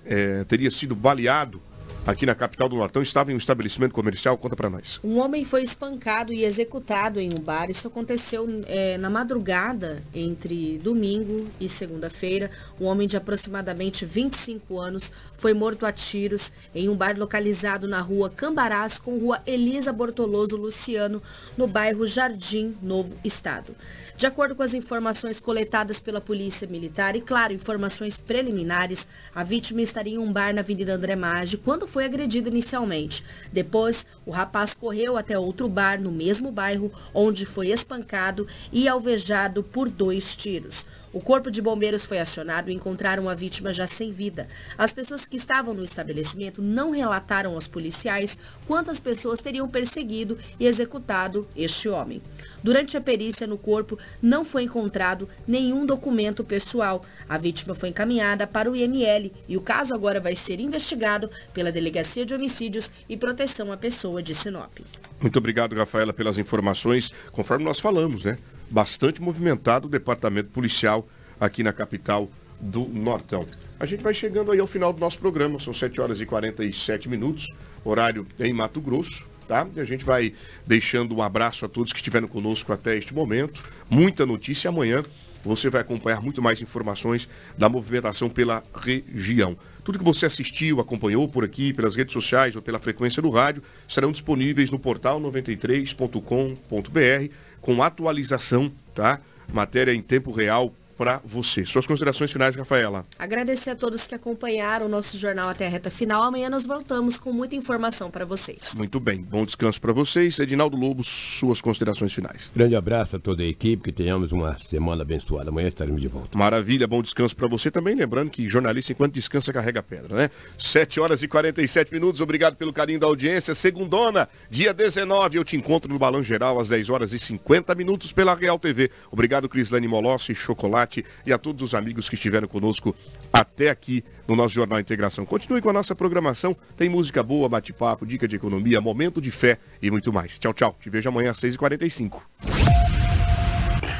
é, 0.06 0.44
teria 0.44 0.70
sido 0.70 0.94
baleado 0.94 1.60
aqui 2.06 2.26
na 2.26 2.34
capital 2.34 2.68
do 2.68 2.76
Nortão, 2.76 3.02
estava 3.02 3.32
em 3.32 3.34
um 3.34 3.38
estabelecimento 3.38 3.92
comercial. 3.92 4.36
Conta 4.36 4.54
para 4.54 4.70
nós. 4.70 5.00
Um 5.02 5.18
homem 5.18 5.44
foi 5.44 5.62
espancado 5.62 6.32
e 6.32 6.44
executado 6.44 7.20
em 7.20 7.30
um 7.34 7.40
bar. 7.40 7.70
Isso 7.70 7.88
aconteceu 7.88 8.46
é, 8.66 8.98
na 8.98 9.08
madrugada 9.08 10.02
entre 10.14 10.78
domingo 10.78 11.48
e 11.60 11.68
segunda-feira. 11.68 12.50
Um 12.80 12.86
homem 12.86 13.08
de 13.08 13.16
aproximadamente 13.16 14.04
25 14.04 14.78
anos 14.78 15.12
foi 15.36 15.54
morto 15.54 15.86
a 15.86 15.92
tiros 15.92 16.52
em 16.74 16.88
um 16.88 16.94
bar 16.94 17.18
localizado 17.18 17.88
na 17.88 18.00
rua 18.00 18.30
Cambarás 18.30 18.98
com 18.98 19.18
rua 19.18 19.38
Elisa 19.46 19.92
Bortoloso 19.92 20.56
Luciano, 20.56 21.22
no 21.56 21.66
bairro 21.66 22.06
Jardim 22.06 22.76
Novo 22.82 23.14
Estado. 23.24 23.74
De 24.16 24.26
acordo 24.26 24.54
com 24.54 24.62
as 24.62 24.74
informações 24.74 25.40
coletadas 25.40 25.98
pela 25.98 26.20
Polícia 26.20 26.68
Militar 26.68 27.16
e, 27.16 27.20
claro, 27.20 27.52
informações 27.52 28.20
preliminares, 28.20 29.08
a 29.34 29.42
vítima 29.42 29.82
estaria 29.82 30.14
em 30.14 30.18
um 30.18 30.32
bar 30.32 30.54
na 30.54 30.60
Avenida 30.60 30.94
André 30.94 31.16
Maggi 31.16 31.56
quando 31.56 31.88
foi 31.88 32.04
agredida 32.04 32.48
inicialmente. 32.48 33.24
Depois, 33.52 34.06
o 34.24 34.30
rapaz 34.30 34.72
correu 34.72 35.16
até 35.16 35.36
outro 35.36 35.68
bar 35.68 36.00
no 36.00 36.12
mesmo 36.12 36.52
bairro, 36.52 36.92
onde 37.12 37.44
foi 37.44 37.70
espancado 37.70 38.46
e 38.72 38.86
alvejado 38.86 39.64
por 39.64 39.88
dois 39.88 40.36
tiros. 40.36 40.86
O 41.12 41.20
corpo 41.20 41.50
de 41.50 41.62
bombeiros 41.62 42.04
foi 42.04 42.18
acionado 42.18 42.70
e 42.70 42.74
encontraram 42.74 43.28
a 43.28 43.34
vítima 43.34 43.72
já 43.72 43.86
sem 43.86 44.12
vida. 44.12 44.48
As 44.78 44.92
pessoas 44.92 45.24
que 45.24 45.36
estavam 45.36 45.74
no 45.74 45.84
estabelecimento 45.84 46.62
não 46.62 46.90
relataram 46.90 47.54
aos 47.54 47.68
policiais 47.68 48.38
quantas 48.66 48.98
pessoas 48.98 49.40
teriam 49.40 49.68
perseguido 49.68 50.38
e 50.58 50.66
executado 50.66 51.46
este 51.56 51.88
homem. 51.88 52.20
Durante 52.64 52.96
a 52.96 53.00
perícia 53.00 53.46
no 53.46 53.58
corpo, 53.58 53.98
não 54.22 54.42
foi 54.42 54.62
encontrado 54.62 55.28
nenhum 55.46 55.84
documento 55.84 56.42
pessoal. 56.42 57.04
A 57.28 57.36
vítima 57.36 57.74
foi 57.74 57.90
encaminhada 57.90 58.46
para 58.46 58.70
o 58.70 58.74
IML 58.74 59.30
e 59.46 59.54
o 59.54 59.60
caso 59.60 59.94
agora 59.94 60.18
vai 60.18 60.34
ser 60.34 60.58
investigado 60.58 61.30
pela 61.52 61.70
Delegacia 61.70 62.24
de 62.24 62.32
Homicídios 62.32 62.90
e 63.06 63.18
Proteção 63.18 63.70
à 63.70 63.76
Pessoa 63.76 64.22
de 64.22 64.34
Sinop. 64.34 64.78
Muito 65.20 65.36
obrigado, 65.38 65.76
Rafaela, 65.76 66.14
pelas 66.14 66.38
informações. 66.38 67.12
Conforme 67.32 67.66
nós 67.66 67.80
falamos, 67.80 68.24
né? 68.24 68.38
Bastante 68.70 69.20
movimentado 69.20 69.86
o 69.86 69.90
departamento 69.90 70.48
policial 70.48 71.06
aqui 71.38 71.62
na 71.62 71.72
capital 71.72 72.30
do 72.58 72.88
Nortão. 72.88 73.46
A 73.78 73.84
gente 73.84 74.02
vai 74.02 74.14
chegando 74.14 74.50
aí 74.50 74.58
ao 74.58 74.66
final 74.66 74.90
do 74.90 75.00
nosso 75.00 75.18
programa, 75.18 75.60
são 75.60 75.74
7 75.74 76.00
horas 76.00 76.18
e 76.18 76.24
47 76.24 77.10
minutos, 77.10 77.54
horário 77.84 78.26
em 78.40 78.54
Mato 78.54 78.80
Grosso 78.80 79.33
tá? 79.46 79.66
E 79.74 79.80
a 79.80 79.84
gente 79.84 80.04
vai 80.04 80.32
deixando 80.66 81.14
um 81.14 81.22
abraço 81.22 81.64
a 81.64 81.68
todos 81.68 81.92
que 81.92 81.98
estiveram 81.98 82.28
conosco 82.28 82.72
até 82.72 82.96
este 82.96 83.14
momento. 83.14 83.62
Muita 83.88 84.26
notícia 84.26 84.68
amanhã. 84.68 85.02
Você 85.44 85.68
vai 85.68 85.82
acompanhar 85.82 86.22
muito 86.22 86.40
mais 86.40 86.60
informações 86.62 87.28
da 87.56 87.68
movimentação 87.68 88.30
pela 88.30 88.64
região. 88.74 89.54
Tudo 89.84 89.98
que 89.98 90.04
você 90.04 90.24
assistiu, 90.24 90.80
acompanhou 90.80 91.28
por 91.28 91.44
aqui, 91.44 91.74
pelas 91.74 91.94
redes 91.94 92.14
sociais 92.14 92.56
ou 92.56 92.62
pela 92.62 92.78
frequência 92.78 93.20
do 93.20 93.28
rádio, 93.28 93.62
serão 93.86 94.10
disponíveis 94.10 94.70
no 94.70 94.78
portal 94.78 95.20
93.com.br 95.20 97.34
com 97.60 97.82
atualização, 97.82 98.72
tá? 98.94 99.20
Matéria 99.52 99.92
em 99.92 100.00
tempo 100.00 100.32
real 100.32 100.72
para 100.96 101.20
você. 101.24 101.64
Suas 101.64 101.86
considerações 101.86 102.32
finais, 102.32 102.56
Rafaela. 102.56 103.04
Agradecer 103.18 103.70
a 103.70 103.76
todos 103.76 104.06
que 104.06 104.14
acompanharam 104.14 104.86
o 104.86 104.88
nosso 104.88 105.16
jornal 105.18 105.48
até 105.48 105.66
a 105.66 105.68
reta 105.68 105.90
final. 105.90 106.22
Amanhã 106.22 106.48
nós 106.48 106.64
voltamos 106.64 107.16
com 107.16 107.32
muita 107.32 107.56
informação 107.56 108.10
para 108.10 108.24
vocês. 108.24 108.74
Muito 108.76 109.00
bem. 109.00 109.22
Bom 109.22 109.44
descanso 109.44 109.80
para 109.80 109.92
vocês. 109.92 110.38
Edinaldo 110.38 110.76
Lobo, 110.76 111.02
suas 111.02 111.60
considerações 111.60 112.12
finais. 112.12 112.50
Grande 112.54 112.76
abraço 112.76 113.16
a 113.16 113.18
toda 113.18 113.42
a 113.42 113.46
equipe, 113.46 113.82
que 113.82 113.92
tenhamos 113.92 114.32
uma 114.32 114.58
semana 114.58 115.02
abençoada. 115.02 115.50
Amanhã 115.50 115.68
estaremos 115.68 116.00
de 116.00 116.08
volta. 116.08 116.36
Maravilha, 116.36 116.86
bom 116.86 117.02
descanso 117.02 117.34
para 117.34 117.48
você 117.48 117.70
também. 117.70 117.94
Lembrando 117.94 118.30
que 118.30 118.48
jornalista, 118.48 118.92
enquanto 118.92 119.14
descansa, 119.14 119.52
carrega 119.52 119.82
pedra, 119.82 120.16
né? 120.16 120.30
7 120.58 121.00
horas 121.00 121.22
e 121.22 121.28
47 121.28 121.92
minutos. 121.92 122.20
Obrigado 122.20 122.56
pelo 122.56 122.72
carinho 122.72 123.00
da 123.00 123.06
audiência. 123.06 123.54
Segundona, 123.54 124.28
dia 124.50 124.72
19, 124.72 125.38
eu 125.38 125.44
te 125.44 125.56
encontro 125.56 125.92
no 125.92 125.98
Balão 125.98 126.22
Geral 126.22 126.60
às 126.60 126.68
10 126.68 126.90
horas 126.90 127.12
e 127.12 127.18
50 127.18 127.74
minutos 127.74 128.12
pela 128.12 128.34
Real 128.34 128.58
TV. 128.58 128.90
Obrigado, 129.10 129.48
Crislane 129.48 129.88
Molossi, 129.88 130.34
Chocolate 130.34 130.83
e 131.26 131.32
a 131.32 131.38
todos 131.38 131.62
os 131.62 131.74
amigos 131.74 132.08
que 132.08 132.14
estiveram 132.14 132.48
conosco 132.48 132.94
até 133.32 133.70
aqui 133.70 134.04
no 134.26 134.36
nosso 134.36 134.54
Jornal 134.54 134.80
Integração. 134.80 135.24
Continue 135.24 135.60
com 135.60 135.70
a 135.70 135.72
nossa 135.72 135.94
programação. 135.94 136.56
Tem 136.76 136.88
música 136.88 137.22
boa, 137.22 137.48
bate-papo, 137.48 138.06
dica 138.06 138.26
de 138.26 138.36
economia, 138.36 138.80
momento 138.80 139.20
de 139.20 139.30
fé 139.30 139.58
e 139.82 139.90
muito 139.90 140.12
mais. 140.12 140.38
Tchau, 140.38 140.52
tchau. 140.52 140.76
Te 140.80 140.90
vejo 140.90 141.08
amanhã 141.08 141.30
às 141.30 141.40
6h45. 141.40 142.20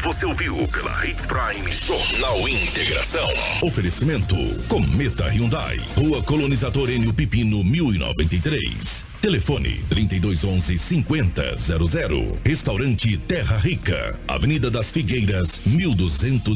Você 0.05 0.26
ouviu 0.26 0.55
pela 0.68 1.07
Hits 1.07 1.24
Prime 1.24 1.72
Jornal 1.72 2.47
Integração. 2.47 3.26
Oferecimento 3.62 4.37
Cometa 4.68 5.30
Hyundai. 5.30 5.80
Rua 5.97 6.22
Colonizador 6.22 6.91
Enio 6.91 7.14
Pipino 7.14 7.64
1093. 7.64 9.03
Telefone 9.22 9.82
3211 9.89 10.76
5000. 10.76 12.39
Restaurante 12.45 13.16
Terra 13.16 13.57
Rica. 13.57 14.20
Avenida 14.28 14.70
das 14.70 14.91
Figueiras 14.91 15.62
1200. 15.64 16.53